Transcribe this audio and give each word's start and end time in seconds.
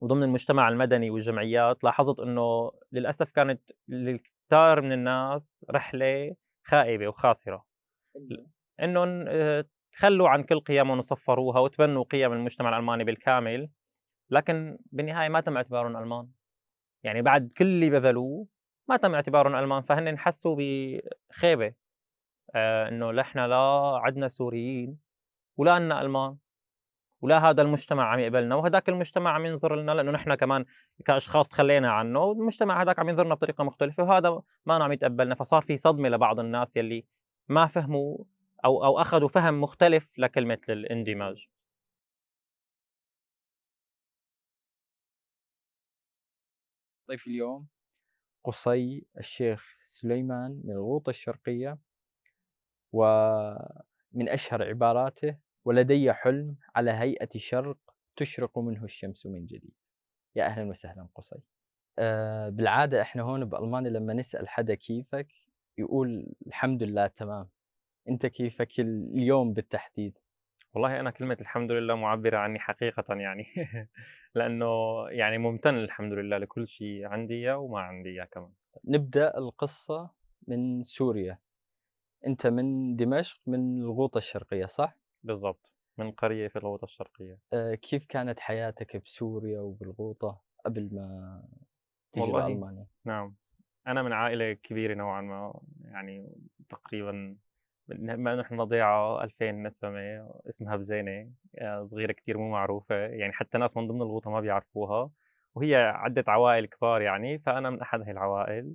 وضمن 0.00 0.22
المجتمع 0.22 0.68
المدني 0.68 1.10
والجمعيات 1.10 1.84
لاحظت 1.84 2.20
إنه 2.20 2.72
للأسف 2.92 3.30
كانت 3.30 3.70
للكثار 3.88 4.80
من 4.80 4.92
الناس 4.92 5.66
رحلة 5.70 6.36
خائبة 6.64 7.08
وخاسرة. 7.08 7.64
إنهم 8.82 9.24
آه، 9.28 9.64
تخلوا 9.92 10.28
عن 10.28 10.42
كل 10.42 10.60
قيمهم 10.60 10.98
وصفروها 10.98 11.60
وتبنوا 11.60 12.04
قيم 12.04 12.32
المجتمع 12.32 12.68
الألماني 12.68 13.04
بالكامل 13.04 13.70
لكن 14.30 14.78
بالنهاية 14.92 15.28
ما 15.28 15.40
تم 15.40 15.56
اعتبارهم 15.56 15.96
ألمان. 15.96 16.28
يعني 17.04 17.22
بعد 17.22 17.52
كل 17.58 17.66
اللي 17.66 17.90
بذلوه 17.90 18.46
ما 18.88 18.96
تم 18.96 19.14
اعتبارهم 19.14 19.56
ألمان 19.56 19.82
فهن 19.82 20.18
حسوا 20.18 20.56
بخيبة. 20.58 21.74
آه 22.54 22.88
إنه 22.88 23.10
نحن 23.12 23.38
لا 23.38 23.56
عندنا 24.02 24.28
سوريين 24.28 24.98
ولا 25.56 25.72
عندنا 25.72 26.02
ألمان. 26.02 26.36
ولا 27.20 27.50
هذا 27.50 27.62
المجتمع 27.62 28.12
عم 28.12 28.18
يقبلنا 28.18 28.54
وهذاك 28.54 28.88
المجتمع 28.88 29.30
عم 29.30 29.46
ينظر 29.46 29.76
لنا 29.76 29.92
لأنه 29.92 30.10
نحن 30.10 30.34
كمان 30.34 30.64
كأشخاص 31.04 31.48
تخلينا 31.48 31.92
عنه 31.92 32.20
والمجتمع 32.20 32.82
هذاك 32.82 32.98
عم 32.98 33.08
ينظرنا 33.08 33.34
بطريقة 33.34 33.64
مختلفة 33.64 34.02
وهذا 34.02 34.42
ما 34.66 34.84
عم 34.84 34.92
يتقبلنا 34.92 35.34
فصار 35.34 35.62
في 35.62 35.76
صدمة 35.76 36.08
لبعض 36.08 36.40
الناس 36.40 36.76
يلي 36.76 37.04
ما 37.48 37.66
فهموا 37.66 38.18
أو 38.64 38.84
أو 38.84 39.00
أخذوا 39.00 39.28
فهم 39.28 39.60
مختلف 39.60 40.18
لكلمة 40.18 40.58
الاندماج. 40.68 41.48
ضيف 47.10 47.26
اليوم 47.26 47.66
قصي 48.44 49.06
الشيخ 49.18 49.76
سليمان 49.84 50.60
من 50.64 50.70
الغوطة 50.70 51.10
الشرقية 51.10 51.78
ومن 52.92 54.28
أشهر 54.28 54.62
عباراته 54.62 55.36
ولدي 55.64 56.12
حلم 56.12 56.56
على 56.76 56.90
هيئة 56.90 57.28
شرق 57.36 57.76
تشرق 58.16 58.58
منه 58.58 58.84
الشمس 58.84 59.26
من 59.26 59.46
جديد. 59.46 59.74
يا 60.36 60.44
أهلا 60.46 60.70
وسهلا 60.70 61.08
قصي. 61.14 61.36
أه 61.98 62.48
بالعادة 62.48 63.02
إحنا 63.02 63.22
هون 63.22 63.44
بألمانيا 63.44 63.90
لما 63.90 64.14
نسأل 64.14 64.48
حدا 64.48 64.74
كيفك 64.74 65.28
يقول 65.78 66.34
الحمد 66.46 66.82
لله 66.82 67.06
تمام. 67.06 67.48
أنت 68.08 68.26
كيفك 68.26 68.80
اليوم 68.80 69.52
بالتحديد؟ 69.52 70.18
والله 70.74 71.00
أنا 71.00 71.10
كلمة 71.10 71.36
الحمد 71.40 71.70
لله 71.72 71.94
معبرة 71.94 72.38
عني 72.38 72.58
حقيقة 72.58 73.14
يعني. 73.14 73.46
لأنه 74.34 74.66
يعني 75.08 75.38
ممتن 75.38 75.74
الحمد 75.74 76.12
لله 76.12 76.38
لكل 76.38 76.68
شيء 76.68 77.06
عندي 77.06 77.50
وما 77.50 77.80
عندي 77.80 78.26
كمان. 78.32 78.52
نبدأ 78.84 79.38
القصة 79.38 80.10
من 80.48 80.82
سوريا. 80.82 81.38
أنت 82.26 82.46
من 82.46 82.96
دمشق 82.96 83.40
من 83.46 83.78
الغوطة 83.78 84.18
الشرقية 84.18 84.66
صح؟ 84.66 84.99
بالضبط 85.22 85.72
من 85.98 86.10
قرية 86.12 86.48
في 86.48 86.56
الغوطة 86.56 86.84
الشرقية 86.84 87.38
أه 87.52 87.74
كيف 87.74 88.06
كانت 88.06 88.40
حياتك 88.40 88.96
بسوريا 88.96 89.60
وبالغوطة 89.60 90.42
قبل 90.64 90.88
ما 90.94 91.42
تيجي 92.12 92.32
والله 92.32 92.32
لألمانيا؟ 92.32 92.86
نعم 93.04 93.36
أنا 93.86 94.02
من 94.02 94.12
عائلة 94.12 94.52
كبيرة 94.52 94.94
نوعا 94.94 95.20
ما 95.20 95.60
يعني 95.84 96.32
تقريبا 96.68 97.36
بما 97.88 98.34
انه 98.34 98.42
إحنا 98.42 98.64
ضيعه 98.64 99.24
2000 99.24 99.62
نسمة 99.62 100.30
اسمها 100.48 100.76
بزينة 100.76 101.32
صغيرة 101.84 102.12
كتير 102.12 102.38
مو 102.38 102.50
معروفة 102.50 102.94
يعني 102.94 103.32
حتى 103.32 103.58
ناس 103.58 103.76
من 103.76 103.88
ضمن 103.88 104.02
الغوطة 104.02 104.30
ما 104.30 104.40
بيعرفوها 104.40 105.10
وهي 105.54 105.74
عدة 105.76 106.24
عوائل 106.28 106.66
كبار 106.66 107.02
يعني 107.02 107.38
فأنا 107.38 107.70
من 107.70 107.80
أحد 107.80 108.00
هاي 108.02 108.10
العوائل 108.10 108.74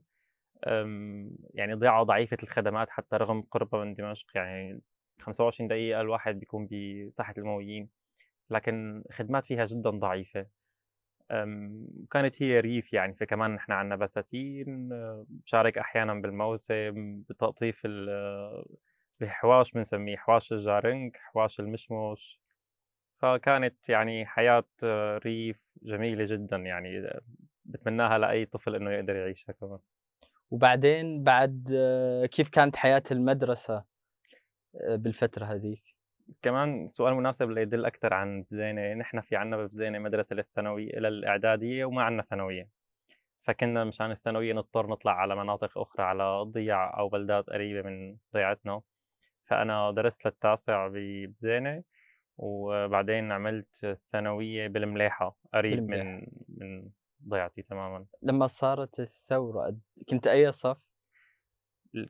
يعني 1.54 1.74
ضيعه 1.74 2.04
ضعيفة 2.04 2.38
الخدمات 2.44 2.90
حتى 2.90 3.16
رغم 3.18 3.42
قربها 3.42 3.86
من 3.86 3.96
دمشق 3.96 4.28
يعني 4.36 4.82
25 5.20 5.68
دقيقة 5.68 6.02
الواحد 6.02 6.40
بيكون 6.40 6.68
بساحه 6.72 7.34
المويين 7.38 7.90
لكن 8.50 9.04
خدمات 9.12 9.46
فيها 9.46 9.66
جدا 9.66 9.90
ضعيفة. 9.90 10.48
كانت 12.12 12.44
هي 12.44 12.60
ريف 12.60 12.94
يعني 12.94 13.14
فكمان 13.14 13.52
نحن 13.52 13.72
عندنا 13.72 13.96
بساتين 13.96 14.90
بشارك 15.30 15.78
أحيانا 15.78 16.14
بالموسم 16.14 17.22
بتقطيف 17.30 17.88
بحواش 19.20 19.72
بنسميه 19.72 20.18
حواش 20.18 20.54
الجارنج 20.54 21.16
حواش 21.18 21.60
المشمش 21.60 22.40
فكانت 23.18 23.90
يعني 23.90 24.26
حياة 24.26 24.66
ريف 25.26 25.62
جميلة 25.82 26.26
جدا 26.26 26.58
يعني 26.58 27.10
بتمناها 27.66 28.18
لأي 28.18 28.46
طفل 28.46 28.76
إنه 28.76 28.92
يقدر 28.92 29.16
يعيشها 29.16 29.54
كمان. 29.54 29.80
وبعدين 30.52 31.24
بعد 31.24 31.74
كيف 32.32 32.50
كانت 32.50 32.76
حياة 32.76 33.04
المدرسة؟ 33.12 33.95
بالفترة 34.84 35.46
هذيك؟ 35.46 35.96
كمان 36.42 36.88
سؤال 36.88 37.14
مناسب 37.14 37.50
ليدل 37.50 37.86
أكثر 37.86 38.14
عن 38.14 38.44
بزينة 38.44 38.94
نحن 38.94 39.22
في 39.22 39.36
عنا 39.36 39.58
ببزينة 39.58 40.00
مدرسة 40.00 40.36
للثانوية 40.36 41.00
للإعدادية 41.00 41.86
وما 41.86 42.04
عنا 42.04 42.24
ثانوية 42.24 42.70
فكنا 43.42 43.84
مشان 43.84 44.12
الثانوية 44.12 44.54
نضطر 44.54 44.88
نطلع 44.88 45.12
على 45.12 45.36
مناطق 45.36 45.78
أخرى 45.78 46.04
على 46.04 46.42
ضيع 46.44 47.00
أو 47.00 47.10
بلدات 47.10 47.50
قريبة 47.50 47.90
من 47.90 48.18
ضيعتنا 48.34 48.82
فأنا 49.46 49.92
درست 49.92 50.26
للتاسع 50.26 50.88
بزينة 50.94 51.84
وبعدين 52.38 53.32
عملت 53.32 53.84
الثانوية 53.84 54.68
بالملاحة 54.68 55.38
قريب 55.54 55.84
من 55.84 56.28
من 56.48 56.90
ضيعتي 57.28 57.62
تماما 57.62 58.06
لما 58.22 58.48
صارت 58.48 59.00
الثورة 59.00 59.78
كنت 60.10 60.28
أي 60.28 60.52
صف؟ 60.52 60.78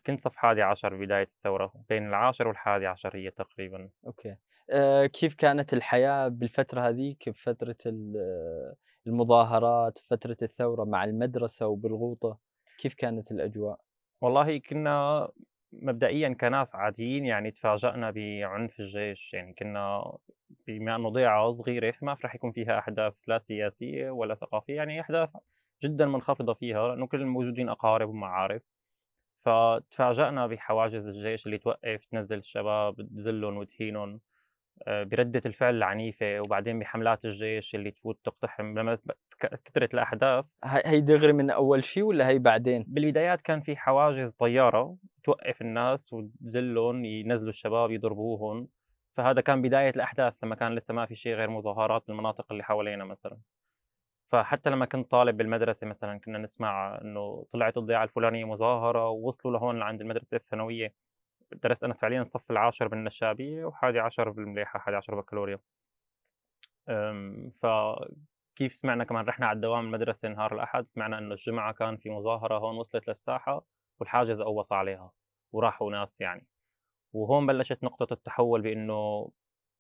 كنت 0.06 0.20
صف 0.20 0.36
حادي 0.36 0.62
عشر 0.62 0.96
بداية 0.96 1.24
الثورة 1.24 1.74
بين 1.90 2.08
العاشر 2.08 2.48
والحادي 2.48 2.88
عشر 2.88 3.16
هي 3.16 3.32
تقريبا. 3.32 3.90
أوكي. 4.08 4.36
أه 4.70 5.06
كيف 5.06 5.36
كانت 5.36 5.74
الحياة 5.74 6.28
بالفترة 6.28 6.82
هذيك 6.90 7.30
بفترة 7.30 7.76
المظاهرات 9.08 10.00
فترة 10.10 10.38
الثورة 10.42 10.84
مع 10.84 11.04
المدرسة 11.04 11.68
وبالغوطة؟ 11.68 12.38
كيف 12.78 12.94
كانت 12.94 13.32
الأجواء؟ 13.32 13.80
والله 14.22 14.58
كنا 14.58 15.28
مبدئيا 15.74 16.30
كناس 16.34 16.76
عاديين 16.76 17.26
يعني 17.26 17.52
تفاجأنا 17.52 18.12
بعنف 18.12 18.80
الجيش. 18.80 19.34
يعني 19.34 19.54
كنا 19.54 20.18
بما 20.68 20.96
انه 20.96 21.10
ضيعه 21.10 21.50
صغيرة 21.50 21.92
فما 21.92 22.18
رح 22.26 22.36
يكون 22.36 22.52
فيها 22.52 22.80
أحداث 22.80 23.14
لا 23.28 23.38
سياسية 23.38 24.10
ولا 24.10 24.36
ثقافية 24.36 24.76
يعني 24.76 25.02
أحداث 25.02 25.30
جدا 25.84 26.06
منخفضة 26.06 26.54
فيها 26.54 26.88
لأنه 26.88 27.08
كل 27.08 27.22
الموجودين 27.22 27.70
أقارب 27.70 28.10
ومعارف. 28.10 28.75
فتفاجأنا 29.46 30.48
بحواجز 30.48 31.10
الجيش 31.10 31.46
اللي 31.46 31.58
توقف 31.58 32.06
تنزل 32.12 32.38
الشباب 32.38 32.96
تذلهم 32.96 33.58
وتهينهم 33.58 34.20
آه، 34.88 35.04
بردة 35.04 35.42
الفعل 35.46 35.76
العنيفة 35.76 36.40
وبعدين 36.40 36.80
بحملات 36.80 37.26
الجيش 37.26 37.76
اللي 37.76 37.92
تفوت 37.92 38.20
تقتحم 38.24 38.80
لما 38.80 38.98
كثرت 39.66 39.94
الأحداث. 39.94 40.46
هي 40.64 41.02
دغري 41.02 41.34
من 41.34 41.50
أول 41.50 41.84
شيء 41.84 42.04
ولا 42.04 42.28
هي 42.28 42.40
بعدين؟ 42.40 42.86
بالبدايات 42.88 43.42
كان 43.42 43.62
في 43.62 43.78
حواجز 43.78 44.34
طيارة 44.34 44.98
توقف 45.24 45.62
الناس 45.62 46.14
وتذلهم 46.14 47.06
ينزلوا 47.06 47.50
الشباب 47.50 47.92
يضربوهم. 47.92 48.68
فهذا 49.18 49.42
كان 49.42 49.62
بداية 49.62 49.90
الأحداث 49.90 50.34
لما 50.44 50.56
كان 50.56 50.76
لسه 50.76 50.94
ما 50.94 51.06
في 51.06 51.16
شيء 51.16 51.34
غير 51.34 51.50
مظاهرات 51.50 52.04
بالمناطق 52.08 52.46
اللي 52.52 52.64
حوالينا 52.64 53.06
مثلا. 53.06 53.38
فحتى 54.32 54.70
لما 54.70 54.86
كنت 54.86 55.12
طالب 55.12 55.38
بالمدرسة 55.38 55.88
مثلا 55.88 56.20
كنا 56.20 56.38
نسمع 56.38 57.02
إنه 57.02 57.46
طلعت 57.54 57.78
الضيعة 57.78 58.04
الفلانية 58.04 58.46
مظاهرة 58.46 59.10
ووصلوا 59.10 59.54
لهون 59.54 59.80
لعند 59.80 60.02
المدرسة 60.02 60.36
الثانوية. 60.38 60.94
درست 61.52 61.84
أنا 61.84 61.94
فعليا 61.94 62.22
الصف 62.22 62.52
العاشر 62.52 62.88
بالنشابية 62.88 63.66
وحادي 63.66 64.00
عشر 64.00 64.30
بالمليحة 64.30 64.80
حادي 64.80 64.98
عشر 64.98 65.16
بكالوريا 65.22 65.60
فكيف 67.56 68.74
سمعنا 68.74 69.04
كمان 69.04 69.26
رحنا 69.26 69.48
على 69.48 69.56
الدوام 69.56 69.86
المدرسة 69.86 70.30
نهار 70.30 70.54
الأحد 70.56 70.88
سمعنا 70.88 71.18
إنه 71.18 71.32
الجمعة 71.32 71.74
كان 71.74 71.98
في 71.98 72.10
مظاهرة 72.10 72.58
هون 72.58 72.78
وصلت 72.78 73.08
للساحة 73.08 73.66
والحاجز 74.00 74.42
قوص 74.42 74.72
عليها 74.72 75.12
وراحوا 75.52 75.92
ناس 75.92 76.22
يعني. 76.22 76.48
وهون 77.14 77.48
بلشت 77.48 77.84
نقطة 77.84 78.14
التحول 78.14 78.62
بإنه 78.62 79.30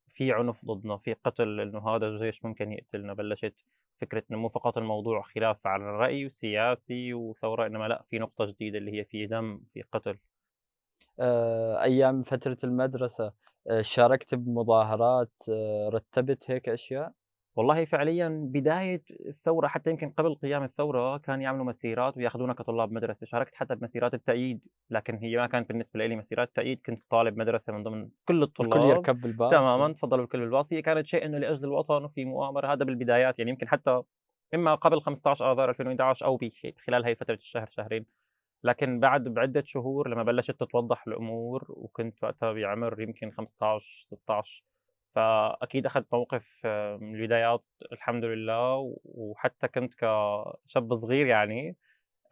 في 0.09 0.31
عنف 0.33 0.65
ضدنا 0.65 0.97
في 0.97 1.13
قتل 1.13 1.59
إنه 1.59 1.89
هذا 1.89 2.07
الجيش 2.07 2.45
ممكن 2.45 2.71
يقتلنا. 2.71 3.13
بلشت 3.13 3.55
فكرة 4.01 4.23
إنه 4.31 4.39
مو 4.39 4.49
فقط 4.49 4.77
الموضوع 4.77 5.21
خلاف 5.21 5.67
على 5.67 5.83
الرأي 5.83 6.25
وسياسي 6.25 7.13
وثورة 7.13 7.67
إنما 7.67 7.87
لأ 7.87 8.03
في 8.09 8.19
نقطة 8.19 8.45
جديدة 8.45 8.77
اللي 8.77 8.99
هي 8.99 9.05
في 9.05 9.25
دم 9.27 9.61
في 9.67 9.81
قتل 9.91 10.17
آه، 11.19 11.81
أيام 11.83 12.23
فترة 12.23 12.57
المدرسة 12.63 13.33
آه، 13.69 13.81
شاركت 13.81 14.35
بمظاهرات 14.35 15.31
آه، 15.49 15.89
رتبت 15.93 16.51
هيك 16.51 16.69
أشياء؟ 16.69 17.11
والله 17.55 17.85
فعليا 17.85 18.29
بداية 18.43 19.03
الثورة 19.25 19.67
حتى 19.67 19.89
يمكن 19.89 20.09
قبل 20.09 20.35
قيام 20.35 20.63
الثورة 20.63 21.17
كان 21.17 21.41
يعملوا 21.41 21.65
مسيرات 21.65 22.17
وياخذونا 22.17 22.53
كطلاب 22.53 22.91
مدرسة. 22.91 23.25
شاركت 23.25 23.55
حتى 23.55 23.75
بمسيرات 23.75 24.13
التأييد 24.13 24.67
لكن 24.89 25.15
هي 25.15 25.37
ما 25.37 25.47
كانت 25.47 25.69
بالنسبة 25.69 26.05
لي 26.05 26.15
مسيرات 26.15 26.55
تأييد. 26.55 26.81
كنت 26.85 27.03
طالب 27.09 27.37
مدرسة 27.37 27.73
من 27.73 27.83
ضمن 27.83 28.09
كل 28.25 28.43
الطلاب 28.43 28.73
الكل 28.73 28.89
يركب 28.89 29.21
بالباص. 29.21 29.51
تماما 29.51 29.93
تفضلوا 29.93 30.23
الكل 30.23 30.39
بالباص. 30.39 30.73
هي 30.73 30.81
كانت 30.81 31.07
شيء 31.07 31.25
إنه 31.25 31.37
لأجل 31.37 31.63
الوطن 31.63 32.03
وفي 32.03 32.25
مؤامرة. 32.25 32.73
هذا 32.73 32.85
بالبدايات 32.85 33.39
يعني 33.39 33.51
يمكن 33.51 33.67
حتى 33.67 34.01
إما 34.53 34.75
قبل 34.75 35.01
15 35.01 35.51
آذار 35.51 35.69
2011 35.69 36.25
أو 36.25 36.39
خلال 36.87 37.05
هي 37.05 37.15
فترة 37.15 37.35
الشهر 37.35 37.69
شهرين. 37.71 38.05
لكن 38.63 38.99
بعد 38.99 39.23
بعدة 39.23 39.63
شهور 39.65 40.09
لما 40.09 40.23
بلشت 40.23 40.51
تتوضح 40.51 41.07
الأمور 41.07 41.65
وكنت 41.69 42.23
وقتها 42.23 42.53
بعمر 42.53 43.01
يمكن 43.01 43.31
15 43.31 44.05
16 44.07 44.63
فأكيد 45.15 45.85
أخذت 45.85 46.07
موقف 46.13 46.59
آه، 46.65 46.97
من 46.97 47.15
البدايات 47.15 47.65
الحمد 47.91 48.25
لله 48.25 48.95
وحتى 49.05 49.67
كنت 49.67 49.93
كشاب 49.95 50.93
صغير 50.95 51.27
يعني 51.27 51.77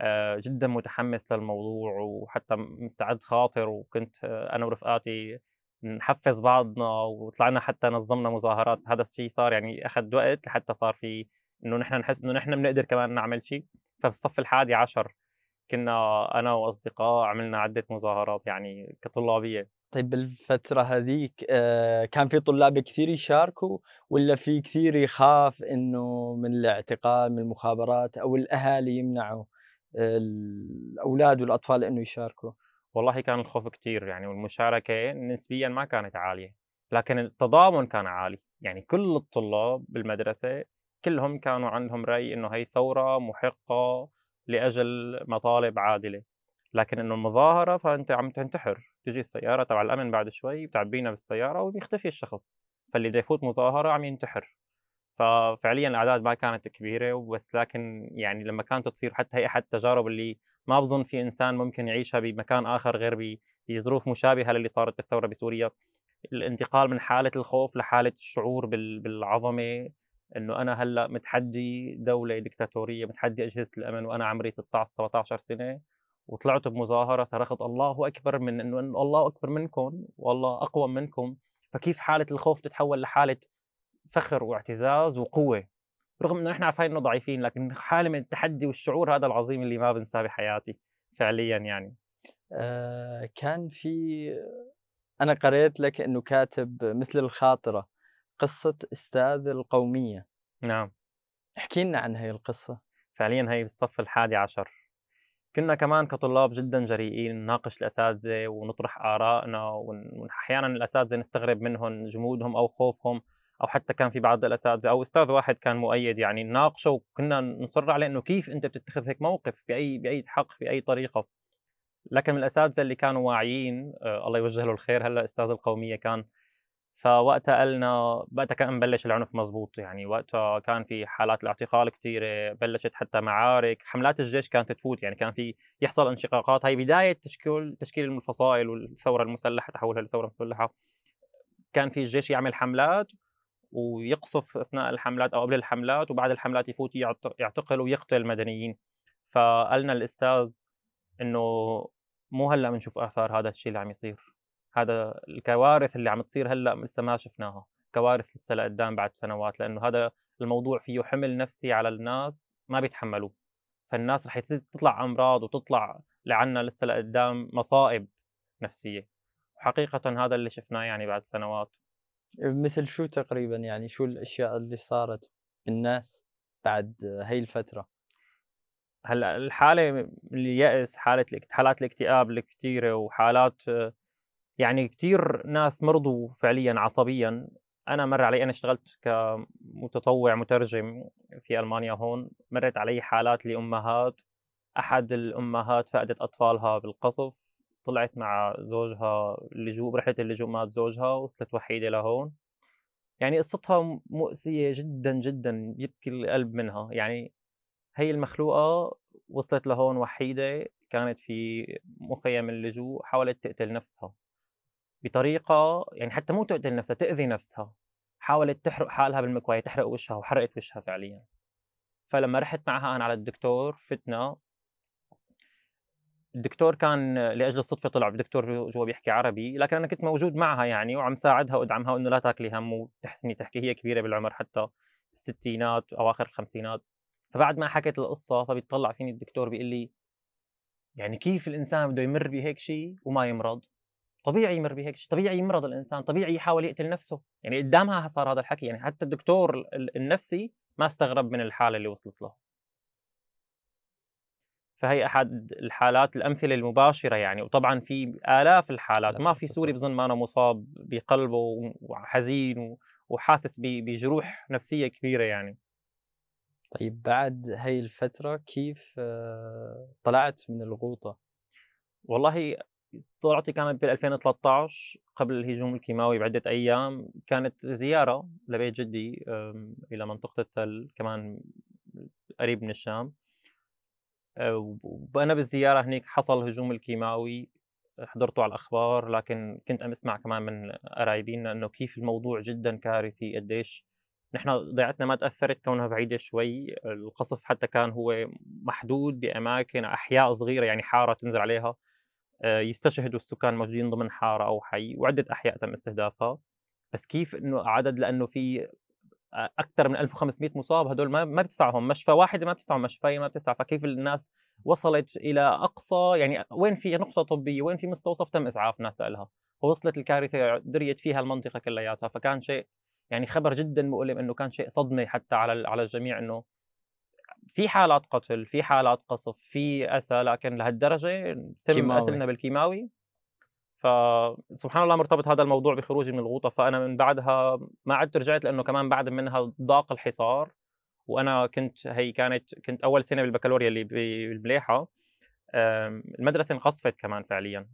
آه، 0.02 0.42
جدا 0.46 0.68
متحمس 0.68 1.32
للموضوع 1.32 2.00
وحتى 2.02 2.56
مستعد 2.56 3.24
خاطر 3.24 3.70
وكنت 3.70 4.18
آه، 4.24 4.56
أنا 4.56 4.66
ورفقاتي 4.66 5.40
نحفز 5.84 6.42
بعضنا 6.42 6.86
وطلعنا 7.04 7.60
حتى 7.60 7.88
نظمنا 7.88 8.30
مظاهرات. 8.30 8.80
هذا 8.88 9.02
الشيء 9.02 9.30
صار 9.30 9.54
يعني 9.54 9.86
أخذ 9.86 10.16
وقت 10.16 10.48
لحتى 10.48 10.74
صار 10.74 10.94
في 10.94 11.28
إنه 11.66 11.78
نحن 11.78 11.96
نحس 11.96 12.24
إنه 12.24 12.34
نحن 12.34 12.56
بنقدر 12.56 12.86
كمان 12.86 13.10
نعمل 13.14 13.44
شيء 13.44 13.66
فبالصف 14.04 14.40
الحادي 14.40 14.74
عشر 14.74 15.16
كنا 15.72 16.26
أنا 16.40 16.54
وأصدقاء 16.54 17.26
عملنا 17.26 17.60
عدة 17.60 17.86
مظاهرات 17.90 18.48
يعني 18.48 18.98
كطلابية. 19.02 19.83
طيب 19.94 20.10
بالفترة 20.10 20.82
هذيك 20.82 21.46
آه، 21.50 22.06
كان 22.06 22.28
في 22.28 22.40
طلاب 22.40 22.80
كثير 22.80 23.10
يشاركوا 23.10 23.78
ولا 24.10 24.36
في 24.36 24.62
كثير 24.62 24.96
يخاف 24.96 25.64
إنه 25.64 26.36
من 26.36 26.56
الاعتقال 26.56 27.32
من 27.32 27.40
المخابرات 27.40 28.18
أو 28.18 28.36
الأهالي 28.36 28.98
يمنعوا 28.98 29.46
الأولاد 29.96 31.42
والأطفال 31.42 31.84
إنه 31.84 32.02
يشاركوا؟ 32.02 32.52
والله 32.94 33.22
كان 33.22 33.40
الخوف 33.40 33.68
كثير 33.68 34.08
يعني 34.08 34.28
والمشاركة 34.28 35.12
نسبيا 35.12 35.70
ما 35.70 35.86
كانت 35.86 36.16
عالية 36.16 36.56
لكن 36.92 37.20
التضامن 37.20 37.88
كان 37.88 38.08
عالي 38.08 38.40
يعني 38.62 38.82
كل 38.82 39.16
الطلاب 39.16 39.86
بالمدرسة 39.90 40.64
كلهم 41.06 41.40
كانوا 41.40 41.70
عندهم 41.70 42.06
رأي 42.06 42.34
إنه 42.34 42.48
هي 42.48 42.66
ثورة 42.66 43.20
محقة 43.20 44.10
لأجل 44.48 45.20
مطالب 45.28 45.80
عادلة 45.80 46.24
لكن 46.74 47.00
إنه 47.00 47.16
المظاهرة 47.16 47.78
فأنت 47.78 48.12
عم 48.12 48.30
تنتحر 48.30 48.93
تجي 49.04 49.20
السيارة 49.20 49.64
تبع 49.64 49.82
الأمن 49.82 50.12
بعد 50.12 50.30
شوي 50.30 50.68
بتعبينا 50.68 51.10
بالسيارة 51.10 51.62
وبيختفي 51.62 52.08
الشخص 52.08 52.54
فاللي 52.94 53.10
بده 53.10 53.20
يفوت 53.20 53.44
مظاهرة 53.44 53.90
عم 53.90 54.04
ينتحر. 54.04 54.58
ففعليا 55.16 55.88
الأعداد 55.88 56.22
ما 56.22 56.34
كانت 56.34 56.68
كبيرة 56.68 57.14
بس 57.30 57.56
لكن 57.56 58.10
يعني 58.12 58.44
لما 58.44 58.64
كانت 58.64 58.88
تصير 58.88 59.14
حتى 59.14 59.38
هي 59.38 59.46
أحد 59.46 59.62
التجارب 59.64 60.08
اللي 60.08 60.38
ما 60.68 60.80
بظن 60.80 61.04
في 61.04 61.22
إنسان 61.22 61.56
ممكن 61.56 61.88
يعيشها 61.88 62.20
بمكان 62.20 62.66
آخر 62.66 62.98
غير 62.98 63.40
بظروف 63.70 64.08
مشابهة 64.08 64.52
للي 64.52 64.68
صارت 64.68 64.98
بالثورة 64.98 65.28
بسوريا. 65.28 65.72
الانتقال 66.34 66.90
من 66.90 67.00
حالة 67.00 67.32
الخوف 67.36 67.76
لحالة 67.76 68.14
الشعور 68.18 68.66
بالعظمة 68.66 69.90
إنه 70.38 70.62
أنا 70.62 70.84
هلأ 70.84 71.08
متحدي 71.08 71.96
دولة 71.96 72.40
دكتاتوريه 72.40 73.06
متحدي 73.06 73.46
أجهزة 73.46 73.72
الأمن 73.78 74.06
وأنا 74.06 74.26
عمري 74.26 74.52
16 74.52 74.94
17 74.94 75.38
سنة. 75.38 75.80
وطلعت 76.28 76.68
بمظاهرة 76.68 77.24
صرخت 77.24 77.62
الله 77.62 78.08
أكبر 78.08 78.40
من 78.40 78.62
إنه 78.62 78.80
الله 78.80 79.28
أكبر 79.28 79.50
منكم 79.50 80.06
والله 80.18 80.54
أقوى 80.64 80.88
منكم. 80.88 81.36
فكيف 81.74 82.00
حالة 82.00 82.26
الخوف 82.32 82.60
تتحول 82.60 83.02
لحالة 83.02 83.38
فخر 84.12 84.44
واعتزاز 84.44 85.18
وقوة؟ 85.18 85.64
رغم 86.22 86.38
إنه 86.38 86.50
نحن 86.50 86.64
عارفين 86.64 86.86
إنه 86.86 87.00
ضعيفين 87.00 87.42
لكن 87.42 87.74
حالة 87.76 88.10
من 88.10 88.20
التحدي 88.20 88.66
والشعور 88.66 89.16
هذا 89.16 89.26
العظيم 89.26 89.62
اللي 89.62 89.78
ما 89.78 89.92
بنساه 89.92 90.22
بحياتي 90.22 90.78
فعليا 91.18 91.58
يعني. 91.58 91.96
آه 92.52 93.30
كان 93.36 93.70
في 93.70 94.30
أنا 95.22 95.34
قريت 95.34 95.80
لك 95.80 96.02
إنه 96.02 96.22
كاتب 96.22 96.78
مثل 96.84 97.20
الخاطرة 97.20 97.88
قصة 98.40 98.76
أستاذ 98.94 99.48
القومية. 99.48 100.26
نعم. 100.62 100.92
احكي 101.58 101.84
لنا 101.84 102.00
عن 102.00 102.16
هي 102.16 102.30
القصة. 102.30 102.80
فعليا 103.14 103.48
هي 103.50 103.62
بالصف 103.62 104.00
الحادي 104.00 104.36
عشر. 104.36 104.83
كنا 105.56 105.76
كمان 105.76 106.08
كطلاب 106.08 106.50
جدا 106.54 106.86
جريئين 106.86 107.36
نناقش 107.36 107.82
الأساتذة 107.82 108.48
ونطرح 108.48 109.02
آرائنا 109.02 109.70
واحيانا 109.70 110.68
الأساتذة 110.68 111.18
نستغرب 111.18 111.62
منهم 111.62 112.06
جمودهم 112.06 112.56
أو 112.56 112.68
خوفهم 112.68 113.22
أو 113.62 113.68
حتى 113.68 113.94
كان 113.94 114.10
في 114.10 114.20
بعض 114.20 114.46
الأساتذة 114.46 114.90
أو 114.90 115.02
أستاذ 115.02 115.32
واحد 115.32 115.56
كان 115.56 115.76
مؤيد 115.78 116.20
يعني 116.20 116.44
نناقشه 116.44 116.90
وكنا 116.90 117.42
نصر 117.42 117.92
عليه 117.92 118.08
إنه 118.08 118.22
كيف 118.22 118.50
أنت 118.50 118.66
بتتخذ 118.66 119.10
هيك 119.10 119.22
موقف 119.22 119.64
باي 119.68 119.98
بأي 119.98 120.24
حق 120.28 120.60
بأي 120.62 120.82
طريقة. 120.82 121.26
لكن 122.12 122.38
الأساتذة 122.38 122.82
اللي 122.82 122.96
كانوا 122.96 123.28
واعيين 123.28 123.94
آه 124.02 124.28
الله 124.28 124.40
يوجه 124.40 124.64
له 124.64 124.72
الخير 124.72 125.08
هلأ 125.08 125.24
أستاذ 125.24 125.52
القومية 125.52 125.96
كان 125.96 126.26
فوقتها 126.98 127.62
قلنا 127.62 128.24
وقتها 128.38 128.56
كان 128.56 128.74
مبلش 128.74 129.06
العنف 129.06 129.36
مزبوط 129.36 129.78
يعني 129.78 130.06
وقتها 130.06 130.60
كان 130.60 130.84
في 130.84 131.06
حالات 131.06 131.44
الاعتقال 131.44 131.90
كثيرة 131.90 132.54
بلشت 132.54 132.94
حتى 132.94 133.22
معارك 133.22 133.82
حملات 133.86 134.20
الجيش 134.20 134.50
كانت 134.50 134.72
تفوت 134.72 135.04
يعني 135.04 135.16
كان 135.16 135.32
في 135.32 135.56
يحصل 135.82 136.08
انشقاقات. 136.08 136.66
هي 136.66 136.76
بداية 136.76 137.14
تشكيل 137.14 137.76
تشكيل 137.80 138.12
الفصائل 138.12 138.70
والثورة 138.70 139.24
المسلحة 139.24 139.74
تحولها 139.74 140.02
لثورة 140.02 140.26
مسلحة. 140.26 140.74
كان 141.74 141.90
في 141.90 142.00
الجيش 142.00 142.30
يعمل 142.30 142.54
حملات 142.56 143.12
ويقصف 143.72 144.58
أثناء 144.58 144.90
الحملات 144.90 145.34
أو 145.34 145.42
قبل 145.42 145.54
الحملات 145.54 146.12
وبعد 146.12 146.32
الحملات 146.32 146.70
يفوت 146.70 146.92
يعتقل 147.40 147.82
ويقتل 147.82 148.26
مدنيين 148.26 148.78
فقالنا 149.32 149.94
الأستاذ 149.94 150.62
إنه 151.22 151.40
مو 152.32 152.52
هلأ 152.52 152.72
بنشوف 152.72 152.98
آثار 152.98 153.40
هذا 153.40 153.50
الشيء 153.50 153.70
اللي 153.70 153.80
عم 153.80 153.90
يصير. 153.90 154.34
هذا 154.74 155.20
الكوارث 155.28 155.96
اللي 155.96 156.10
عم 156.10 156.22
تصير 156.22 156.54
هلأ 156.54 156.76
لسه 156.76 157.04
ما 157.04 157.18
شفناها 157.18 157.66
كوارث 157.94 158.36
لسه 158.36 158.56
لقدام 158.56 158.96
بعد 158.96 159.12
سنوات 159.16 159.60
لأنه 159.60 159.88
هذا 159.88 160.12
الموضوع 160.42 160.80
فيه 160.80 161.04
حمل 161.04 161.38
نفسي 161.38 161.74
على 161.74 161.90
الناس 161.90 162.56
ما 162.70 162.80
بيتحملوه. 162.80 163.34
فالناس 163.92 164.28
رح 164.28 164.40
تطلع 164.40 165.04
أمراض 165.04 165.44
وتطلع 165.44 166.02
لعنا 166.26 166.64
لسه 166.64 166.88
لقدام 166.88 167.50
مصائب 167.54 168.08
نفسية. 168.62 169.08
وحقيقة 169.58 170.26
هذا 170.26 170.36
اللي 170.36 170.50
شفناه 170.50 170.84
يعني 170.84 171.08
بعد 171.08 171.26
سنوات. 171.26 171.72
مثل 172.40 172.88
شو 172.88 173.06
تقريبا 173.06 173.56
يعني 173.56 173.90
شو 173.90 174.06
الأشياء 174.06 174.58
اللي 174.58 174.78
صارت 174.78 175.32
بالناس 175.66 176.24
بعد 176.66 176.96
هي 177.24 177.40
الفترة؟ 177.40 177.90
هلأ 179.06 179.36
الحالة 179.36 180.10
اليأس 180.34 180.98
حالة 180.98 181.26
حالات 181.52 181.82
الاكتئاب 181.82 182.32
الكثيره 182.32 182.94
وحالات 182.96 183.62
يعني 184.58 184.88
كثير 184.88 185.48
ناس 185.48 185.84
مرضوا 185.84 186.30
فعليا 186.34 186.74
عصبيا. 186.78 187.48
أنا 187.88 188.06
مر 188.06 188.22
علي 188.22 188.44
أنا 188.44 188.52
اشتغلت 188.52 189.00
كمتطوع 189.02 190.36
مترجم 190.36 191.04
في 191.42 191.60
ألمانيا 191.60 191.94
هون. 191.94 192.30
مرت 192.52 192.78
علي 192.78 193.02
حالات 193.02 193.46
لأمهات. 193.46 194.22
أحد 194.78 195.12
الأمهات 195.14 195.90
فقدت 195.90 196.22
أطفالها 196.22 196.78
بالقصف. 196.78 197.60
طلعت 197.86 198.18
مع 198.18 198.56
زوجها 198.60 199.38
اللجوء 199.52 199.92
برحلة 199.92 200.16
اللجوء 200.20 200.50
مات 200.50 200.70
زوجها 200.70 201.14
وصلت 201.14 201.54
وحيدة 201.54 201.90
لهون. 201.90 202.34
يعني 203.20 203.38
قصتها 203.38 204.02
مؤسية 204.10 204.72
جدا 204.76 205.14
جدا 205.14 205.76
يبكي 205.78 206.10
القلب 206.10 206.54
منها. 206.54 206.90
يعني 206.92 207.34
هي 207.96 208.12
المخلوقة 208.12 208.98
وصلت 209.30 209.68
لهون 209.68 209.98
وحيدة. 209.98 210.66
كانت 210.90 211.20
في 211.20 211.66
مخيم 212.00 212.50
اللجوء 212.50 213.04
حاولت 213.04 213.44
تقتل 213.44 213.74
نفسها. 213.74 214.14
بطريقة 215.04 215.86
يعني 215.94 216.12
حتى 216.12 216.34
مو 216.34 216.44
تقتل 216.44 216.76
نفسها 216.76 216.94
تأذي 216.94 217.26
نفسها. 217.28 217.74
حاولت 218.20 218.66
تحرق 218.66 218.88
حالها 218.90 219.22
بالمكوايه 219.22 219.60
تحرق 219.60 219.88
وشها 219.88 220.16
وحرقت 220.16 220.58
وشها 220.58 220.82
فعليا. 220.82 221.24
فلما 222.10 222.40
رحت 222.40 222.62
معها 222.68 222.96
أنا 222.96 223.04
على 223.04 223.14
الدكتور 223.14 223.74
فتنا 223.88 224.36
الدكتور 226.36 226.76
كان 226.76 227.16
لأجل 227.18 227.60
الصدفة 227.60 227.90
طلع 227.90 228.08
الدكتور 228.08 228.70
جوا 228.70 228.86
بيحكي 228.86 229.12
عربي 229.12 229.58
لكن 229.58 229.76
أنا 229.76 229.88
كنت 229.88 230.04
موجود 230.04 230.36
معها 230.36 230.66
يعني 230.66 230.96
وعم 230.96 231.16
ساعدها 231.16 231.56
وأدعمها 231.56 231.98
انه 231.98 232.10
لا 232.10 232.20
تاكلي 232.20 232.50
هم 232.54 232.74
وتحسني 232.74 233.36
تحكي 233.36 233.60
هي 233.62 233.74
كبيرة 233.74 234.02
بالعمر 234.02 234.34
حتى 234.34 234.68
الستينات 235.14 235.94
أواخر 235.94 236.26
الخمسينات. 236.26 236.84
فبعد 237.34 237.58
ما 237.58 237.68
حكيت 237.68 238.00
القصة 238.00 238.44
فبيطلع 238.44 238.92
فيني 238.92 239.12
الدكتور 239.12 239.50
بيقول 239.50 239.66
لي 239.66 239.92
يعني 240.96 241.18
كيف 241.18 241.48
الإنسان 241.48 241.92
بده 241.92 242.02
يمر 242.02 242.28
بهيك 242.28 242.60
شيء 242.60 242.96
وما 243.06 243.26
يمرض؟ 243.26 243.66
طبيعي 244.24 244.58
يمر 244.58 244.74
بهيك 244.74 244.96
شيء 244.96 245.10
طبيعي 245.12 245.38
يمرض 245.38 245.66
الإنسان 245.66 246.02
طبيعي 246.02 246.36
يحاول 246.36 246.66
يقتل 246.66 246.90
نفسه. 246.90 247.22
يعني 247.44 247.58
قدامها 247.58 248.08
صار 248.08 248.32
هذا 248.32 248.40
الحكي 248.40 248.66
يعني 248.66 248.84
حتى 248.84 249.06
الدكتور 249.06 249.64
النفسي 249.74 250.52
ما 250.78 250.86
استغرب 250.86 251.32
من 251.32 251.42
الحالة 251.42 251.78
اللي 251.78 251.88
وصلت 251.88 252.22
له. 252.22 252.34
فهي 254.78 255.06
أحد 255.06 255.54
الحالات 255.60 256.16
الأمثلة 256.16 256.56
المباشرة 256.56 257.16
يعني. 257.16 257.42
وطبعا 257.42 257.80
في 257.80 258.20
آلاف 258.28 258.72
الحالات 258.72 259.20
ما 259.20 259.34
في 259.34 259.48
سوري 259.48 259.72
بظن 259.72 259.92
ما 259.92 260.06
أنا 260.06 260.16
مصاب 260.16 260.66
بقلبه 260.68 261.74
وحزين 261.82 262.78
وحاسس 263.10 263.56
بجروح 263.60 264.46
نفسية 264.50 264.88
كبيرة 264.88 265.24
يعني. 265.24 265.58
طيب 266.80 267.02
بعد 267.02 267.56
هي 267.58 267.80
الفترة 267.80 268.38
كيف 268.38 268.94
آه، 268.98 269.88
طلعت 270.04 270.42
من 270.50 270.62
الغوطة؟ 270.62 271.18
والله 272.04 272.58
طلعتي 273.22 273.52
كانت 273.52 273.82
بال 273.82 273.90
2013 273.90 275.00
قبل 275.16 275.34
الهجوم 275.36 275.76
الكيماوي 275.76 276.20
بعدة 276.20 276.42
أيام 276.46 277.08
كانت 277.28 277.68
زيارة 277.68 278.30
لبيت 278.48 278.74
جدي 278.74 279.26
إلى 279.92 280.06
منطقة 280.06 280.42
التل 280.42 280.90
كمان 280.96 281.40
قريب 282.40 282.64
من 282.64 282.70
الشام. 282.70 283.14
أه، 284.38 284.78
وأنا 285.16 285.34
بالزيارة 285.34 285.82
هنيك 285.82 286.06
حصل 286.06 286.44
الهجوم 286.44 286.72
الكيماوي 286.72 287.50
حضرته 288.00 288.44
على 288.44 288.50
الأخبار 288.50 289.10
لكن 289.10 289.60
كنت 289.68 289.82
عم 289.82 289.92
أسمع 289.92 290.18
كمان 290.18 290.44
من 290.44 290.72
قرايبينا 290.72 291.52
إنه 291.52 291.70
كيف 291.70 291.98
الموضوع 291.98 292.42
جدا 292.42 292.76
كارثي 292.78 293.36
قديش 293.36 293.86
نحن 294.34 294.58
ضيعتنا 294.76 295.06
ما 295.06 295.16
تأثرت 295.16 295.64
كونها 295.66 295.88
بعيدة 295.88 296.18
شوي. 296.18 296.76
القصف 296.86 297.44
حتى 297.44 297.68
كان 297.68 297.90
هو 297.90 298.28
محدود 298.64 299.20
بأماكن 299.20 299.86
أحياء 299.86 300.32
صغيرة 300.32 300.66
يعني 300.66 300.84
حارة 300.84 301.14
تنزل 301.14 301.40
عليها. 301.40 301.68
آه، 301.68 301.76
يستشهدوا 302.44 303.20
السكان 303.20 303.54
الموجودين 303.54 303.90
ضمن 303.90 304.12
حارة 304.12 304.44
أو 304.44 304.62
حي 304.62 304.96
وعدة 304.98 305.26
أحياء 305.32 305.58
تم 305.58 305.74
استهدافها. 305.74 306.38
بس 306.94 307.06
كيف 307.06 307.36
إنه 307.36 307.70
عدد؟ 307.70 308.00
لأنه 308.00 308.26
في 308.26 308.68
أكثر 309.34 309.90
من 309.90 309.96
1500 309.96 310.52
مصاب 310.56 310.88
هدول 310.88 311.10
ما 311.12 311.26
ما 311.26 311.42
بتسعهم. 311.42 311.88
مشفى 311.88 312.12
واحدة 312.12 312.46
ما 312.46 312.54
بتسعهم 312.54 312.82
مشفى 312.82 313.20
ما 313.20 313.28
بتسع 313.28 313.54
فكيف 313.54 313.86
الناس 313.86 314.32
وصلت 314.66 315.18
إلى 315.18 315.42
أقصى؟ 315.42 316.14
يعني 316.16 316.44
وين 316.52 316.76
في 316.76 316.98
نقطة 316.98 317.24
طبية؟ 317.24 317.62
وين 317.62 317.78
في 317.78 317.88
مستوصف 317.88 318.30
تم 318.30 318.48
اسعاف 318.48 318.80
ناس 318.80 319.02
لها. 319.02 319.28
ووصلت 319.62 319.98
الكارثة 319.98 320.58
دريت 320.58 321.00
فيها 321.00 321.20
المنطقة 321.20 321.60
كلياتها. 321.60 322.08
فكان 322.08 322.42
شيء 322.42 322.68
يعني 323.12 323.28
خبر 323.28 323.54
جدا 323.54 323.82
مؤلم 323.82 324.18
إنه 324.18 324.34
كان 324.34 324.52
شيء 324.52 324.70
صدمة 324.70 325.06
حتى 325.06 325.36
على 325.36 325.68
على 325.68 325.84
الجميع 325.84 326.20
إنه 326.20 326.44
في 327.48 327.70
حالات 327.70 328.06
قتل 328.12 328.46
في 328.46 328.64
حالات 328.64 329.04
قصف 329.10 329.38
في 329.38 329.98
أسى 329.98 330.24
لكن 330.24 330.56
لهالدرجة 330.56 331.34
تم 331.66 331.92
قتلنا 331.92 332.26
بالكيماوي. 332.26 332.90
فسبحان 333.80 334.84
الله 334.84 334.96
مرتبط 334.96 335.28
هذا 335.28 335.44
الموضوع 335.44 335.76
بخروجي 335.76 336.12
من 336.12 336.20
الغوطة 336.20 336.50
فأنا 336.50 336.80
من 336.88 336.98
بعدها 336.98 337.60
ما 337.86 337.96
عدت 337.96 338.18
رجعت 338.18 338.44
لأنه 338.44 338.64
كمان 338.64 338.90
بعد 338.90 339.10
منها 339.10 339.54
ضاق 339.62 339.92
الحصار 339.92 340.52
وأنا 341.08 341.48
كنت 341.48 341.88
هي 341.88 342.12
كانت 342.12 342.56
كنت 342.66 342.84
أول 342.84 343.04
سنة 343.04 343.22
بالبكالوريا 343.22 343.68
اللي 343.68 343.84
بالمليحة. 343.84 344.88
المدرسة 346.20 346.54
انقصفت 346.54 346.96
كمان 347.00 347.24
فعليا. 347.24 347.68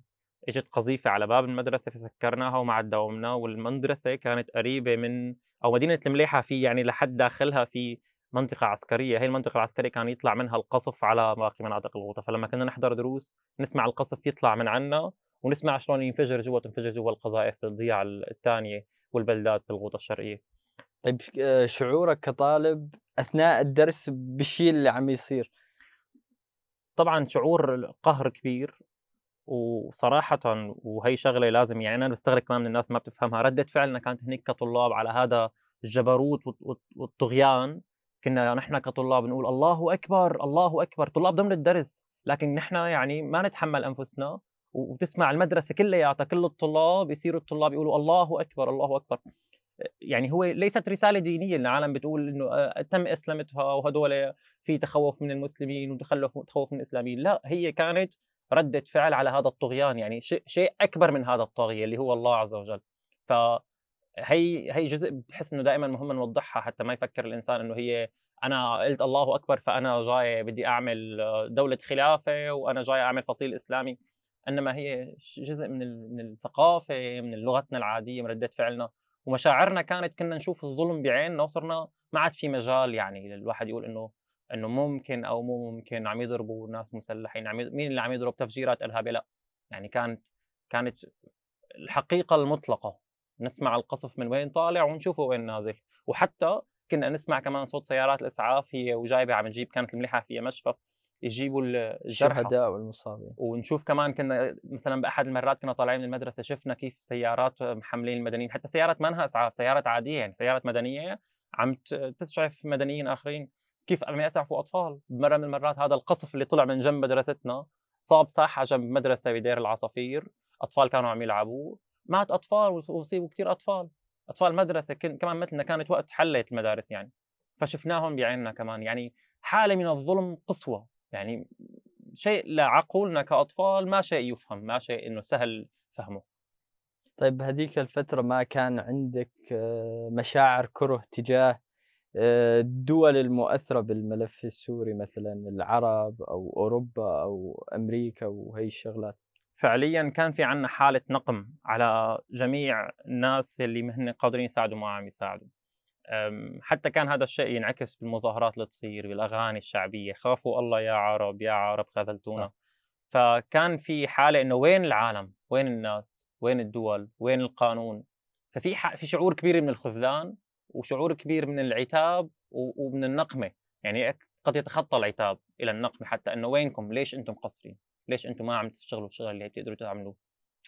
إجت 0.48 0.68
قذيفة 0.72 1.10
على 1.10 1.28
باب 1.28 1.46
المدرسة 1.46 1.92
فسكرناها 1.92 2.58
وما 2.58 2.74
عاد 2.74 2.90
داومنا 2.90 3.34
والمدرسة 3.34 4.16
كانت 4.16 4.52
قريبة 4.52 4.96
من 4.96 5.36
أو 5.64 5.72
مدينة 5.72 6.00
المليحة 6.06 6.42
في 6.42 6.62
يعني 6.62 6.84
لحد 6.84 7.18
داخلها 7.18 7.66
في 7.66 7.98
منطقة 8.34 8.68
عسكرية 8.68 9.20
هي 9.20 9.26
المنطقة 9.26 9.58
العسكرية 9.58 9.90
كان 9.90 10.10
يطلع 10.10 10.34
منها 10.34 10.56
القصف 10.56 11.04
على 11.04 11.36
باقي 11.36 11.66
مناطق 11.66 11.98
الغوطة. 11.98 12.22
فلما 12.22 12.48
كنا 12.48 12.66
نحضر 12.66 12.94
دروس 12.94 13.34
نسمع 13.60 13.86
القصف 13.86 14.28
يطلع 14.28 14.56
من 14.56 14.68
عنا 14.68 15.12
ونسمع 15.44 15.78
شلون 15.78 16.02
ينفجر 16.02 16.42
جوا 16.42 16.60
تنفجر 16.60 16.90
جوا 16.90 17.12
القذائف 17.12 17.56
بالضياع 17.62 18.02
الثانية 18.02 18.86
والبلدات 19.14 19.64
بالغوطه 19.70 19.96
الشرقية. 19.96 20.42
طيب 21.04 21.22
آه، 21.40 21.66
شعورك 21.66 22.20
كطالب 22.20 22.96
أثناء 23.20 23.62
الدرس 23.62 24.10
بالشيء 24.10 24.70
اللي 24.70 24.90
عم 24.90 25.10
يصير؟ 25.10 25.52
طبعا 26.96 27.26
شعور 27.26 27.92
قهر 28.04 28.30
كبير 28.30 28.80
وصراحة 29.48 30.40
وهي 30.84 31.16
شغلة 31.16 31.50
لازم 31.50 31.82
يعني 31.82 31.96
أنا 31.96 32.08
بستغرب 32.08 32.42
كمان 32.42 32.62
من 32.62 32.68
الناس 32.68 32.92
ما 32.92 33.00
بتفهمها. 33.00 33.42
ردة 33.42 33.64
فعلنا 33.64 34.00
كانت 34.00 34.24
هنيك 34.24 34.44
كطلاب 34.44 34.94
على 34.94 35.10
هذا 35.10 35.50
الجبروت 35.84 36.40
والطغيان 36.96 37.82
كنا 38.24 38.54
نحن 38.54 38.78
كطلاب 38.78 39.26
نقول 39.26 39.46
الله 39.46 39.94
أكبر 39.94 40.44
الله 40.44 40.84
أكبر. 40.84 41.10
طلاب 41.10 41.36
ضمن 41.36 41.52
الدرس. 41.52 42.06
لكن 42.26 42.56
نحن 42.56 42.76
يعني 42.76 43.22
ما 43.22 43.42
نتحمل 43.42 43.84
أنفسنا 43.84 44.40
وتسمع 44.74 45.32
المدرسة 45.32 45.76
كلياتها 45.76 46.24
كل 46.24 46.46
الطلاب 46.46 47.12
يصيروا 47.12 47.40
الطلاب 47.40 47.74
يقولوا 47.74 47.96
الله 47.96 48.42
أكبر 48.42 48.70
الله 48.70 48.98
أكبر. 48.98 49.20
يعني 50.02 50.32
هو 50.32 50.44
ليست 50.44 50.90
رسالة 50.90 51.20
دينية 51.20 51.56
العالم 51.56 51.94
بتقول 51.94 52.28
إنه 52.28 52.72
تم 52.82 53.08
اسلمتها 53.08 53.64
وهدول 53.64 54.34
في 54.64 54.78
تخوف 54.78 55.22
من 55.22 55.32
المسلمين 55.32 55.92
وتخلف 55.92 56.40
تخوف 56.48 56.74
من 56.74 56.78
الإسلاميين. 56.80 57.20
لا 57.20 57.42
هي 57.46 57.72
كانت 57.72 58.14
ردة 58.54 58.84
فعل 58.92 59.14
على 59.14 59.30
هذا 59.30 59.48
الطغيان. 59.48 60.00
يعني 60.00 60.22
شيء 60.22 60.44
شيء 60.48 60.74
أكبر 60.82 61.12
من 61.12 61.26
هذا 61.26 61.44
الطاغية 61.44 61.84
اللي 61.86 61.98
هو 61.98 62.14
الله 62.14 62.36
عز 62.36 62.54
وجل. 62.54 62.82
ف 63.28 63.34
هي 64.24 64.72
هي 64.72 64.86
جزء 64.86 65.10
بحس 65.30 65.54
إنه 65.54 65.64
دائما 65.64 65.88
مهم 65.88 66.12
نوضحها 66.12 66.62
حتى 66.62 66.84
ما 66.84 66.94
يفكر 66.94 67.26
الإنسان 67.26 67.60
إنه 67.60 67.76
هي 67.76 68.10
أنا 68.44 68.74
قلت 68.74 69.02
الله 69.02 69.36
أكبر 69.36 69.60
فأنا 69.60 70.04
جاي 70.04 70.44
بدي 70.44 70.68
أعمل 70.68 71.18
دولة 71.52 71.78
خلافة 71.84 72.52
وأنا 72.52 72.84
جاي 72.84 73.00
أعمل 73.00 73.24
فصيل 73.24 73.56
إسلامي. 73.56 73.98
إنما 74.48 74.76
هي 74.76 75.16
جزء 75.38 75.68
من 75.68 75.80
من 76.16 76.32
الثقافة 76.32 77.22
من 77.22 77.34
لغتنا 77.34 77.78
العادية 77.78 78.22
من 78.22 78.28
ردة 78.28 78.48
فعلنا. 78.48 78.90
ومشاعرنا 79.26 79.82
كانت 79.82 80.20
كنا 80.20 80.36
نشوف 80.38 80.64
الظلم 80.64 81.02
بعيننا 81.02 81.44
وصرنا 81.44 81.88
ما 82.14 82.20
عاد 82.20 82.34
في 82.34 82.50
مجال 82.50 82.96
يعني 82.96 83.34
الواحد 83.36 83.70
يقول 83.70 83.86
إنه 83.86 84.12
إنه 84.54 84.68
ممكن 84.68 85.26
أو 85.26 85.42
مو 85.42 85.72
ممكن 85.72 86.08
عم 86.08 86.22
يضربوا 86.22 86.70
ناس 86.70 86.94
مسلحين 86.94 87.48
عم 87.48 87.58
مين 87.58 87.88
اللي 87.92 88.02
عم 88.02 88.12
يضرب 88.14 88.36
تفجيرات 88.36 88.82
ارهابيه 88.82 89.12
لا. 89.12 89.26
يعني 89.72 89.88
كانت 89.88 90.22
كانت 90.70 91.00
الحقيقة 91.76 92.36
المطلقة. 92.36 93.00
نسمع 93.40 93.76
القصف 93.76 94.20
من 94.20 94.28
وين 94.28 94.50
طالع 94.50 94.84
ونشوفه 94.84 95.24
وين 95.24 95.46
نازل. 95.46 95.74
وحتى 96.08 96.60
كنا 96.92 97.10
نسمع 97.10 97.40
كمان 97.40 97.66
صوت 97.66 97.86
سيارات 97.86 98.22
الاسعاف 98.22 98.76
هي 98.76 98.96
وجايبة 98.96 99.34
عم 99.34 99.48
تجيب 99.48 99.68
كانت 99.68 99.94
المليحة 99.94 100.20
فيها 100.20 100.42
مشفى 100.42 100.74
يجيبوا 101.22 101.62
الجرحى 101.62 102.42
الشهداء 102.42 102.70
والمصابين. 102.70 103.34
ونشوف 103.38 103.84
كمان 103.84 104.14
كنا 104.14 104.56
مثلا 104.64 105.02
بأحد 105.02 105.28
المرات 105.28 105.62
كنا 105.62 105.74
طالعين 105.74 106.00
من 106.00 106.06
المدرسة 106.06 106.44
شفنا 106.44 106.74
كيف 106.74 106.98
سيارات 107.02 107.64
محملين 107.64 108.18
المدنيين 108.18 108.52
حتى 108.52 108.68
سيارات 108.68 109.02
ما 109.02 109.08
انها 109.08 109.26
إسعاف 109.26 109.56
سيارات 109.56 109.88
عادية 109.88 110.20
يعني 110.20 110.34
سيارات 110.34 110.66
مدنية 110.66 111.20
عم 111.54 111.74
تسعف 112.20 112.66
مدنيين 112.66 113.08
آخرين. 113.08 113.50
كيف 113.88 114.04
عم 114.04 114.22
يسعفوا 114.22 114.60
أطفال؟ 114.60 115.00
مرة 115.10 115.38
من 115.38 115.44
المرات 115.44 115.80
هذا 115.80 115.96
القصف 115.96 116.34
اللي 116.34 116.46
طلع 116.46 116.66
من 116.66 116.80
جنب 116.80 117.04
مدرستنا 117.04 117.66
صاب 118.02 118.30
ساحة 118.30 118.64
جنب 118.64 118.92
مدرسة 118.92 119.32
بدير 119.32 119.58
العصافير 119.58 120.28
أطفال 120.62 120.90
كانوا 120.90 121.10
عم 121.10 121.22
يلعبوا. 121.22 121.76
مات 122.06 122.32
أطفال 122.32 122.84
وأصيبوا 122.88 123.28
كثير 123.28 123.52
أطفال 123.52 123.90
أطفال 124.30 124.56
مدرسه 124.56 124.94
كمان 124.94 125.38
مثلنا 125.38 125.64
كانت 125.64 125.92
وقت 125.92 126.12
حلت 126.12 126.52
المدارس 126.52 126.92
يعني 126.92 127.12
فشفناهم 127.58 128.16
بعيننا 128.16 128.52
كمان 128.52 128.84
يعني 128.84 129.14
حالة 129.42 129.76
من 129.76 129.88
الظلم 129.88 130.38
قصوى 130.48 130.86
يعني 131.12 131.48
شيء 132.14 132.48
لعقولنا 132.48 133.22
كأطفال 133.22 133.88
ما 133.88 134.02
شيء 134.02 134.34
يفهم 134.34 134.60
ما 134.60 134.80
شيء 134.80 135.08
إنه 135.08 135.22
سهل 135.22 135.68
فهمه. 135.94 136.22
طيب 137.18 137.42
هذيك 137.42 137.80
الفترة 137.80 138.22
ما 138.22 138.44
كان 138.44 138.80
عندك 138.80 139.32
آه، 139.52 140.10
مشاعر 140.12 140.66
كره 140.74 141.04
تجاه 141.12 141.60
آه، 142.16 142.60
الدول 142.62 143.18
المؤثرة 143.18 143.80
بالملف 143.80 144.46
السوري 144.46 144.94
مثلا 144.94 145.34
العرب 145.34 146.22
أو 146.22 146.54
أوروبا 146.58 147.22
أو 147.22 147.66
أمريكا 147.76 148.26
وهي 148.26 148.66
الشغلات؟ 148.66 149.18
فعليا 149.60 150.10
كان 150.10 150.32
في 150.32 150.44
عنا 150.44 150.68
حالة 150.68 151.02
نقم 151.10 151.48
على 151.66 152.20
جميع 152.32 152.90
الناس 153.06 153.62
اللي 153.62 153.82
مهن 153.82 154.10
قادرين 154.10 154.46
يساعدوا 154.46 154.78
ما 154.78 154.90
عم 154.90 155.08
يساعدوا. 155.08 155.48
حتى 156.62 156.90
كان 156.90 157.10
هذا 157.10 157.24
الشيء 157.24 157.48
ينعكس 157.48 157.96
بالمظاهرات 157.96 158.54
اللي 158.54 158.66
تصير 158.66 159.08
بالأغاني 159.08 159.58
الشعبية 159.58 160.14
خافوا 160.14 160.60
الله 160.60 160.82
يا 160.82 160.92
عرب 160.92 161.42
يا 161.42 161.52
عرب 161.52 161.86
خذلتونا 161.96 162.52
فكان 163.10 163.78
في 163.78 164.08
حالة 164.08 164.42
إنه 164.42 164.56
وين 164.56 164.86
العالم؟ 164.86 165.34
وين 165.50 165.68
الناس؟ 165.68 166.26
وين 166.42 166.60
الدول؟ 166.60 167.10
وين 167.20 167.42
القانون؟ 167.42 168.04
ففي 168.52 168.76
في 168.98 169.08
شعور 169.08 169.34
كبير 169.34 169.62
من 169.62 169.70
الخذلان 169.70 170.36
وشعور 170.70 171.14
كبير 171.14 171.46
من 171.46 171.60
العتاب 171.60 172.30
ومن 172.52 173.04
النقمة. 173.04 173.52
يعني 173.84 174.18
قد 174.44 174.56
يتخطى 174.56 174.98
العتاب 174.98 175.38
إلى 175.62 175.72
النقمة 175.72 176.08
حتى 176.08 176.34
إنه 176.34 176.48
وينكم؟ 176.48 176.94
ليش 176.94 177.16
أنتم 177.16 177.34
مقصرين 177.34 177.89
ليش 178.10 178.26
أنتم 178.26 178.46
ما 178.46 178.58
عم 178.58 178.70
تشتغلوا 178.70 179.08
الشغل 179.08 179.30
اللي 179.32 179.50
بتقدروا 179.50 179.76
تعملوه؟ 179.76 180.16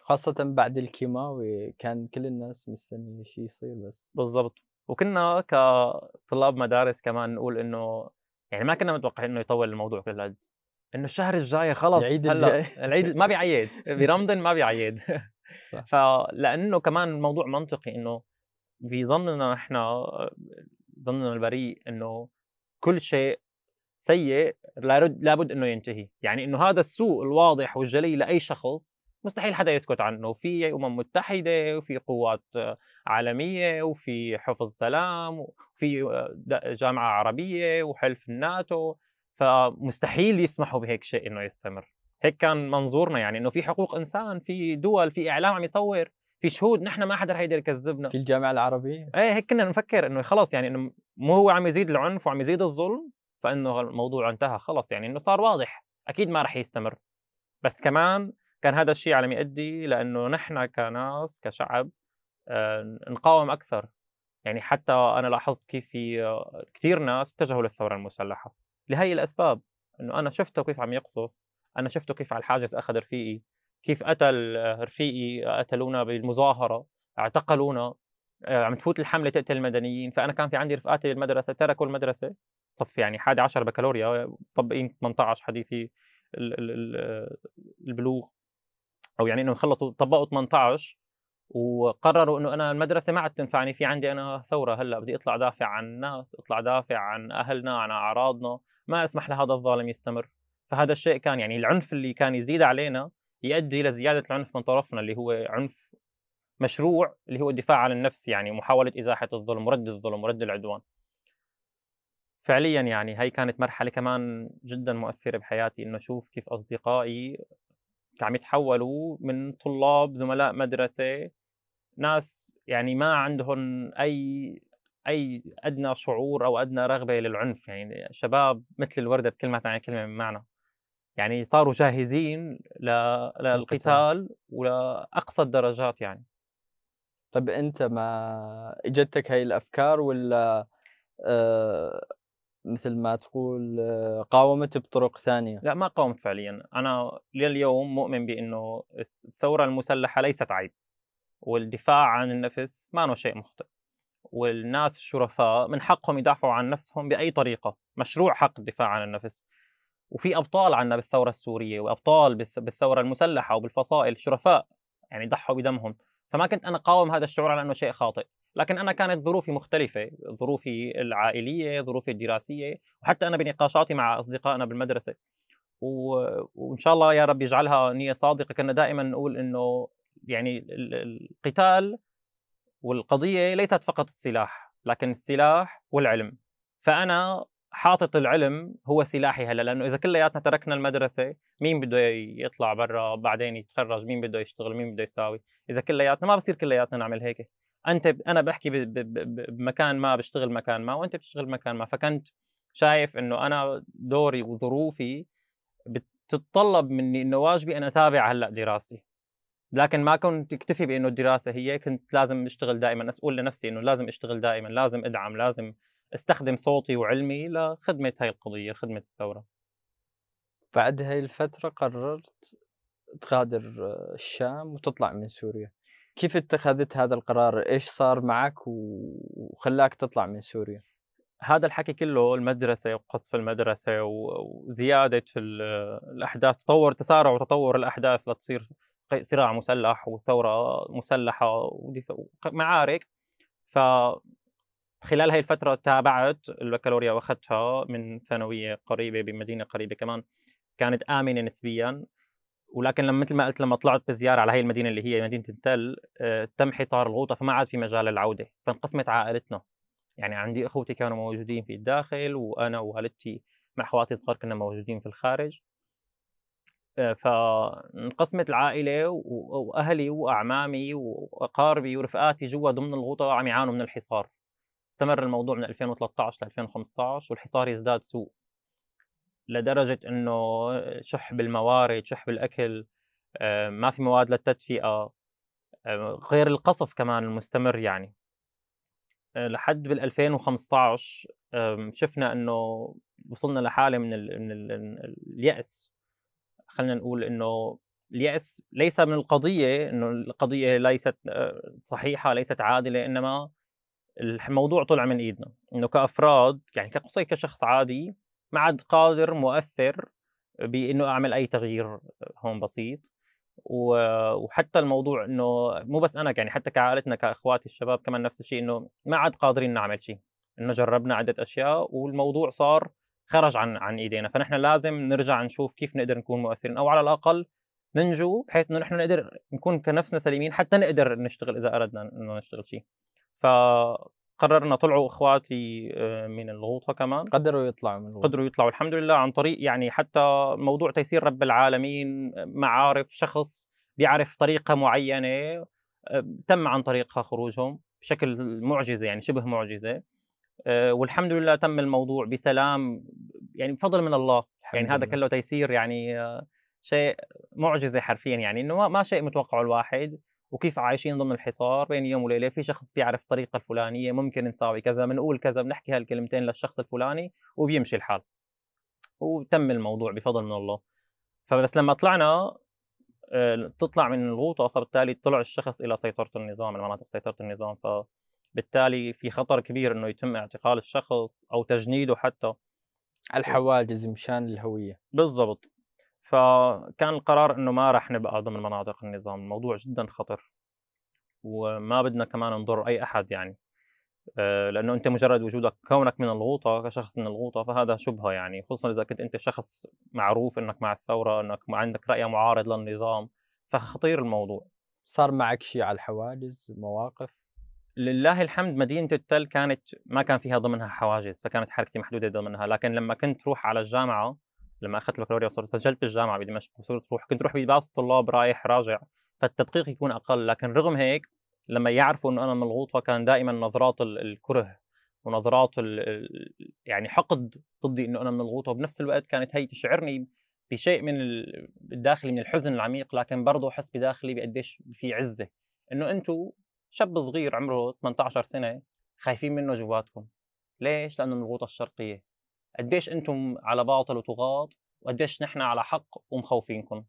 خاصة 0.02 0.36
بعد 0.40 0.78
الكيماوي 0.78 1.72
كان 1.80 2.08
كل 2.08 2.26
الناس 2.26 2.70
مستنية 2.70 3.24
شيء 3.24 3.44
يصير 3.44 3.74
بس. 3.74 4.12
بالضبط. 4.16 4.60
وكنا 4.88 5.42
كطلاب 5.42 6.56
مدارس 6.56 7.02
كمان 7.02 7.36
نقول 7.36 7.58
إنه 7.58 8.10
يعني 8.52 8.64
ما 8.64 8.76
كنا 8.76 8.94
متوقعين 8.94 9.32
إنه 9.32 9.40
يطول 9.40 9.70
الموضوع 9.70 10.02
كل 10.02 10.22
هاد 10.22 10.36
إنه 10.96 11.06
الشهر 11.06 11.34
الجاي 11.34 11.74
خلص 11.74 12.04
العيد 12.04 12.28
هلا. 12.28 12.86
العيد 12.86 13.16
ما 13.16 13.28
بيعيد. 13.28 13.70
برمضان 14.00 14.40
ما 14.40 14.54
بيعيد. 14.54 15.00
فلانه 15.88 16.80
كمان 16.80 17.10
الموضوع 17.10 17.46
منطقي 17.46 17.96
إنه 17.96 18.22
في 18.90 19.06
ظننا 19.06 19.54
إحنا 19.54 20.06
ظننا 21.00 21.34
البريء 21.34 21.82
إنه 21.88 22.30
كل 22.80 23.00
شيء 23.00 23.40
سيء 24.02 24.56
لابد 25.20 25.52
إنه 25.52 25.66
ينتهي. 25.66 26.08
يعني 26.22 26.44
إنه 26.44 26.64
هذا 26.64 26.80
السوء 26.80 27.24
الواضح 27.24 27.78
والجلي 27.78 28.16
لأي 28.16 28.40
شخص 28.40 28.98
مستحيل 29.24 29.56
حدا 29.56 29.72
يسكت 29.72 30.02
عنه. 30.02 30.34
في 30.34 30.72
أمم 30.72 30.96
متحدة 30.96 31.78
وفي 31.78 31.98
قوات 31.98 32.44
عالمية 33.08 33.84
وفي 33.84 34.38
حفظ 34.38 34.70
سلام 34.70 35.40
وفي 35.40 36.04
جامعة 36.82 37.10
عربية 37.10 37.84
وحلف 37.84 38.30
الناتو. 38.30 38.96
فمستحيل 39.34 40.40
يسمحوا 40.40 40.80
بهيك 40.80 41.04
شيء 41.04 41.28
إنه 41.28 41.42
يستمر. 41.44 41.94
هيك 42.22 42.38
كان 42.38 42.70
منظورنا. 42.72 43.20
يعني 43.20 43.38
إنه 43.38 43.50
في 43.50 43.64
حقوق 43.64 43.96
إنسان 43.96 44.40
في 44.40 44.76
دول 44.76 45.12
في 45.12 45.30
إعلام 45.30 45.54
عم 45.54 45.64
يصور 45.64 46.10
في 46.40 46.50
شهود 46.50 46.82
نحن 46.82 47.04
ما 47.04 47.16
حدا 47.16 47.34
حيقدر 47.34 47.58
يكذبنا. 47.58 48.10
في 48.10 48.18
الجامعة 48.18 48.52
العربية؟ 48.52 49.10
إيه 49.16 49.34
هيك 49.34 49.50
كنا 49.50 49.66
نفكر 49.66 50.06
إنه 50.06 50.22
خلص 50.22 50.54
يعني 50.54 50.68
إنه 50.68 50.92
مو 51.18 51.34
هو 51.34 51.50
عم 51.50 51.68
يزيد 51.68 51.90
العنف 51.90 52.28
وعم 52.28 52.42
يزيد 52.42 52.62
الظلم 52.62 53.12
فإنه 53.44 53.82
الموضوع 53.82 54.30
انتهى 54.30 54.60
خلص 54.60 54.92
يعني 54.92 55.08
إنه 55.08 55.20
صار 55.20 55.42
واضح 55.42 55.84
أكيد 56.08 56.30
ما 56.30 56.42
رح 56.42 56.58
يستمر. 56.58 56.96
بس 57.64 57.82
كمان 57.82 58.34
كان 58.62 58.74
هذا 58.74 58.92
الشيء 58.92 59.14
على 59.14 59.36
يؤدي 59.36 59.88
لأنه 59.88 60.28
نحن 60.28 60.66
كناس 60.66 61.40
كشعب 61.40 61.90
آه، 62.48 63.00
نقاوم 63.10 63.50
أكثر. 63.50 63.88
يعني 64.46 64.62
حتى 64.62 64.92
أنا 64.92 65.28
لاحظت 65.28 65.66
كيف 65.66 65.90
في 65.90 66.24
آه، 66.24 66.66
كثير 66.74 67.00
ناس 67.00 67.34
اتجهوا 67.34 67.62
للثورة 67.62 67.96
المسلحة. 67.96 68.56
لهي 68.90 69.14
الأسباب 69.14 69.62
إنه 70.00 70.20
أنا 70.20 70.30
شفته 70.30 70.64
كيف 70.64 70.80
عم 70.80 70.94
يقصف 70.94 71.32
أنا 71.78 71.90
شفته 71.90 72.14
كيف 72.14 72.34
على 72.34 72.40
الحاجز 72.40 72.76
أخذ 72.76 72.96
رفيقي 72.98 73.42
كيف 73.84 74.04
قتل 74.04 74.56
رفيقي 74.80 75.46
قتلونا 75.60 76.04
بالمظاهرة 76.04 76.86
اعتقلونا 77.20 77.94
عم 78.48 78.76
تفوت 78.76 79.00
الحملة 79.00 79.30
تقتل 79.30 79.58
المدنيين 79.58 80.12
فأنا 80.12 80.34
كان 80.34 80.50
في 80.50 80.58
عندي 80.58 80.76
رفقاتي 80.76 81.08
بالمدرسة 81.08 81.54
تركوا 81.54 81.86
المدرسة. 81.86 82.34
صف 82.72 82.98
يعني 82.98 83.18
11 83.18 83.64
بكالوريا 83.64 84.28
مطبقين 84.56 84.96
18 85.02 85.44
حديثي 85.44 85.90
البلوغ. 87.88 88.28
أو 89.20 89.28
يعني 89.28 89.42
إنه 89.42 89.54
خلصوا 89.54 89.92
طبقوا 89.92 90.26
18 90.26 90.98
وقرروا 91.50 92.40
إنه 92.40 92.54
أنا 92.54 92.72
المدرسة 92.72 93.14
ما 93.14 93.22
عاد 93.22 93.32
تنفعني 93.32 93.74
في 93.74 93.86
عندي 93.86 94.12
أنا 94.12 94.40
ثورة 94.40 94.76
هلأ 94.76 95.00
بدي 95.00 95.16
أطلع 95.16 95.38
دافع 95.38 95.66
عن 95.66 95.86
الناس 95.86 96.36
أطلع 96.36 96.60
دافع 96.60 96.98
عن 96.98 97.32
أهلنا 97.32 97.80
عن 97.80 97.92
أعراضنا 97.92 98.60
ما 98.88 99.04
أسمح 99.04 99.30
لهذا 99.30 99.54
الظالم 99.54 99.90
يستمر. 99.90 100.30
فهذا 100.68 100.92
الشيء 100.92 101.18
كان 101.18 101.40
يعني 101.40 101.58
العنف 101.58 101.94
اللي 101.94 102.14
كان 102.14 102.36
يزيد 102.36 102.62
علينا 102.62 103.10
يؤدي 103.44 103.82
إلى 103.82 103.92
زيادة 103.92 104.24
العنف 104.30 104.56
من 104.56 104.62
طرفنا 104.62 105.02
اللي 105.02 105.18
هو 105.18 105.32
عنف 105.50 105.92
مشروع 106.60 107.16
اللي 107.30 107.42
هو 107.42 107.50
الدفاع 107.50 107.78
عن 107.78 107.92
النفس 107.92 108.28
يعني 108.28 108.52
محاولة 108.52 108.92
إزاحة 109.00 109.30
الظلم 109.34 109.68
ورد 109.68 109.88
الظلم 109.88 110.24
ورد 110.24 110.42
العدوان. 110.42 110.82
فعليا 112.44 112.82
يعني 112.82 113.20
هي 113.20 113.30
كانت 113.30 113.60
مرحلة 113.60 113.90
كمان 113.90 114.50
جدا 114.66 114.94
مؤثرة 114.94 115.38
بحياتي 115.38 115.84
إنه 115.84 115.98
أشوف 115.98 116.30
كيف 116.30 116.50
أصدقائي 116.50 117.46
عم 118.22 118.36
يتحولوا 118.36 119.18
من 119.20 119.52
طلاب 119.52 120.16
زملاء 120.16 120.54
مدرسة 120.54 121.30
ناس 121.98 122.54
يعني 122.68 122.96
ما 122.96 123.14
عندهم 123.14 123.92
أي 124.00 124.62
أي 125.08 125.44
أدنى 125.60 125.96
شعور 125.96 126.46
أو 126.46 126.58
أدنى 126.58 126.86
رغبة 126.86 127.20
للعنف 127.20 127.68
يعني 127.68 128.08
شباب 128.12 128.64
مثل 128.78 128.94
الوردة 128.98 129.30
بكل 129.30 129.50
ما 129.50 129.60
تعني 129.60 129.80
كلمة 129.80 130.06
من 130.06 130.18
معنى. 130.18 130.46
يعني 131.18 131.44
صاروا 131.44 131.74
جاهزين 131.74 132.60
للقتال 133.40 134.30
ولأقصى 134.50 135.42
الدرجات 135.42 136.02
يعني. 136.02 136.24
طيب 137.32 137.50
أنت 137.50 137.84
ما 137.84 138.76
إجتك 138.86 139.32
هاي 139.32 139.44
الأفكار 139.44 140.02
ولا 140.02 140.68
آه 141.26 142.06
مثل 142.66 142.96
ما 142.96 143.16
تقول 143.16 143.80
آه، 143.80 144.26
قاومت 144.32 144.78
بطرق 144.78 145.18
ثانية. 145.18 145.60
لا 145.64 145.74
ما 145.74 145.88
قاومت 145.88 146.20
فعليا. 146.20 146.64
أنا 146.76 147.20
لليوم 147.34 147.96
مؤمن 147.96 148.26
بإنه 148.26 148.84
الثورة 149.00 149.66
المسلحة 149.66 150.22
ليست 150.22 150.52
عيب 150.52 150.72
والدفاع 151.42 152.06
عن 152.06 152.32
النفس 152.32 152.90
ما 152.94 153.16
شيء 153.16 153.38
مخطئ. 153.38 153.66
والناس 154.24 154.98
الشرفاء 154.98 155.68
من 155.68 155.82
حقهم 155.82 156.18
يدافعوا 156.18 156.54
عن 156.54 156.70
نفسهم 156.70 157.10
بأي 157.10 157.32
طريقة. 157.32 157.76
مشروع 157.98 158.34
حق 158.34 158.60
الدفاع 158.60 158.88
عن 158.88 159.04
النفس. 159.04 159.44
وفي 160.12 160.38
أبطال 160.38 160.74
عنا 160.74 160.96
بالثورة 160.96 161.30
السورية 161.30 161.80
وأبطال 161.80 162.36
بالثورة 162.58 163.02
المسلحة 163.02 163.56
وبالفصائل 163.56 164.20
شرفاء 164.20 164.68
يعني 165.12 165.28
ضحوا 165.28 165.56
بدمهم. 165.56 165.96
فما 166.30 166.48
كنت 166.48 166.66
أنا 166.66 166.78
قاوم 166.78 167.12
هذا 167.12 167.24
الشعور 167.24 167.52
على 167.52 167.62
إنه 167.62 167.74
شيء 167.74 167.92
خاطئ. 167.92 168.26
لكن 168.56 168.78
أنا 168.78 168.92
كانت 168.92 169.26
ظروفي 169.26 169.52
مختلفة 169.52 170.12
ظروفي 170.30 171.02
العائلية 171.02 171.82
ظروفي 171.82 172.12
الدراسية 172.12 172.76
وحتى 173.04 173.28
أنا 173.28 173.38
بنقاشاتي 173.38 173.94
مع 173.94 174.20
أصدقائنا 174.20 174.66
بالمدرسة. 174.66 175.16
و... 175.82 176.16
وإن 176.56 176.78
شاء 176.78 176.94
الله 176.94 177.14
يا 177.14 177.26
رب 177.26 177.42
يجعلها 177.42 177.94
نية 177.94 178.14
صادقة. 178.14 178.54
كنا 178.54 178.74
دائما 178.74 179.04
نقول 179.04 179.38
إنه 179.38 179.88
يعني 180.28 180.68
القتال 180.70 181.98
والقضية 182.82 183.54
ليست 183.54 183.84
فقط 183.84 184.08
السلاح 184.10 184.74
لكن 184.86 185.12
السلاح 185.12 185.84
والعلم. 185.92 186.38
فأنا 186.82 187.46
حاطط 187.72 188.16
العلم 188.16 188.76
هو 188.86 189.04
سلاحي 189.04 189.46
هلأ 189.46 189.62
لأنه 189.62 189.86
إذا 189.86 189.98
كلياتنا 189.98 190.42
تركنا 190.42 190.76
المدرسة 190.76 191.36
مين 191.62 191.80
بده 191.80 192.00
يطلع 192.38 192.74
برا؟ 192.74 193.16
بعدين 193.16 193.56
يتخرج 193.56 194.06
مين 194.06 194.22
بده 194.22 194.40
يشتغل 194.40 194.76
مين 194.76 194.94
بده 194.94 195.04
يساوي؟ 195.04 195.42
إذا 195.70 195.82
كلياتنا 195.82 196.28
ما 196.28 196.36
بصير 196.36 196.56
كلياتنا 196.56 196.98
نعمل 196.98 197.22
هيك. 197.22 197.50
أنت 197.88 198.08
أنا 198.28 198.42
بحكي 198.42 198.70
بمكان 198.70 199.98
ما 199.98 200.16
بشتغل 200.16 200.52
مكان 200.52 200.82
ما 200.82 200.94
وأنت 200.94 201.16
بتشتغل 201.16 201.50
مكان 201.50 201.76
ما. 201.76 201.86
فكنت 201.86 202.28
شايف 202.74 203.18
إنه 203.18 203.48
أنا 203.48 203.84
دوري 203.88 204.42
وظروفي 204.42 205.26
بتتطلب 205.88 206.90
مني 206.90 207.22
إنه 207.22 207.38
واجبي 207.38 207.78
أنا 207.78 207.88
أتابع 207.88 208.32
هلأ 208.32 208.50
دراستي. 208.50 209.04
لكن 209.74 210.02
ما 210.02 210.16
كنت 210.16 210.54
اكتفي 210.54 210.86
بإنه 210.86 211.08
الدراسة 211.08 211.52
هي 211.52 211.80
كنت 211.80 212.14
لازم 212.14 212.46
أشتغل 212.46 212.80
دائما 212.80 213.10
أقول 213.10 213.38
لنفسي 213.38 213.70
إنه 213.70 213.82
لازم 213.82 214.08
أشتغل 214.08 214.42
دائما 214.42 214.68
لازم 214.68 215.06
أدعم 215.06 215.38
لازم 215.38 215.74
أستخدم 216.14 216.56
صوتي 216.56 216.96
وعلمي 216.96 217.48
لخدمة 217.50 218.14
هاي 218.22 218.30
القضية 218.30 218.74
خدمة 218.74 219.04
الثورة. 219.12 219.46
بعد 220.74 221.02
هاي 221.02 221.20
الفترة 221.20 221.70
قررت 221.70 222.58
تغادر 223.22 223.96
الشام 224.14 224.68
وتطلع 224.68 225.14
من 225.14 225.28
سوريا. 225.28 225.72
كيف 226.16 226.38
اتخذت 226.38 226.98
هذا 226.98 227.16
القرار؟ 227.16 227.60
إيش 227.60 227.90
صار 227.90 228.22
معك 228.22 228.54
وخلاك 228.68 229.96
تطلع 229.96 230.26
من 230.26 230.42
سوريا؟ 230.42 230.82
هذا 231.44 231.66
الحكي 231.66 231.94
كله 231.94 232.36
المدرسة 232.36 232.94
وقصف 232.94 233.36
المدرسة 233.36 234.04
وزيادة 234.04 235.24
الأحداث 235.38 236.58
تطور 236.58 236.92
تسارع 236.92 237.32
وتطور 237.32 237.76
الأحداث 237.76 238.28
لتصير 238.28 238.70
صراع 239.22 239.54
مسلح 239.54 240.08
وثورة 240.08 240.86
مسلحة 240.92 241.70
ومعارك. 242.46 243.08
ف 243.68 243.80
خلال 245.04 245.32
هاي 245.32 245.40
الفترة 245.40 245.76
تابعت 245.76 246.50
البكالوريا 246.50 247.12
وأخذتها 247.12 247.86
من 247.90 248.20
ثانوية 248.20 248.82
قريبة 248.86 249.22
بمدينة 249.22 249.64
قريبة 249.64 249.96
كمان 249.96 250.24
كانت 250.78 251.04
آمنة 251.04 251.42
نسبيا. 251.42 252.04
ولكن 252.72 253.04
لما 253.04 253.20
مثل 253.20 253.36
ما 253.36 253.46
قلت 253.46 253.62
لما 253.62 253.76
طلعت 253.76 254.04
بزيارة 254.08 254.42
على 254.42 254.52
هاي 254.52 254.60
المدينة 254.60 254.90
اللي 254.90 255.06
هي 255.06 255.22
مدينة 255.22 255.44
التل 255.50 255.96
آه، 256.22 256.50
تم 256.58 256.72
حصار 256.72 257.08
الغوطة 257.08 257.36
فما 257.36 257.54
عاد 257.54 257.68
في 257.68 257.78
مجال 257.78 258.06
للعودة 258.06 258.52
فانقسمت 258.66 259.10
عائلتنا. 259.10 259.62
يعني 260.18 260.36
عندي 260.36 260.66
أخوتي 260.66 260.94
كانوا 260.94 261.18
موجودين 261.18 261.64
في 261.64 261.76
الداخل 261.76 262.36
وأنا 262.36 262.80
ووالدتي 262.80 263.42
مع 263.78 263.86
أخواتي 263.86 264.14
الصغار 264.14 264.38
كنا 264.38 264.56
موجودين 264.56 265.00
في 265.00 265.06
الخارج. 265.06 265.60
آه، 266.98 267.14
فانقسمت 267.14 268.50
العائلة 268.50 269.10
وأهلي 269.10 270.10
وأعمامي 270.10 270.94
وأقاربي 270.94 271.98
ورفقاتي 271.98 272.46
جوا 272.46 272.72
ضمن 272.72 272.94
الغوطة 272.94 273.32
عم 273.34 273.48
يعانوا 273.48 273.74
من 273.74 273.82
الحصار. 273.82 274.28
استمر 274.90 275.24
الموضوع 275.24 275.56
من 275.56 275.64
2013 275.64 276.38
ل 276.42 276.46
2015 276.46 277.34
والحصار 277.34 277.68
يزداد 277.68 278.04
سوء. 278.04 278.32
لدرجة 279.52 280.00
إنه 280.10 280.32
شح 281.02 281.34
بالموارد 281.34 282.06
شح 282.06 282.26
بالاكل 282.26 282.86
آه، 283.38 283.70
ما 283.70 283.90
في 283.90 284.02
مواد 284.02 284.30
للتدفئة 284.30 285.14
آه، 285.86 286.20
غير 286.32 286.48
القصف 286.48 286.94
كمان 286.94 287.24
المستمر 287.24 287.80
يعني. 287.80 288.14
آه، 289.36 289.48
لحد 289.48 289.84
بال 289.84 290.00
2015 290.00 291.28
شفنا 291.92 292.32
إنه 292.32 292.54
وصلنا 293.30 293.60
لحالة 293.60 293.98
من 293.98 294.14
ال 294.14 294.42
من 294.42 294.52
ال 294.52 295.16
اليأس. 295.28 295.92
خلينا 296.68 296.96
نقول 296.96 297.24
إنه 297.24 297.78
اليأس 298.12 298.62
ليس 298.72 299.00
من 299.00 299.14
القضية 299.14 299.90
إنه 299.90 300.12
القضية 300.12 300.78
ليست 300.78 301.18
صحيحة 301.82 302.34
ليست 302.34 302.62
عادلة 302.62 303.06
إنما 303.06 303.50
الموضوع 304.22 304.84
طلع 304.84 305.06
من 305.06 305.20
إيدنا. 305.20 305.52
إنه 305.76 305.88
كأفراد 305.88 306.62
يعني 306.76 306.90
كقصي 306.90 307.26
كشخص 307.26 307.64
عادي 307.64 308.16
ما 308.52 308.60
عاد 308.60 308.82
قادر 308.82 309.34
مؤثر 309.34 310.10
بإنه 310.60 311.06
أعمل 311.06 311.34
أي 311.34 311.48
تغيير 311.48 312.00
هون 312.38 312.60
بسيط. 312.60 313.00
وحتى 313.66 314.80
الموضوع 314.80 315.26
إنه 315.26 315.70
مو 315.84 316.00
بس 316.00 316.18
أنا 316.18 316.34
يعني 316.38 316.50
حتى 316.52 316.70
كعائلتنا 316.72 317.16
كأخواتي 317.16 317.66
الشباب 317.66 318.00
كمان 318.00 318.22
نفس 318.22 318.40
الشيء 318.40 318.60
إنه 318.60 318.90
ما 319.06 319.18
عاد 319.18 319.36
قادرين 319.36 319.74
نعمل 319.74 320.02
شيء. 320.02 320.20
إنه 320.60 320.74
جربنا 320.74 321.16
عدة 321.16 321.36
أشياء 321.40 321.96
والموضوع 321.96 322.50
صار 322.50 322.90
خرج 323.28 323.58
عن 323.58 323.78
عن 323.78 324.00
إيدينا. 324.00 324.30
فنحن 324.30 324.54
لازم 324.54 324.94
نرجع 324.94 325.44
نشوف 325.44 325.74
كيف 325.74 325.96
نقدر 325.96 326.18
نكون 326.18 326.42
مؤثرين 326.42 326.78
أو 326.78 326.90
على 326.90 327.02
الأقل 327.02 327.46
ننجو 327.96 328.42
بحيث 328.42 328.72
إنه 328.72 328.80
نحن 328.80 328.96
نقدر 328.96 329.38
نكون 329.54 329.80
كنفسنا 329.80 330.20
سليمين 330.20 330.54
حتى 330.54 330.78
نقدر 330.78 331.16
نشتغل 331.16 331.56
إذا 331.56 331.76
أردنا 331.76 332.02
إنه 332.02 332.38
نشتغل 332.38 332.66
شيء. 332.66 332.86
فقررنا 334.42 334.76
طلعوا 334.76 335.08
إخواتي 335.08 335.92
آه، 335.96 336.28
من 336.28 336.50
الغوطة 336.50 336.94
كمان. 336.94 337.26
قدروا 337.26 337.64
يطلعوا 337.66 338.00
من 338.00 338.08
الغوطة. 338.08 338.28
قدروا 338.28 338.46
يطلعوا 338.46 338.70
الحمد 338.70 338.94
لله 338.94 339.14
عن 339.14 339.32
طريق 339.32 339.58
يعني 339.60 339.92
حتى 339.92 340.56
موضوع 340.58 340.92
تيسير 340.92 341.24
رب 341.24 341.44
العالمين 341.44 342.32
معارف 342.48 343.08
شخص 343.10 343.70
بيعرف 343.98 344.36
طريقة 344.36 344.76
معينة 344.76 345.66
آه، 346.08 346.26
تم 346.48 346.68
عن 346.68 346.82
طريقها 346.82 347.24
خروجهم 347.24 347.80
بشكل 348.02 348.60
معجزة 348.62 349.08
يعني 349.08 349.22
شبه 349.22 349.46
معجزة. 349.46 350.02
آه، 350.68 350.94
والحمد 350.94 351.34
لله 351.34 351.56
تم 351.56 351.80
الموضوع 351.80 352.26
بسلام 352.26 353.04
يعني 353.56 353.74
بفضل 353.74 354.02
من 354.02 354.14
الله. 354.14 354.44
يعني 354.74 354.88
هذا 354.88 355.06
كله 355.06 355.28
تيسير 355.28 355.72
يعني 355.72 356.18
شيء 356.82 357.16
معجزة 357.56 358.00
حرفيا 358.00 358.38
يعني 358.38 358.62
إنه 358.62 358.88
ما 358.88 359.04
شيء 359.04 359.22
متوقعه 359.22 359.62
الواحد. 359.62 360.20
وكيف 360.52 360.80
عايشين 360.80 361.18
ضمن 361.18 361.32
الحصار 361.32 361.88
بين 361.88 362.06
يوم 362.06 362.24
وليلة؟ 362.24 362.50
في 362.50 362.64
شخص 362.64 362.94
بيعرف 362.94 363.22
الطريقة 363.22 363.58
الفلانية 363.58 364.12
ممكن 364.12 364.44
نساوي 364.44 364.82
كذا 364.82 365.06
بنقول 365.06 365.38
كذا 365.38 365.62
بنحكي 365.62 365.92
هالكلمتين 365.92 366.44
للشخص 366.44 366.80
الفلاني 366.80 367.34
وبيمشي 367.58 367.96
الحال. 367.96 368.22
وتم 369.20 369.72
الموضوع 369.72 370.12
بفضل 370.12 370.44
من 370.44 370.52
الله. 370.52 370.80
فبس 371.48 371.78
لما 371.78 371.94
طلعنا 371.94 372.58
آه، 373.34 373.72
تطلع 373.80 374.10
من 374.10 374.28
الغوطة 374.28 374.68
فبالتالي 374.68 375.14
طلع 375.14 375.40
الشخص 375.40 375.82
إلى 375.82 375.96
سيطرة 375.96 376.30
النظام 376.36 376.76
المناطق 376.76 377.08
سيطرة 377.08 377.36
النظام. 377.42 377.76
فبالتالي 377.76 379.14
في 379.14 379.30
خطر 379.30 379.60
كبير 379.60 379.92
إنه 379.92 380.08
يتم 380.08 380.36
اعتقال 380.36 380.78
الشخص 380.78 381.46
أو 381.54 381.64
تجنيده 381.64 382.16
حتى. 382.16 382.54
الحواجز 383.36 384.06
مشان 384.06 384.46
الهوية. 384.46 385.00
بالضبط. 385.14 385.81
فكان 386.22 387.10
القرار 387.10 387.56
إنه 387.56 387.72
ما 387.72 387.92
راح 387.92 388.12
نبقى 388.12 388.42
ضمن 388.42 388.64
مناطق 388.64 389.04
النظام. 389.06 389.40
الموضوع 389.40 389.76
جدا 389.76 390.06
خطر 390.06 390.52
وما 391.44 392.02
بدنا 392.02 392.26
كمان 392.26 392.54
نضر 392.54 392.88
أي 392.88 393.04
أحد 393.04 393.32
يعني. 393.32 393.58
آه، 394.38 394.70
لأنه 394.70 394.94
أنت 394.94 395.08
مجرد 395.08 395.42
وجودك 395.42 395.74
كونك 395.88 396.20
من 396.20 396.30
الغوطة 396.30 396.84
كشخص 396.84 397.18
من 397.18 397.28
الغوطة 397.28 397.64
فهذا 397.64 397.96
شبهة 397.96 398.32
يعني. 398.32 398.62
خصوصا 398.62 398.90
إذا 398.90 399.04
كنت 399.04 399.20
أنت 399.20 399.38
شخص 399.38 399.88
معروف 400.14 400.60
إنك 400.60 400.82
مع 400.82 400.94
الثورة 400.94 401.42
إنك 401.42 401.60
عندك 401.70 402.10
رأي 402.10 402.26
معارض 402.28 402.68
للنظام 402.70 403.30
فخطير 403.68 404.20
الموضوع. 404.20 404.66
صار 405.06 405.32
معك 405.32 405.64
شيء 405.64 405.82
على 405.82 405.96
الحواجز 405.96 406.72
مواقف؟ 406.78 407.30
لله 407.98 408.42
الحمد 408.42 408.76
مدينة 408.76 409.10
التل 409.12 409.46
كانت 409.46 409.82
ما 410.06 410.22
كان 410.22 410.38
فيها 410.38 410.58
ضمنها 410.58 410.88
حواجز 410.88 411.42
فكانت 411.42 411.70
حركتي 411.70 412.00
محدودة 412.00 412.28
ضمنها. 412.28 412.68
لكن 412.68 412.92
لما 412.92 413.14
كنت 413.14 413.48
روح 413.48 413.66
على 413.66 413.80
الجامعة 413.80 414.38
لما 414.82 414.98
أخذت 414.98 415.20
البكالوريا 415.20 415.48
وصرت 415.48 415.68
سجلت 415.68 416.02
بالجامعة 416.02 416.40
بدمشق 416.40 416.72
وصرت 416.80 417.04
روح. 417.12 417.26
كنت 417.26 417.42
روح 417.42 417.58
بباص 417.58 417.88
الطلاب 417.88 418.30
رايح 418.30 418.68
راجع 418.68 419.00
فالتدقيق 419.42 419.90
يكون 419.90 420.12
أقل. 420.12 420.48
لكن 420.48 420.74
رغم 420.74 420.96
هيك 420.96 421.30
لما 421.68 421.90
يعرفوا 421.90 422.32
إنه 422.32 422.44
أنا 422.44 422.54
ملغوط 422.54 422.92
فكان 422.92 423.26
دائما 423.26 423.52
نظرات 423.52 424.02
الكره 424.02 424.80
ونظرات 425.24 425.76
يعني 426.86 427.10
حقد 427.10 427.56
ضدي 427.86 428.06
إنه 428.06 428.22
أنا 428.22 428.32
من 428.32 428.42
الغوطه 428.42 428.72
وبنفس 428.72 429.02
الوقت 429.02 429.28
كانت 429.28 429.56
هي 429.56 429.68
تشعرني 429.68 430.28
بشيء 430.72 431.02
من 431.02 431.16
الداخلي 431.94 432.32
من 432.32 432.40
الحزن 432.40 432.74
العميق. 432.74 433.16
لكن 433.16 433.44
برضه 433.44 433.70
احس 433.70 433.92
بداخلي 433.96 434.34
بقديش 434.34 434.84
في 434.94 435.14
عزة. 435.14 435.48
إنه 435.92 436.12
أنتم 436.12 436.50
شاب 436.92 437.20
صغير 437.20 437.56
عمره 437.56 437.92
18 437.92 438.44
سنة 438.44 438.82
خايفين 439.18 439.56
منه 439.56 439.74
جواتكم. 439.74 440.26
ليش؟ 440.80 441.20
لأنه 441.20 441.36
من 441.36 441.42
الغوطه 441.42 441.64
الشرقية. 441.64 442.31
قديش 442.80 443.10
أنتم 443.10 443.56
على 443.64 443.84
باطل 443.84 444.18
وطغاة 444.18 444.70
وقديش 445.02 445.42
نحن 445.42 445.62
على 445.62 445.84
حق 445.84 446.08
ومخوفينكم. 446.32 447.04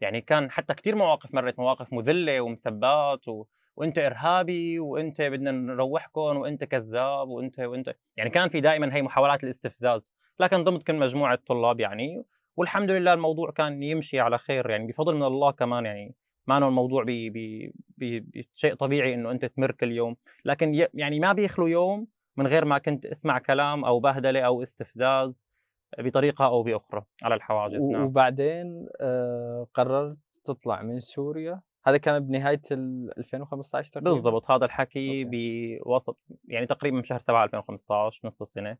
يعني 0.00 0.20
كان 0.20 0.50
حتى 0.50 0.74
كثير 0.74 0.96
مواقف 0.96 1.34
مرت 1.34 1.58
مواقف 1.58 1.92
مذلة 1.92 2.40
ومسبات 2.40 3.28
و... 3.28 3.44
وانت 3.76 3.98
إرهابي 3.98 4.78
وانت 4.78 5.22
بدنا 5.22 5.50
نروحكم 5.50 6.20
وانت 6.20 6.64
كذاب 6.64 7.28
وانت 7.28 7.60
وانت. 7.60 7.94
يعني 8.16 8.30
كان 8.30 8.48
في 8.48 8.60
دائما 8.60 8.94
هي 8.94 9.02
محاولات 9.02 9.44
الاستفزاز 9.44 10.12
لكن 10.40 10.64
ضمن 10.64 10.80
كل 10.80 10.94
مجموعة 10.94 11.38
طلاب 11.46 11.80
يعني. 11.80 12.24
والحمد 12.56 12.90
لله 12.90 13.12
الموضوع 13.12 13.50
كان 13.50 13.82
يمشي 13.82 14.20
على 14.20 14.38
خير 14.38 14.70
يعني 14.70 14.86
بفضل 14.86 15.14
من 15.14 15.22
الله 15.22 15.50
كمان 15.50 15.86
يعني. 15.86 16.14
ما 16.46 16.56
انه 16.56 16.68
الموضوع 16.68 17.04
بشيء 17.98 18.74
طبيعي 18.74 19.14
إنه 19.14 19.30
أنت 19.30 19.44
تمر 19.44 19.72
كل 19.72 19.92
يوم. 19.92 20.16
لكن 20.44 20.86
يعني 20.94 21.20
ما 21.20 21.32
بيخلو 21.32 21.66
يوم 21.66 22.06
من 22.36 22.46
غير 22.46 22.64
ما 22.64 22.78
كنت 22.78 23.06
أسمع 23.06 23.38
كلام 23.38 23.84
أو 23.84 24.00
بهدلة 24.00 24.40
أو 24.40 24.62
استفزاز 24.62 25.46
بطريقة 25.98 26.44
أو 26.44 26.62
بأخرى 26.62 27.04
على 27.22 27.34
الحواجز. 27.34 27.82
نعم. 27.82 28.04
وبعدين 28.04 28.88
آه 29.00 29.66
قررت 29.74 30.18
تطلع 30.44 30.82
من 30.82 31.00
سوريا. 31.00 31.60
هذا 31.86 31.96
كان 31.96 32.18
بنهاية 32.26 32.60
2015 32.70 33.90
تقريبا. 33.90 34.10
بالضبط 34.10 34.50
هذا 34.50 34.64
الحكي 34.64 35.24
بوسط 35.24 36.18
يعني 36.48 36.66
تقريبا 36.66 37.00
بشهر 37.00 37.18
7 37.18 37.44
2015 37.44 38.20
نص 38.24 38.40
السنة. 38.40 38.76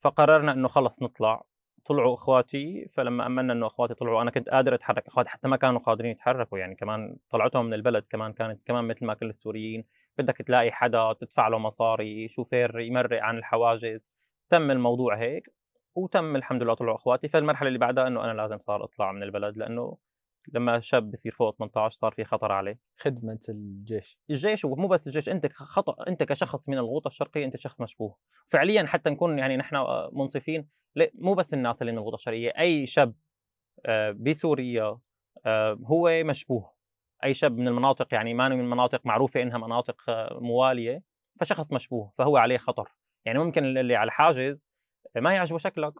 فقررنا 0.00 0.52
إنه 0.52 0.68
خلص 0.68 1.02
نطلع. 1.02 1.44
طلعوا 1.84 2.14
إخواتي 2.14 2.86
فلما 2.88 3.26
امنا 3.26 3.52
إنه 3.52 3.66
إخواتي 3.66 3.94
طلعوا 3.94 4.22
أنا 4.22 4.30
كنت 4.30 4.50
قادر 4.50 4.74
أتحرك. 4.74 5.06
إخواتي 5.06 5.30
حتى 5.30 5.48
ما 5.48 5.56
كانوا 5.56 5.80
قادرين 5.80 6.10
يتحركوا 6.10 6.58
يعني 6.58 6.74
كمان 6.74 7.16
طلعتهم 7.30 7.66
من 7.66 7.74
البلد 7.74 8.04
كمان 8.10 8.32
كانت 8.32 8.66
كمان 8.66 8.84
مثل 8.84 9.06
ما 9.06 9.14
كل 9.14 9.28
السوريين. 9.28 9.84
بدك 10.18 10.36
تلاقي 10.36 10.72
حدا 10.72 11.12
تدفع 11.12 11.48
له 11.48 11.58
مصاري 11.58 12.28
شوفير 12.28 12.80
يمرق 12.80 13.22
عن 13.22 13.38
الحواجز. 13.38 14.10
تم 14.48 14.70
الموضوع 14.70 15.18
هيك 15.18 15.54
وتم 15.94 16.36
الحمد 16.36 16.62
لله 16.62 16.74
طلعوا 16.74 16.96
أخواتي. 16.96 17.28
فالمرحلة 17.28 17.68
اللي 17.68 17.78
بعدها 17.78 18.06
إنه 18.06 18.24
أنا 18.24 18.32
لازم 18.32 18.58
صار 18.58 18.84
اطلع 18.84 19.12
من 19.12 19.22
البلد 19.22 19.56
لأنه 19.56 19.96
لما 20.52 20.80
شاب 20.80 21.10
بصير 21.10 21.32
فوق 21.32 21.56
18 21.56 21.96
صار 21.96 22.12
في 22.12 22.24
خطر 22.24 22.52
عليه. 22.52 22.78
خدمة 22.96 23.38
الجيش. 23.48 24.18
الجيش 24.30 24.64
ومو 24.64 24.88
بس 24.88 25.06
الجيش 25.06 25.28
أنت 25.28 25.52
خطأ 25.52 26.08
أنت 26.08 26.22
كشخص 26.22 26.68
من 26.68 26.78
الغوطة 26.78 27.08
الشرقية 27.08 27.44
أنت 27.44 27.56
شخص 27.56 27.80
مشبوه. 27.80 28.16
فعليا 28.46 28.86
حتى 28.86 29.10
نكون 29.10 29.38
يعني 29.38 29.56
نحن 29.56 29.76
منصفين 30.12 30.68
مو 31.14 31.34
بس 31.34 31.54
الناس 31.54 31.82
اللي 31.82 31.92
من 31.92 31.98
الغوطة 31.98 32.14
الشرقية 32.14 32.50
أي 32.58 32.86
شاب 32.86 33.14
آه، 33.86 34.10
بسوريا 34.10 34.98
آه، 35.46 35.78
هو 35.84 36.22
مشبوه. 36.24 36.75
أي 37.26 37.34
شاب 37.34 37.58
من 37.58 37.68
المناطق 37.68 38.14
يعني 38.14 38.34
ما 38.34 38.48
من 38.48 38.70
مناطق 38.70 39.06
معروفة 39.06 39.42
إنها 39.42 39.58
مناطق 39.58 40.02
آه، 40.08 40.38
موالية 40.40 41.02
فشخص 41.40 41.72
مشبوه 41.72 42.12
فهو 42.18 42.36
عليه 42.36 42.58
خطر. 42.58 42.92
يعني 43.24 43.38
ممكن 43.38 43.64
اللي 43.64 43.96
على 43.96 44.08
الحاجز 44.08 44.68
ما 45.16 45.34
يعجبه 45.34 45.58
شكلك 45.58 45.92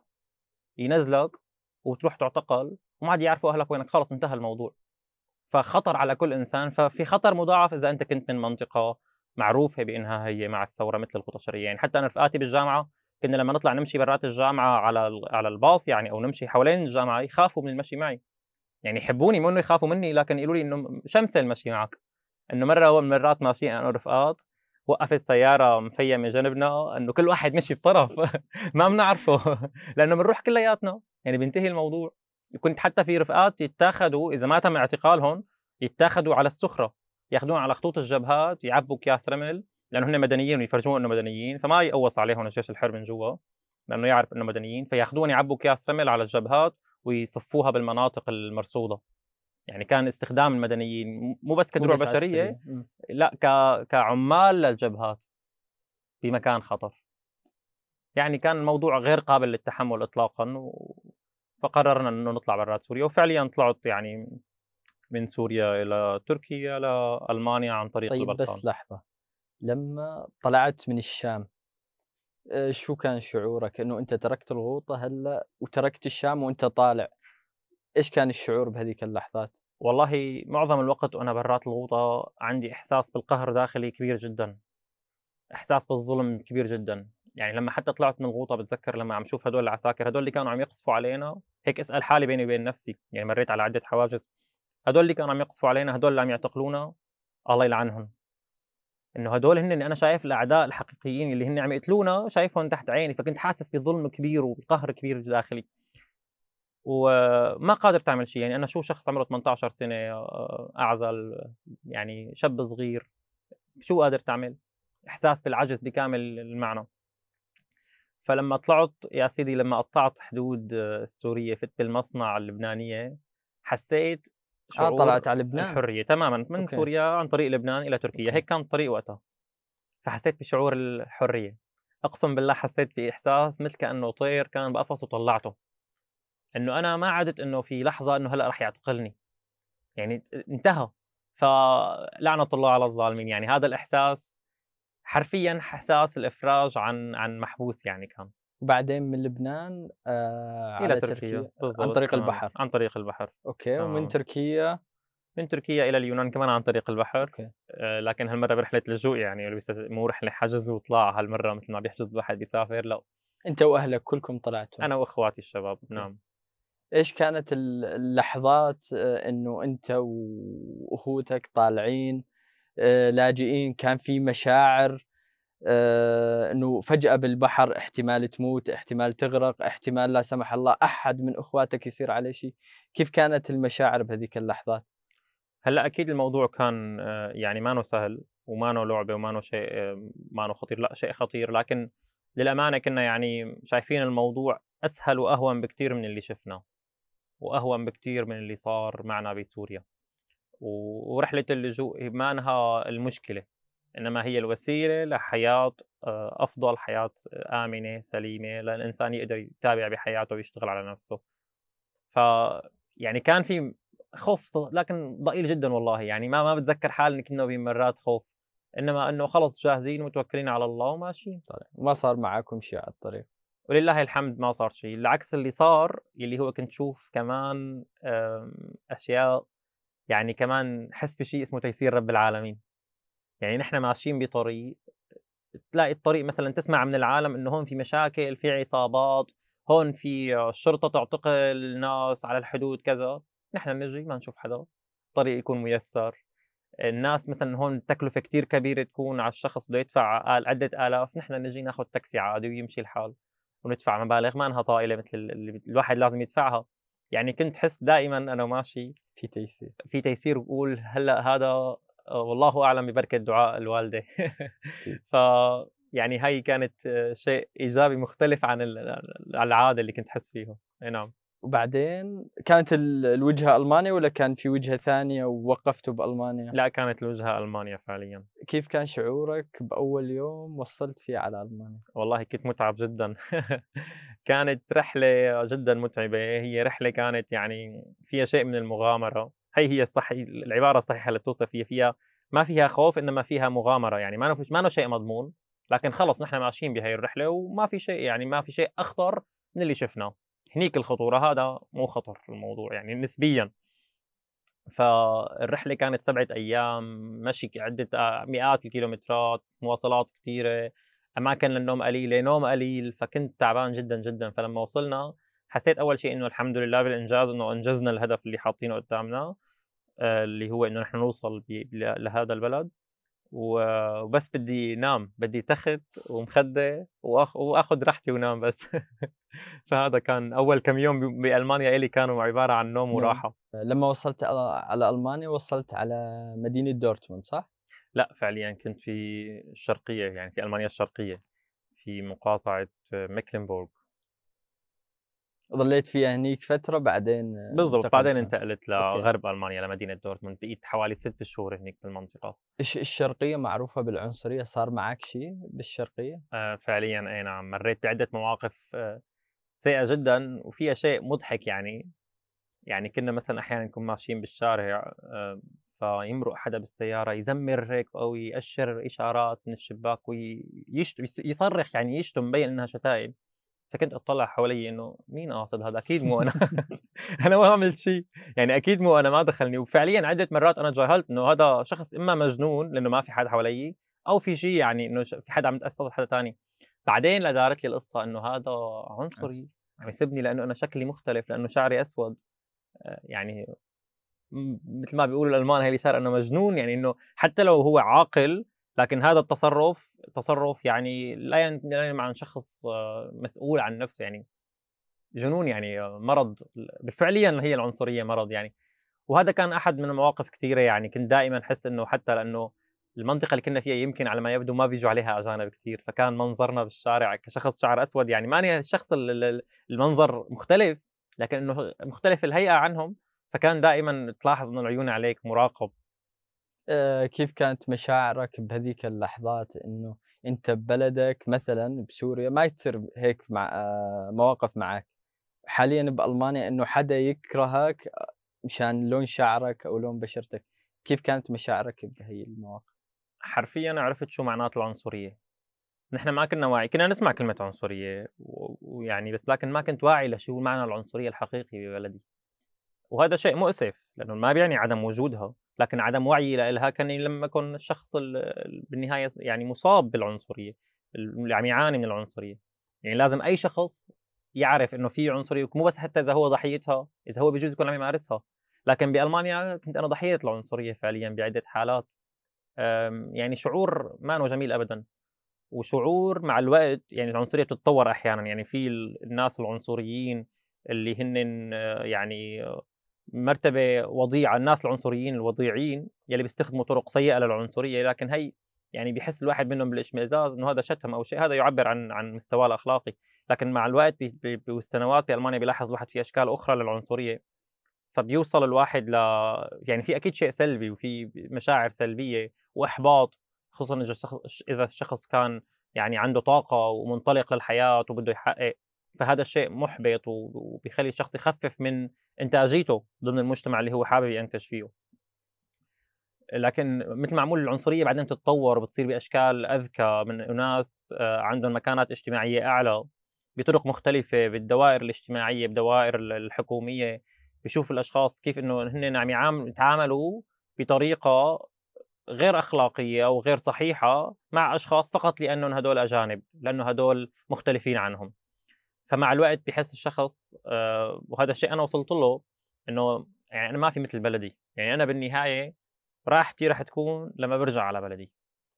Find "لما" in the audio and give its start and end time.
13.37-13.53, 69.61-70.29, 87.57-87.71, 88.97-89.15, 119.55-119.81, 333.55-333.87, 456.91-457.27, 547.17-547.39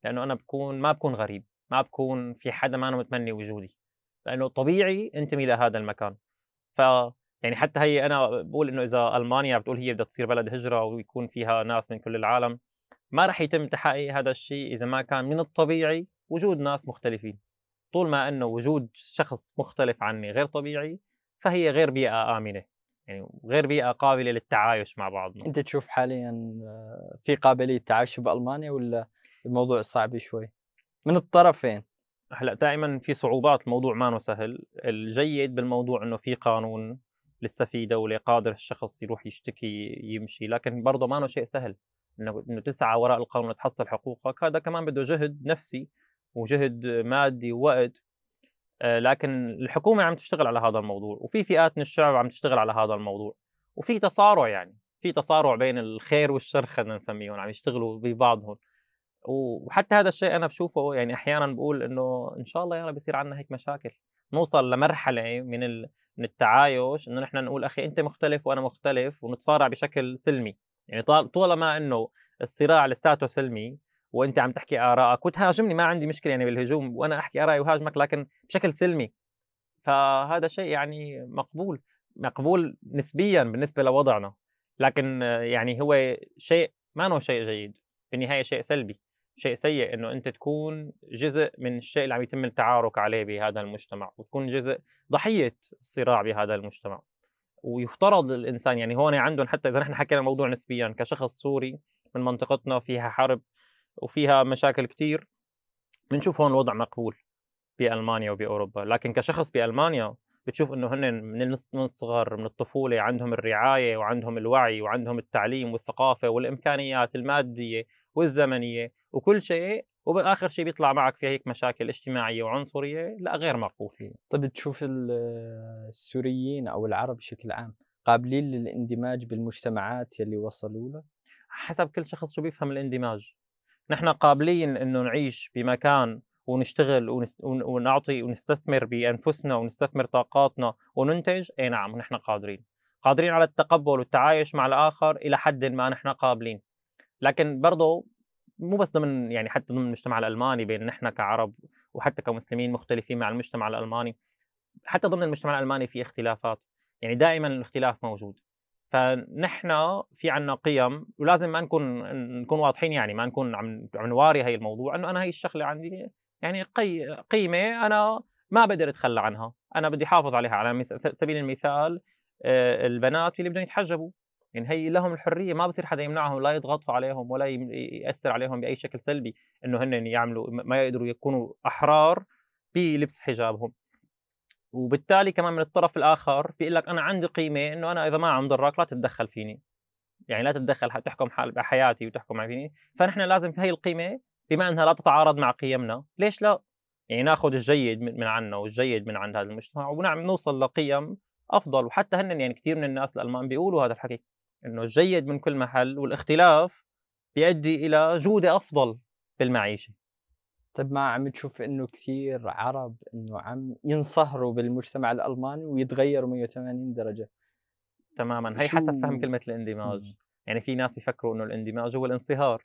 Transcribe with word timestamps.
لأنه 0.05 0.23
أنا 0.23 0.35
بكون 0.35 0.79
ما 0.81 0.93
بكون 0.93 1.15
غريب 1.15 1.45
ما 1.71 1.83
بكون 1.83 2.35
في 2.35 2.53
حدا 2.53 2.77
ما 2.77 2.89
أنا 2.89 2.97
متمني 2.97 3.33
وجودي. 3.33 3.77
لأنه 4.27 4.49
طبيعي 4.49 5.11
أنتمي 5.15 5.47
لهذا 5.47 5.79
المكان. 5.79 6.17
ف 6.77 6.79
يعني 7.43 7.57
حتى 7.57 7.81
هي 7.81 8.07
أنا 8.07 8.43
بقول 8.43 8.69
إنه 8.69 8.83
إذا 8.83 9.17
ألمانيا 9.17 9.59
بتقول 9.59 9.79
هي 9.79 9.95
بدها 9.95 10.07
تصير 10.07 10.27
بلد 10.27 10.55
هجرة 10.55 10.85
ويكون 10.85 11.27
فيها 11.27 11.63
ناس 11.63 11.91
من 11.91 11.99
كل 11.99 12.17
العالم 12.17 12.59
ما 13.11 13.27
رح 13.27 13.41
يتم 13.41 13.67
تحقيق 13.67 14.15
هذا 14.15 14.31
الشيء 14.31 14.73
إذا 14.73 14.87
ما 14.87 15.03
كان 15.03 15.25
من 15.25 15.41
الطبيعي 15.41 16.07
وجود 16.29 16.59
ناس 16.59 16.89
مختلفين. 16.89 17.39
طول 17.93 18.09
ما 18.09 18.29
إنه 18.29 18.47
وجود 18.47 18.89
شخص 18.93 19.55
مختلف 19.59 20.03
عني 20.03 20.31
غير 20.31 20.47
طبيعي 20.47 20.99
فهي 21.41 21.71
غير 21.71 21.91
بيئة 21.91 22.37
آمنة 22.37 22.65
يعني 23.09 23.29
غير 23.45 23.67
بيئة 23.67 23.93
قابلة 23.93 24.31
للتعايش 24.31 24.99
مع 24.99 25.09
بعضنا. 25.09 25.47
أنت 25.47 25.59
تشوف 25.59 25.87
حاليا 25.87 26.31
آه، 26.67 27.19
في 27.25 27.35
قابلية 27.35 27.79
تعايش 27.79 28.21
بألمانيا 28.21 28.71
ولا 28.71 29.07
الموضوع 29.47 29.83
صعب 29.83 30.19
شوي؟ 30.19 30.51
من 31.05 31.17
الطرفين. 31.17 31.85
هلأ 32.33 32.55
دائما 32.55 32.99
في 32.99 33.15
صعوبات 33.15 33.63
الموضوع 33.67 33.95
ما 33.95 34.19
سهل. 34.19 34.65
الجيد 34.85 35.55
بالموضوع 35.55 36.03
إنه 36.03 36.17
في 36.17 36.35
قانون 36.35 36.99
لسه 37.43 37.65
في 37.65 37.87
دولة 37.87 38.17
قادر 38.17 38.51
الشخص 38.51 39.03
يروح 39.03 39.27
يشتكي 39.27 40.01
يمشي 40.03 40.47
لكن 40.47 40.83
برضه 40.83 41.07
ما 41.07 41.27
شيء 41.27 41.45
سهل. 41.45 41.77
إنه 42.21 42.45
إنه 42.51 42.61
تسعى 42.61 42.99
وراء 42.99 43.19
القانون 43.19 43.51
وتحصل 43.51 43.89
حقوقك 43.89 44.45
هذا 44.45 44.59
كمان 44.59 44.85
بده 44.85 45.03
جهد 45.03 45.47
نفسي 45.47 45.89
وجهد 46.35 46.87
مادي 46.87 47.53
ووقت 47.53 48.03
آه، 48.83 48.99
لكن 48.99 49.51
الحكومة 49.51 50.03
عم 50.03 50.15
تشتغل 50.15 50.47
على 50.47 50.59
هذا 50.59 50.79
الموضوع 50.79 51.19
وفي 51.21 51.45
فئات 51.45 51.77
من 51.77 51.83
الشعب 51.83 52.15
عم 52.15 52.29
تشتغل 52.29 52.59
على 52.59 52.73
هذا 52.73 52.95
الموضوع 52.95 53.35
وفي 53.77 53.99
تصارع 53.99 54.49
يعني 54.49 54.77
في 55.01 55.13
تصارع 55.13 55.55
بين 55.55 55.79
الخير 55.79 56.33
والشر 56.33 56.67
خلينا 56.67 56.97
نسميهم 56.97 57.35
عم 57.35 57.49
يشتغلوا 57.49 57.99
ببعضهم. 57.99 58.57
وحتى 59.23 59.95
هذا 59.95 60.09
الشيء 60.09 60.37
أنا 60.37 60.47
بشوفه 60.47 60.95
يعني 60.95 61.15
أحيانا 61.15 61.47
بقول 61.47 61.83
إنه 61.83 62.35
إن 62.39 62.45
شاء 62.45 62.65
الله 62.65 62.77
يلا 62.77 62.91
بصير 62.91 63.17
عندنا 63.17 63.39
هيك 63.39 63.53
مشاكل. 63.53 63.91
نوصل 64.33 64.71
لمرحلة 64.71 65.41
من 65.41 65.81
من 66.17 66.25
التعايش 66.25 67.09
إنه 67.09 67.21
نحن 67.21 67.45
نقول 67.45 67.65
أخي 67.65 67.85
أنت 67.85 68.01
مختلف 68.01 68.47
وأنا 68.47 68.61
مختلف 68.61 69.25
ونتصارع 69.25 69.69
بشكل 69.69 70.19
سلمي. 70.19 70.57
يعني 70.89 71.03
طالما 71.03 71.77
إنه 71.77 72.09
الصراع 72.43 72.87
لساته 72.87 73.27
سلمي 73.27 73.79
وأنت 74.13 74.39
عم 74.39 74.53
تحكي 74.53 74.81
آرائك 74.81 75.27
وتهاجمني 75.27 75.75
ما 75.75 75.85
عندي 75.85 76.07
مشكلة 76.07 76.31
يعني 76.31 76.45
بالهجوم 76.45 76.97
وأنا 76.97 77.19
أحكي 77.19 77.43
آرائي 77.43 77.61
وهاجمك 77.61 77.97
لكن 77.97 78.27
بشكل 78.49 78.75
سلمي. 78.75 79.13
فهذا 79.83 80.47
شيء 80.47 80.67
يعني 80.67 81.27
مقبول 81.27 81.81
مقبول 82.17 82.77
نسبيا 82.93 83.43
بالنسبة 83.43 83.83
لوضعنا. 83.83 84.35
لكن 84.79 85.23
يعني 85.23 85.81
هو 85.81 86.17
شيء 86.37 86.73
ما 86.95 87.07
هو 87.07 87.19
شيء 87.19 87.45
جيد 87.45 87.77
بالنهايه 88.13 88.43
شيء 88.43 88.61
سلبي 88.61 89.01
شيء 89.37 89.55
سيء 89.55 89.95
إنه 89.95 90.13
أنت 90.13 90.29
تكون 90.29 90.93
جزء 91.13 91.51
من 91.59 91.79
الشيء 91.79 92.03
اللي 92.03 92.15
عم 92.15 92.23
يتم 92.23 92.45
التعارك 92.45 92.99
عليه 92.99 93.25
بهذا 93.25 93.61
المجتمع 93.61 94.11
وتكون 94.17 94.47
جزء 94.47 94.79
ضحية 95.13 95.57
الصراع 95.81 96.23
بهذا 96.23 96.55
المجتمع. 96.55 97.01
ويفترض 97.63 98.31
الإنسان 98.31 98.79
يعني 98.79 98.97
هون 98.97 99.15
عندهم 99.15 99.49
حتى 99.49 99.69
إذا 99.69 99.81
نحن 99.81 99.95
حكينا 99.95 100.21
الموضوع 100.21 100.49
نسبيا 100.49 100.95
كشخص 100.99 101.41
سوري 101.41 101.79
من 102.15 102.25
منطقتنا 102.25 102.79
فيها 102.79 103.09
حرب 103.09 103.41
وفيها 104.03 104.43
مشاكل 104.43 104.87
كتير 104.87 105.27
بنشوف 106.11 106.41
هون 106.41 106.51
الوضع 106.51 106.75
مقبول 106.75 107.17
بألمانيا 107.79 108.31
وبأوروبا. 108.31 108.81
لكن 108.81 109.13
كشخص 109.13 109.51
بألمانيا 109.51 110.15
بتشوف 110.47 110.73
إنه 110.73 110.95
هن 110.95 111.25
من 111.75 111.83
الصغر 111.85 112.37
من 112.37 112.47
الطفولة 112.47 113.01
عندهم 113.01 113.33
الرعاية 113.33 113.97
وعندهم 113.97 114.39
الوعي 114.39 114.81
وعندهم 114.81 115.19
التعليم 115.19 115.73
والثقافة 115.73 116.29
والإمكانيات 116.29 117.15
المادية 117.15 117.87
والزمنية 118.15 118.93
وكل 119.13 119.43
شيء 119.43 119.87
وبآخر 120.07 120.49
شيء 120.49 120.65
بيطلع 120.65 120.93
معك 120.93 121.17
في 121.17 121.27
هيك 121.27 121.47
مشاكل 121.47 121.89
اجتماعية 121.89 122.43
وعنصرية 122.43 123.17
لا 123.21 123.37
غير 123.37 123.57
مقبول. 123.57 124.15
طيب 124.31 124.47
تشوف 124.47 124.85
السوريين 125.89 126.69
أو 126.69 126.87
العرب 126.87 127.17
بشكل 127.17 127.53
عام 127.53 127.75
قابلين 128.07 128.51
للاندماج 128.51 129.25
بالمجتمعات 129.25 130.21
يلي 130.21 130.37
وصلوا 130.37 130.91
له؟ 130.91 131.03
حسب 131.49 131.89
كل 131.89 132.05
شخص 132.05 132.33
شو 132.33 132.43
بيفهم 132.43 132.73
الإندماج. 132.73 133.35
نحن 133.91 134.09
قابلين 134.09 134.77
إنه 134.77 135.03
نعيش 135.03 135.51
بمكان 135.55 136.21
ونشتغل. 136.47 137.27
ونعطي 137.43 138.23
ونستثمر 138.23 138.85
بأنفسنا 138.85 139.57
ونستثمر 139.57 140.05
طاقاتنا 140.05 140.75
وننتج 140.95 141.51
أي 141.59 141.69
نعم 141.69 141.97
نحن 141.97 142.15
قادرين. 142.15 142.65
قادرين 143.03 143.31
على 143.31 143.45
التقبل 143.45 143.99
والتعايش 143.99 144.55
مع 144.55 144.67
الآخر 144.67 145.17
إلى 145.17 145.39
حد 145.39 145.65
ما 145.65 145.89
نحن 145.89 146.09
قابلين. 146.09 146.61
لكن 147.21 147.61
برضه 147.61 148.05
مو 148.59 148.77
بس 148.77 148.91
ضمن 148.93 149.33
يعني 149.33 149.51
حتى 149.51 149.73
ضمن 149.73 149.83
المجتمع 149.83 150.19
الألماني 150.19 150.65
بين 150.65 150.87
نحن 150.87 151.09
كعرب 151.09 151.55
وحتى 151.95 152.23
كمسلمين 152.23 152.73
مختلفين 152.73 153.19
مع 153.19 153.29
المجتمع 153.29 153.69
الألماني 153.69 154.17
حتى 154.85 155.09
ضمن 155.09 155.23
المجتمع 155.23 155.59
الألماني 155.59 155.87
في 155.87 156.03
اختلافات. 156.03 156.61
يعني 157.03 157.15
دائما 157.15 157.49
الاختلاف 157.49 158.05
موجود. 158.05 158.41
فنحن 158.89 160.03
في 160.15 160.31
عنا 160.31 160.55
قيم 160.55 161.07
ولازم 161.19 161.53
ما 161.53 161.61
نكون 161.61 162.03
نكون 162.41 162.59
واضحين 162.59 162.93
يعني 162.93 163.15
ما 163.15 163.27
نكون 163.27 163.55
عم 163.55 163.89
عم 163.95 164.07
نواري 164.07 164.45
هي 164.45 164.55
الموضوع 164.55 164.95
إنه 164.95 165.11
أنا 165.11 165.23
هي 165.23 165.29
الشغلة 165.29 165.65
عندي 165.65 166.11
يعني 166.43 166.63
قي 166.63 167.15
قيمة 167.31 167.87
أنا 167.87 168.21
ما 168.51 168.65
بقدر 168.67 168.89
أتخلى 168.89 169.21
عنها. 169.21 169.53
أنا 169.77 169.89
بدي 169.89 170.05
أحافظ 170.05 170.35
عليها. 170.35 170.55
على 170.55 170.83
سبيل 171.13 171.37
المثال 171.37 172.01
البنات 172.45 173.39
اللي 173.39 173.51
بدهم 173.51 173.63
يتحجبوا 173.63 174.11
يعني 174.55 174.71
هي 174.71 174.91
لهم 174.91 175.13
الحرية 175.13 175.55
ما 175.55 175.67
بصير 175.67 175.87
حدا 175.87 176.03
يمنعهم 176.03 176.43
لا 176.43 176.51
يضغطوا 176.51 176.95
عليهم 176.95 177.31
ولا 177.31 177.47
يأثر 177.47 178.33
عليهم 178.33 178.61
بأي 178.61 178.77
شكل 178.77 179.01
سلبي 179.01 179.35
إنه 179.65 179.83
هن 179.83 180.07
يعملوا 180.07 180.47
ما 180.51 180.83
يقدروا 180.83 181.07
يكونوا 181.07 181.53
أحرار 181.67 182.25
بلبس 182.75 183.21
حجابهم. 183.21 183.73
وبالتالي 184.73 185.33
كمان 185.33 185.53
من 185.53 185.61
الطرف 185.61 185.97
الآخر 185.97 186.53
بيقول 186.59 186.75
لك 186.75 186.89
أنا 186.89 187.01
عندي 187.01 187.27
قيمة 187.27 187.73
إنه 187.73 187.93
أنا 187.93 188.09
إذا 188.09 188.17
ما 188.17 188.31
عم 188.31 188.49
ضرك 188.49 188.79
لا 188.79 188.85
تتدخل 188.85 189.29
فيني. 189.29 189.61
يعني 190.29 190.43
لا 190.43 190.53
تتدخل 190.53 191.03
تحكم 191.03 191.31
حال 191.31 191.53
بحياتي 191.53 192.07
وتحكم 192.07 192.47
فيني. 192.47 192.75
فنحن 192.99 193.21
لازم 193.21 193.53
في 193.53 193.61
هي 193.61 193.71
القيمة 193.71 194.21
بما 194.51 194.69
إنها 194.69 194.85
لا 194.85 194.93
تتعارض 194.93 195.39
مع 195.39 195.51
قيمنا 195.51 196.05
ليش 196.19 196.43
لا؟ 196.43 196.63
يعني 197.09 197.23
ناخذ 197.23 197.53
الجيد 197.53 198.01
من 198.01 198.23
عنا 198.23 198.57
والجيد 198.57 199.07
من 199.07 199.17
عند 199.17 199.37
هذا 199.37 199.51
المجتمع 199.51 199.89
ونعم 199.89 200.21
نوصل 200.21 200.61
لقيم 200.61 201.17
أفضل. 201.51 201.85
وحتى 201.85 202.17
هن 202.17 202.41
يعني 202.41 202.55
كثير 202.55 202.77
من 202.77 202.85
الناس 202.85 203.17
الألمان 203.17 203.49
بيقولوا 203.49 203.85
هذا 203.85 203.93
الحكي 203.93 204.21
إنه 204.67 204.83
الجيد 204.83 205.27
من 205.27 205.39
كل 205.39 205.57
محل 205.57 205.99
والاختلاف 205.99 206.85
بيؤدي 207.37 207.87
إلى 207.87 208.17
جودة 208.17 208.57
أفضل 208.57 208.99
بالمعيشة. 209.39 209.93
طيب 210.75 210.93
ما 210.93 211.09
عم 211.09 211.29
تشوف 211.29 211.63
إنه 211.63 211.87
كثير 211.87 212.49
عرب 212.49 212.97
إنه 213.15 213.41
عم 213.41 213.75
ينصهروا 213.85 214.53
بالمجتمع 214.53 215.13
الألماني 215.13 215.65
ويتغيروا 215.65 216.31
180 216.31 216.95
درجة. 216.95 217.29
تماما. 218.17 218.63
هي 218.63 218.69
حسب 218.69 219.03
فهم 219.03 219.21
كلمة 219.21 219.41
الاندماج. 219.49 220.03
م. 220.03 220.15
يعني 220.47 220.61
في 220.61 220.75
ناس 220.75 220.95
بيفكروا 220.95 221.35
إنه 221.35 221.45
الاندماج 221.45 221.97
هو 221.97 222.07
الانصهار 222.07 222.63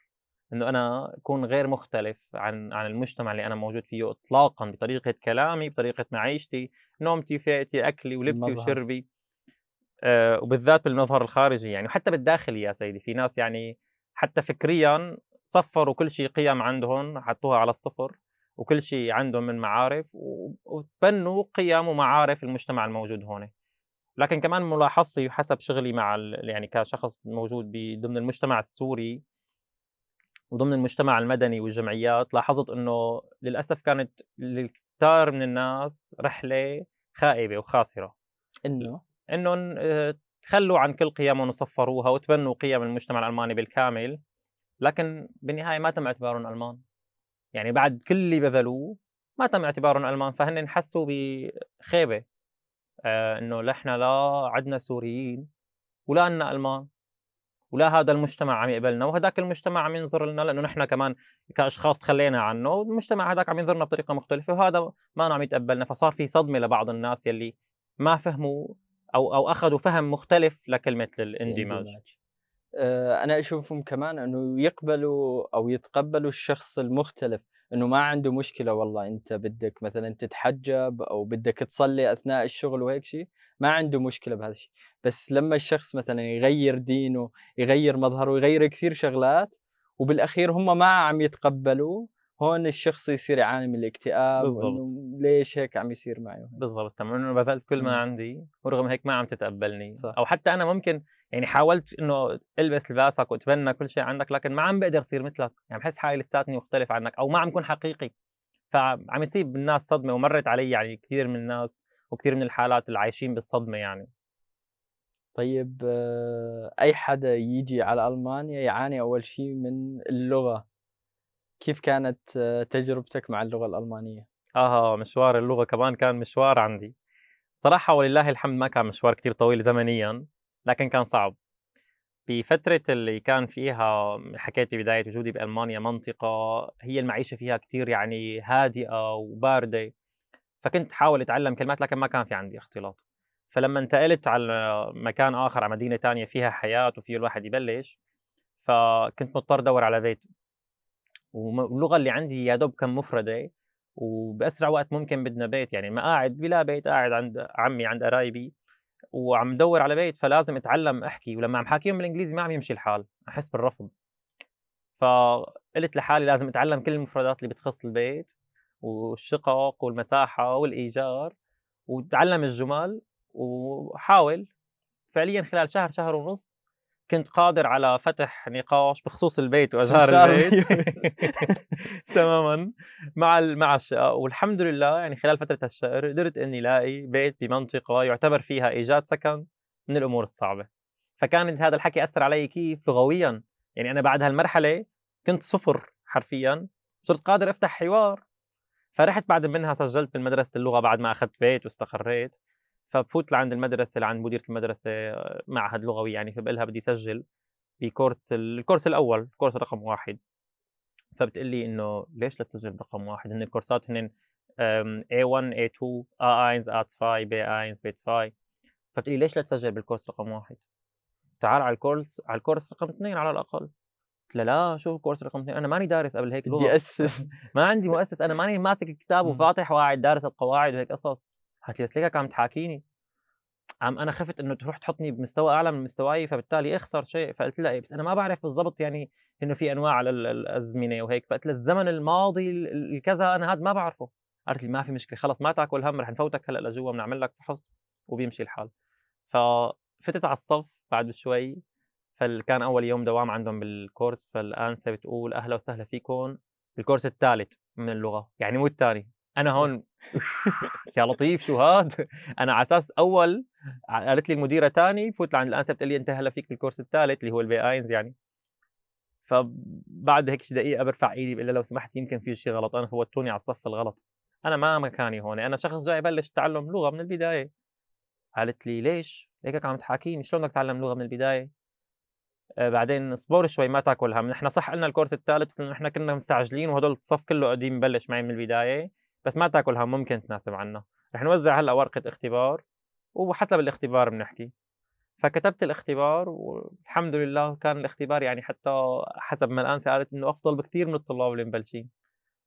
إنه 0.52 0.68
أنا 0.68 1.14
أكون 1.16 1.44
غير 1.44 1.66
مختلف 1.66 2.16
عن 2.34 2.72
عن 2.72 2.86
المجتمع 2.86 3.32
اللي 3.32 3.46
أنا 3.46 3.54
موجود 3.54 3.84
فيه 3.84 4.10
اطلاقا 4.10 4.70
بطريقة 4.70 5.14
كلامي 5.24 5.68
بطريقة 5.68 6.04
معيشتي 6.10 6.70
نومتي 7.00 7.38
فئتي 7.38 7.88
أكلي 7.88 8.16
ولبسي 8.16 8.46
المظهر. 8.46 8.70
وشربي. 8.70 9.06
آه 10.02 10.40
وبالذات 10.42 10.84
بالمظهر 10.84 11.22
الخارجي 11.22 11.70
يعني. 11.70 11.86
وحتى 11.86 12.10
بالداخلي 12.10 12.60
يا 12.62 12.72
سيدي 12.72 13.00
في 13.00 13.14
ناس 13.14 13.38
يعني 13.38 13.78
حتى 14.14 14.42
فكريا 14.42 15.16
صفروا 15.44 15.94
كل 15.94 16.10
شيء 16.10 16.28
قيم 16.28 16.62
عندهم 16.62 17.18
حطوها 17.18 17.58
على 17.58 17.70
الصفر 17.70 18.16
وكل 18.56 18.82
شيء 18.82 19.10
عندهم 19.10 19.42
من 19.46 19.58
معارف 19.58 20.10
وتبنوا 20.64 21.44
قيم 21.54 21.88
ومعارف 21.88 22.44
المجتمع 22.44 22.84
الموجود 22.84 23.24
هون. 23.24 23.50
لكن 24.18 24.40
كمان 24.40 24.62
ملاحظتي 24.62 25.30
حسب 25.30 25.60
شغلي 25.60 25.92
مع 25.92 26.16
يعني 26.42 26.66
كشخص 26.66 27.18
موجود 27.24 27.72
ضمن 28.00 28.16
المجتمع 28.16 28.58
السوري 28.58 29.22
وضمن 30.50 30.72
المجتمع 30.72 31.18
المدني 31.18 31.60
والجمعيات 31.60 32.34
لاحظت 32.34 32.70
إنه 32.70 33.22
للأسف 33.42 33.80
كانت 33.80 34.20
لكثار 34.38 35.30
من 35.30 35.42
الناس 35.42 36.16
رحلة 36.20 36.84
خائبة 37.12 37.58
وخاسرة. 37.58 38.14
إنه؟ 38.66 39.00
إنهم 39.32 39.74
آه، 39.78 40.14
تخلوا 40.42 40.78
عن 40.78 40.92
كل 40.92 41.10
قيمهم 41.10 41.48
وصفروها 41.48 42.10
وتبنوا 42.10 42.54
قيم 42.54 42.82
المجتمع 42.82 43.18
الألماني 43.18 43.54
بالكامل. 43.54 44.18
لكن 44.84 45.28
بالنهاية 45.42 45.78
ما 45.78 45.90
تم 45.90 46.06
اعتبارهم 46.06 46.46
ألمان. 46.46 46.78
يعني 47.52 47.72
بعد 47.72 48.02
كل 48.08 48.14
اللي 48.14 48.40
بذلوه 48.40 48.96
ما 49.38 49.46
تم 49.46 49.64
اعتبارهم 49.64 50.04
ألمان 50.06 50.32
فهن 50.32 50.68
حسوا 50.68 51.06
بخيبة 51.08 52.24
آه 53.04 53.38
إنه 53.38 53.60
نحن 53.60 53.88
لا 53.88 54.50
عدنا 54.52 54.78
سوريين 54.78 55.48
ولا 56.06 56.22
عنا 56.22 56.52
ألمان 56.52 56.86
ولا 57.70 58.00
هذا 58.00 58.12
المجتمع 58.12 58.58
عم 58.62 58.68
يقبلنا 58.68 59.04
وهذاك 59.04 59.38
المجتمع 59.38 59.80
عم 59.80 59.96
ينظر 59.96 60.26
لنا 60.26 60.42
لأنه 60.42 60.60
نحن 60.62 60.84
كمان 60.84 61.14
كأشخاص 61.54 61.98
تخلينا 61.98 62.42
عنه 62.42 62.70
والمجتمع 62.70 63.32
هذاك 63.32 63.48
عم 63.48 63.58
ينظرنا 63.58 63.84
بطريقة 63.84 64.14
مختلفة 64.14 64.52
وهذا 64.52 64.92
ما 65.16 65.34
عم 65.34 65.42
يتقبلنا. 65.42 65.84
فصار 65.84 66.12
في 66.12 66.26
صدمة 66.26 66.58
لبعض 66.58 66.90
الناس 66.90 67.26
يلي 67.26 67.54
ما 67.98 68.16
فهموا 68.16 68.68
أو 69.14 69.34
أو 69.34 69.50
أخذوا 69.50 69.78
فهم 69.78 70.10
مختلف 70.10 70.68
لكلمة 70.68 71.08
الإندماج. 71.18 71.86
أنا 73.24 73.38
أشوفهم 73.38 73.82
كمان 73.82 74.18
إنه 74.18 74.62
يقبلوا 74.62 75.46
أو 75.54 75.68
يتقبلوا 75.68 76.28
الشخص 76.28 76.78
المختلف 76.78 77.40
إنه 77.72 77.86
ما 77.86 77.98
عنده 77.98 78.32
مشكلة 78.32 78.74
والله 78.74 79.06
أنت 79.06 79.32
بدك 79.32 79.82
مثلا 79.82 80.14
تتحجب 80.18 81.02
أو 81.02 81.24
بدك 81.24 81.58
تصلي 81.58 82.12
أثناء 82.12 82.44
الشغل 82.44 82.82
وهيك 82.82 83.04
شيء 83.04 83.28
ما 83.60 83.70
عنده 83.70 84.00
مشكلة 84.00 84.34
بهذا 84.34 84.50
الشيء 84.50 84.70
بس 85.04 85.32
لما 85.32 85.56
الشخص 85.56 85.94
مثلا 85.94 86.22
يغير 86.22 86.78
دينه 86.78 87.30
يغير 87.58 87.96
مظهره 87.96 88.36
يغير 88.36 88.66
كثير 88.66 88.92
شغلات 88.92 89.54
وبالأخير 89.98 90.52
هم 90.52 90.78
ما 90.78 90.86
عم 90.86 91.20
يتقبلوا 91.20 92.06
هون 92.42 92.66
الشخص 92.66 93.08
يصير 93.08 93.38
يعاني 93.38 93.66
من 93.66 93.78
الاكتئاب 93.78 94.44
بالضبط. 94.44 94.80
ليش 95.18 95.58
هيك 95.58 95.76
عم 95.76 95.90
يصير 95.90 96.20
معي 96.20 96.46
بالضبط 96.50 96.98
تمام. 96.98 97.14
إنه 97.14 97.32
بذلت 97.32 97.64
كل 97.64 97.82
ما 97.82 97.96
عندي 97.96 98.44
ورغم 98.64 98.86
هيك 98.86 99.06
ما 99.06 99.12
عم 99.12 99.26
تتقبلني. 99.26 99.98
صح. 100.02 100.14
أو 100.18 100.26
حتى 100.26 100.54
أنا 100.54 100.64
ممكن 100.64 101.02
يعني 101.34 101.46
حاولت 101.46 101.98
إنه 102.00 102.38
ألبس 102.58 102.90
لباسك 102.90 103.32
وأتبنى 103.32 103.74
كل 103.74 103.88
شيء 103.88 104.02
عندك 104.02 104.32
لكن 104.32 104.52
ما 104.52 104.62
عم 104.62 104.80
بقدر 104.80 104.98
اصير 104.98 105.22
مثلك. 105.22 105.52
يعني 105.70 105.82
بحس 105.82 105.98
حالي 105.98 106.20
لساتني 106.20 106.56
مختلف 106.56 106.92
عنك 106.92 107.18
أو 107.18 107.28
ما 107.28 107.38
عم 107.38 107.50
كون 107.50 107.64
حقيقي. 107.64 108.10
فعم 108.72 109.22
يصيب 109.22 109.52
بالناس 109.52 109.86
صدمة 109.86 110.12
ومرت 110.12 110.46
علي 110.46 110.70
يعني 110.70 110.96
كثير 110.96 111.28
من 111.28 111.36
الناس 111.36 111.86
وكثير 112.10 112.34
من 112.34 112.42
الحالات 112.42 112.88
اللي 112.88 112.98
عايشين 112.98 113.34
بالصدمة 113.34 113.78
يعني. 113.78 114.08
طيب 115.34 115.82
أي 116.80 116.94
حدا 116.94 117.34
يجي 117.34 117.82
على 117.82 118.08
ألمانيا 118.08 118.60
يعاني 118.60 119.00
أول 119.00 119.24
شيء 119.24 119.54
من 119.54 120.00
اللغة. 120.00 120.66
كيف 121.60 121.80
كانت 121.80 122.38
تجربتك 122.70 123.30
مع 123.30 123.42
اللغة 123.42 123.66
الألمانية؟ 123.66 124.26
آه 124.56 124.96
مشوار 124.96 125.38
اللغة 125.38 125.64
كمان 125.64 125.94
كان 125.94 126.16
مشوار 126.16 126.58
عندي. 126.58 126.94
صراحة 127.54 127.94
ولله 127.94 128.28
الحمد 128.28 128.54
ما 128.58 128.68
كان 128.68 128.86
مشوار 128.86 129.14
كثير 129.14 129.32
طويل 129.32 129.62
زمنيا. 129.62 130.26
لكن 130.66 130.88
كان 130.88 131.04
صعب. 131.04 131.36
بفترة 132.28 132.82
اللي 132.88 133.20
كان 133.20 133.46
فيها 133.46 134.18
حكيت 134.36 134.74
ببداية 134.74 135.04
وجودي 135.06 135.32
بألمانيا 135.32 135.78
منطقة 135.78 136.26
هي 136.80 137.00
المعيشة 137.00 137.36
فيها 137.36 137.56
كتير 137.56 137.88
يعني 137.88 138.40
هادئة 138.40 139.14
وباردة 139.14 139.92
فكنت 140.60 140.92
حاول 140.92 141.20
أتعلم 141.20 141.54
كلمات 141.54 141.80
لكن 141.80 141.96
ما 141.96 142.06
كان 142.06 142.24
في 142.24 142.34
عندي 142.34 142.58
اختلاط. 142.58 143.04
فلما 143.50 143.80
انتقلت 143.80 144.28
على 144.28 144.92
مكان 144.94 145.34
آخر 145.34 145.64
على 145.64 145.72
مدينة 145.72 145.96
تانية 145.96 146.24
فيها 146.24 146.50
حياة 146.50 146.92
وفيه 146.98 147.16
الواحد 147.16 147.44
يبلش 147.44 147.98
فكنت 148.62 149.36
مضطر 149.36 149.60
أدور 149.60 149.84
على 149.84 150.00
بيت. 150.00 150.24
واللغة 151.32 151.96
اللي 151.96 152.10
عندي 152.10 152.44
يا 152.44 152.56
دوب 152.56 152.74
كم 152.74 152.94
مفردة 152.98 153.50
وبأسرع 153.96 154.68
وقت 154.68 154.92
ممكن 154.92 155.24
بدنا 155.24 155.46
بيت 155.46 155.72
يعني 155.72 155.90
ما 155.90 156.02
قاعد 156.02 156.30
بلا 156.30 156.62
بيت 156.62 156.88
قاعد 156.88 157.12
عند 157.12 157.46
عمي 157.54 157.86
عند 157.86 158.04
قرايبي. 158.04 158.52
وعم 159.12 159.52
ندور 159.52 159.82
على 159.82 159.94
بيت 159.94 160.16
فلازم 160.16 160.56
أتعلم 160.56 161.04
أحكي. 161.04 161.36
ولما 161.36 161.58
عم 161.58 161.66
حاكيهم 161.66 161.98
بالإنجليزي 161.98 162.34
ما 162.36 162.42
عم 162.42 162.50
يمشي 162.50 162.72
الحال 162.72 163.04
أحس 163.28 163.48
بالرفض. 163.48 163.88
فقلت 165.00 165.96
لحالي 165.96 166.26
لازم 166.26 166.48
أتعلم 166.48 166.80
كل 166.80 166.92
المفردات 166.92 167.38
اللي 167.38 167.48
بتخص 167.48 167.84
البيت 167.84 168.32
والشقق 168.80 169.84
والمساحة 169.84 170.56
والإيجار 170.56 171.34
وتعلم 171.86 172.44
الجمل 172.44 173.00
وحاول 173.34 174.46
فعليا 175.14 175.42
خلال 175.42 175.70
شهر 175.70 175.90
شهر 175.90 176.14
ونص 176.14 176.63
كنت 177.10 177.28
قادر 177.28 177.66
على 177.66 177.98
فتح 177.98 178.48
نقاش 178.48 179.02
بخصوص 179.02 179.38
البيت 179.38 179.74
واجار 179.74 180.30
البيت. 180.30 180.66
تماما. 182.14 182.72
مع 183.16 183.40
مع 183.40 183.74
الشقه 183.74 184.12
والحمد 184.12 184.60
لله 184.60 184.98
يعني 184.98 185.16
خلال 185.16 185.38
فترة 185.38 185.58
الشهر 185.62 186.08
قدرت 186.08 186.38
إني 186.38 186.58
ألاقي 186.58 187.06
بيت 187.06 187.36
بمنطقة 187.40 188.02
يعتبر 188.02 188.40
فيها 188.40 188.68
إيجاد 188.68 189.04
سكن 189.04 189.46
من 189.88 189.96
الأمور 189.96 190.24
الصعبة. 190.24 190.66
فكان 191.16 191.58
هذا 191.58 191.76
الحكي 191.76 192.04
أثر 192.04 192.22
علي 192.22 192.48
كيف 192.48 192.88
لغويا. 192.88 193.42
يعني 193.76 193.90
أنا 193.90 194.00
بعد 194.00 194.22
هالمرحلة 194.22 194.84
كنت 195.26 195.42
صفر 195.42 195.92
حرفيا. 196.06 196.66
صرت 197.02 197.20
قادر 197.20 197.50
أفتح 197.50 197.78
حوار. 197.78 198.24
فرحت 198.92 199.28
بعد 199.28 199.46
منها 199.46 199.74
سجلت 199.74 200.14
بالمدرسة 200.14 200.52
اللغة 200.56 200.80
بعد 200.80 201.00
ما 201.00 201.10
أخذت 201.10 201.40
بيت 201.40 201.64
واستقريت. 201.64 202.36
فبفوت 202.88 203.32
لعند 203.32 203.52
المدرسة 203.52 204.00
لعند 204.00 204.24
مديرة 204.24 204.42
المدرسة 204.48 204.90
معهد 205.46 205.84
لغوي 205.84 206.12
يعني 206.12 206.32
فبقول 206.32 206.56
لها 206.56 206.64
بدي 206.64 206.78
اسجل 206.78 207.24
بكورس 207.80 208.32
الكورس 208.32 208.86
الأول 208.86 209.20
الكورس 209.20 209.56
رقم 209.56 209.82
واحد. 209.82 210.18
فبتقول 211.16 211.46
لي 211.46 211.66
إنه 211.66 212.06
ليش 212.14 212.40
لا 212.40 212.44
تسجل 212.44 212.70
برقم 212.70 213.06
واحد؟ 213.08 213.32
هن 213.32 213.42
الكورسات 213.42 213.90
هن 213.90 214.10
A1 215.12 215.54
A2 215.54 216.04
A1 216.22 216.64
A2 216.66 217.26
B1 217.28 217.80
B2 217.86 218.32
فبتقول 218.92 219.14
لي 219.14 219.16
ليش 219.16 219.36
لا 219.36 219.42
تسجل 219.42 219.70
بالكورس 219.70 220.10
رقم 220.10 220.30
واحد؟ 220.30 220.56
تعال 221.40 221.62
على 221.62 221.74
الكورس 221.74 222.22
على 222.26 222.38
الكورس 222.38 222.72
رقم 222.72 222.88
اثنين 222.88 223.16
على 223.16 223.30
الأقل. 223.30 223.70
قلت 224.24 224.36
لها 224.36 224.44
لا 224.44 224.76
شو 224.76 224.96
الكورس 224.96 225.22
رقم 225.22 225.40
اثنين؟ 225.40 225.56
أنا 225.56 225.68
ماني 225.68 225.86
دارس 225.86 226.16
قبل 226.16 226.32
هيك 226.32 226.48
لغة. 226.48 226.58
بدي 226.58 226.76
أسس. 226.76 227.26
ما 227.54 227.64
عندي 227.64 227.88
مؤسس 227.88 228.22
أنا 228.22 228.34
ماني 228.34 228.58
ماسك 228.58 228.88
الكتاب 228.88 229.26
وفاتح 229.30 229.72
وقاعد 229.72 230.00
دارس 230.00 230.24
القواعد 230.24 230.74
وهيك 230.74 230.92
قصص. 230.92 231.28
قالت 231.66 231.78
لي 231.78 231.84
بس 231.84 231.98
ليك 231.98 232.16
عم 232.16 232.26
تحاكيني. 232.26 232.82
عم 233.82 233.98
أنا 233.98 234.12
خفت 234.12 234.40
إنه 234.40 234.54
تروح 234.54 234.76
تحطني 234.78 235.10
بمستوى 235.10 235.54
أعلى 235.54 235.72
من 235.72 235.84
مستواي 235.84 236.26
فبالتالي 236.26 236.76
أخسر 236.76 237.04
شيء. 237.04 237.32
فقلت 237.32 237.60
لها 237.60 237.72
إيه 237.72 237.80
بس 237.80 237.92
أنا 237.92 238.02
ما 238.02 238.14
بعرف 238.14 238.42
بالضبط 238.42 238.80
يعني 238.80 239.10
إنه 239.42 239.54
في 239.54 239.72
أنواع 239.72 240.00
الأزمنة 240.00 241.02
وهيك. 241.02 241.26
فقلت 241.26 241.46
لها 241.46 241.54
الزمن 241.54 241.88
الماضي 241.88 242.50
الكذا 242.50 243.34
أنا 243.34 243.52
هذا 243.52 243.60
ما 243.60 243.72
بعرفه. 243.72 244.08
قالت 244.46 244.62
لي 244.62 244.68
ما 244.68 244.82
في 244.82 244.92
مشكلة 244.92 245.18
خلص 245.18 245.42
ما 245.42 245.52
تاكل 245.52 245.84
هم 245.84 246.00
رح 246.00 246.10
نفوتك 246.10 246.50
هلأ 246.50 246.68
لجوا 246.68 246.92
بنعمل 246.92 247.20
لك 247.20 247.32
فحص 247.38 247.70
وبيمشي 248.08 248.42
الحال. 248.42 248.70
ففتت 249.26 250.24
على 250.24 250.32
الصف 250.32 250.66
بعد 250.90 251.10
شوي 251.10 251.62
فكان 252.16 252.62
أول 252.62 252.84
يوم 252.84 253.04
دوام 253.04 253.30
عندهم 253.30 253.60
بالكورس 253.60 254.30
فالانسه 254.30 254.90
بتقول 254.90 255.34
أهلا 255.34 255.54
وسهلا 255.54 255.84
فيكم 255.84 256.36
بالكورس 256.76 257.06
الثالث 257.06 257.52
من 257.76 257.88
اللغة 257.88 258.30
يعني 258.38 258.58
مو 258.58 258.66
الثاني. 258.66 259.08
أنا 259.36 259.50
هون 259.50 259.82
يا 260.96 261.06
لطيف 261.06 261.42
شو 261.42 261.60
هاد؟ 261.60 262.08
أنا 262.40 262.52
على 262.52 262.62
أساس 262.62 262.90
أول 262.90 263.44
قالت 263.88 264.28
لي 264.28 264.34
المديرة 264.34 264.68
ثاني 264.68 265.12
فوت 265.12 265.32
لعند 265.32 265.48
الانسه 265.48 265.74
بتقول 265.74 265.88
لي 265.88 265.96
انت 265.96 266.10
هلا 266.10 266.30
فيك 266.30 266.48
بالكورس 266.48 266.80
الثالث 266.80 267.20
اللي 267.20 267.32
هو 267.32 267.40
ال 267.40 267.55
B 267.55 267.70
eins 267.70 267.92
يعني. 267.92 268.14
فبعد 269.26 270.30
هيك 270.30 270.52
دقيقة 270.52 270.84
برفع 270.84 271.12
إيدي 271.12 271.34
بقول 271.34 271.46
لو 271.46 271.62
سمحت 271.62 271.96
يمكن 271.96 272.18
في 272.18 272.34
شيء 272.34 272.52
غلط 272.52 272.76
أنا 272.76 272.86
فوتوني 272.86 273.30
على 273.30 273.36
الصف 273.36 273.66
الغلط. 273.66 274.02
أنا 274.44 274.56
ما 274.56 274.78
مكاني 274.78 275.20
هون 275.20 275.38
أنا 275.38 275.56
شخص 275.56 275.86
جاي 275.86 276.00
بلش 276.00 276.28
تعلم 276.28 276.70
لغة 276.72 276.90
من 276.90 277.00
البداية. 277.00 277.50
قالت 278.36 278.66
لي 278.66 278.80
ليش؟ 278.80 279.30
هيك 279.44 279.64
عم 279.64 279.76
تحاكيني 279.76 280.22
شلون 280.22 280.42
بدك 280.42 280.52
تتعلم 280.52 280.80
لغة 280.80 280.94
من 280.94 281.02
البداية؟ 281.02 281.50
آه 282.58 282.68
بعدين 282.68 283.12
اصبر 283.12 283.46
شوي 283.46 283.68
ما 283.68 283.80
تاكل 283.80 284.12
هم 284.12 284.28
نحن 284.28 284.48
صح 284.48 284.70
قلنا 284.70 284.86
الكورس 284.86 285.12
الثالث 285.12 285.48
بس 285.48 285.60
نحن 285.60 285.88
كنا 285.88 286.14
مستعجلين 286.14 286.68
وهدول 286.68 286.92
الصف 286.92 287.24
كله 287.24 287.50
قديم 287.50 287.80
ببلش 287.80 288.10
معي 288.10 288.22
من 288.22 288.30
البداية. 288.30 289.03
بس 289.24 289.36
ما 289.36 289.48
تاكل 289.48 289.76
هم 289.76 289.90
ممكن 289.90 290.22
تناسب 290.22 290.54
عنا 290.54 290.84
رح 291.14 291.22
نوزع 291.22 291.60
هلأ 291.60 291.72
ورقة 291.72 292.02
اختبار 292.06 292.62
وحسب 293.14 293.60
الاختبار 293.60 294.10
بنحكي. 294.10 294.50
فكتبت 295.22 295.62
الاختبار 295.62 296.28
والحمد 296.28 297.14
لله 297.14 297.56
كان 297.56 297.76
الاختبار 297.76 298.22
يعني 298.22 298.42
حتى 298.42 299.00
حسب 299.16 299.50
ما 299.50 299.62
الانسه 299.62 299.90
قالت 299.90 300.12
إنه 300.12 300.30
أفضل 300.30 300.56
بكثير 300.56 300.88
من 300.88 300.94
الطلاب 300.94 301.32
اللي 301.32 301.44
مبلشين. 301.44 301.90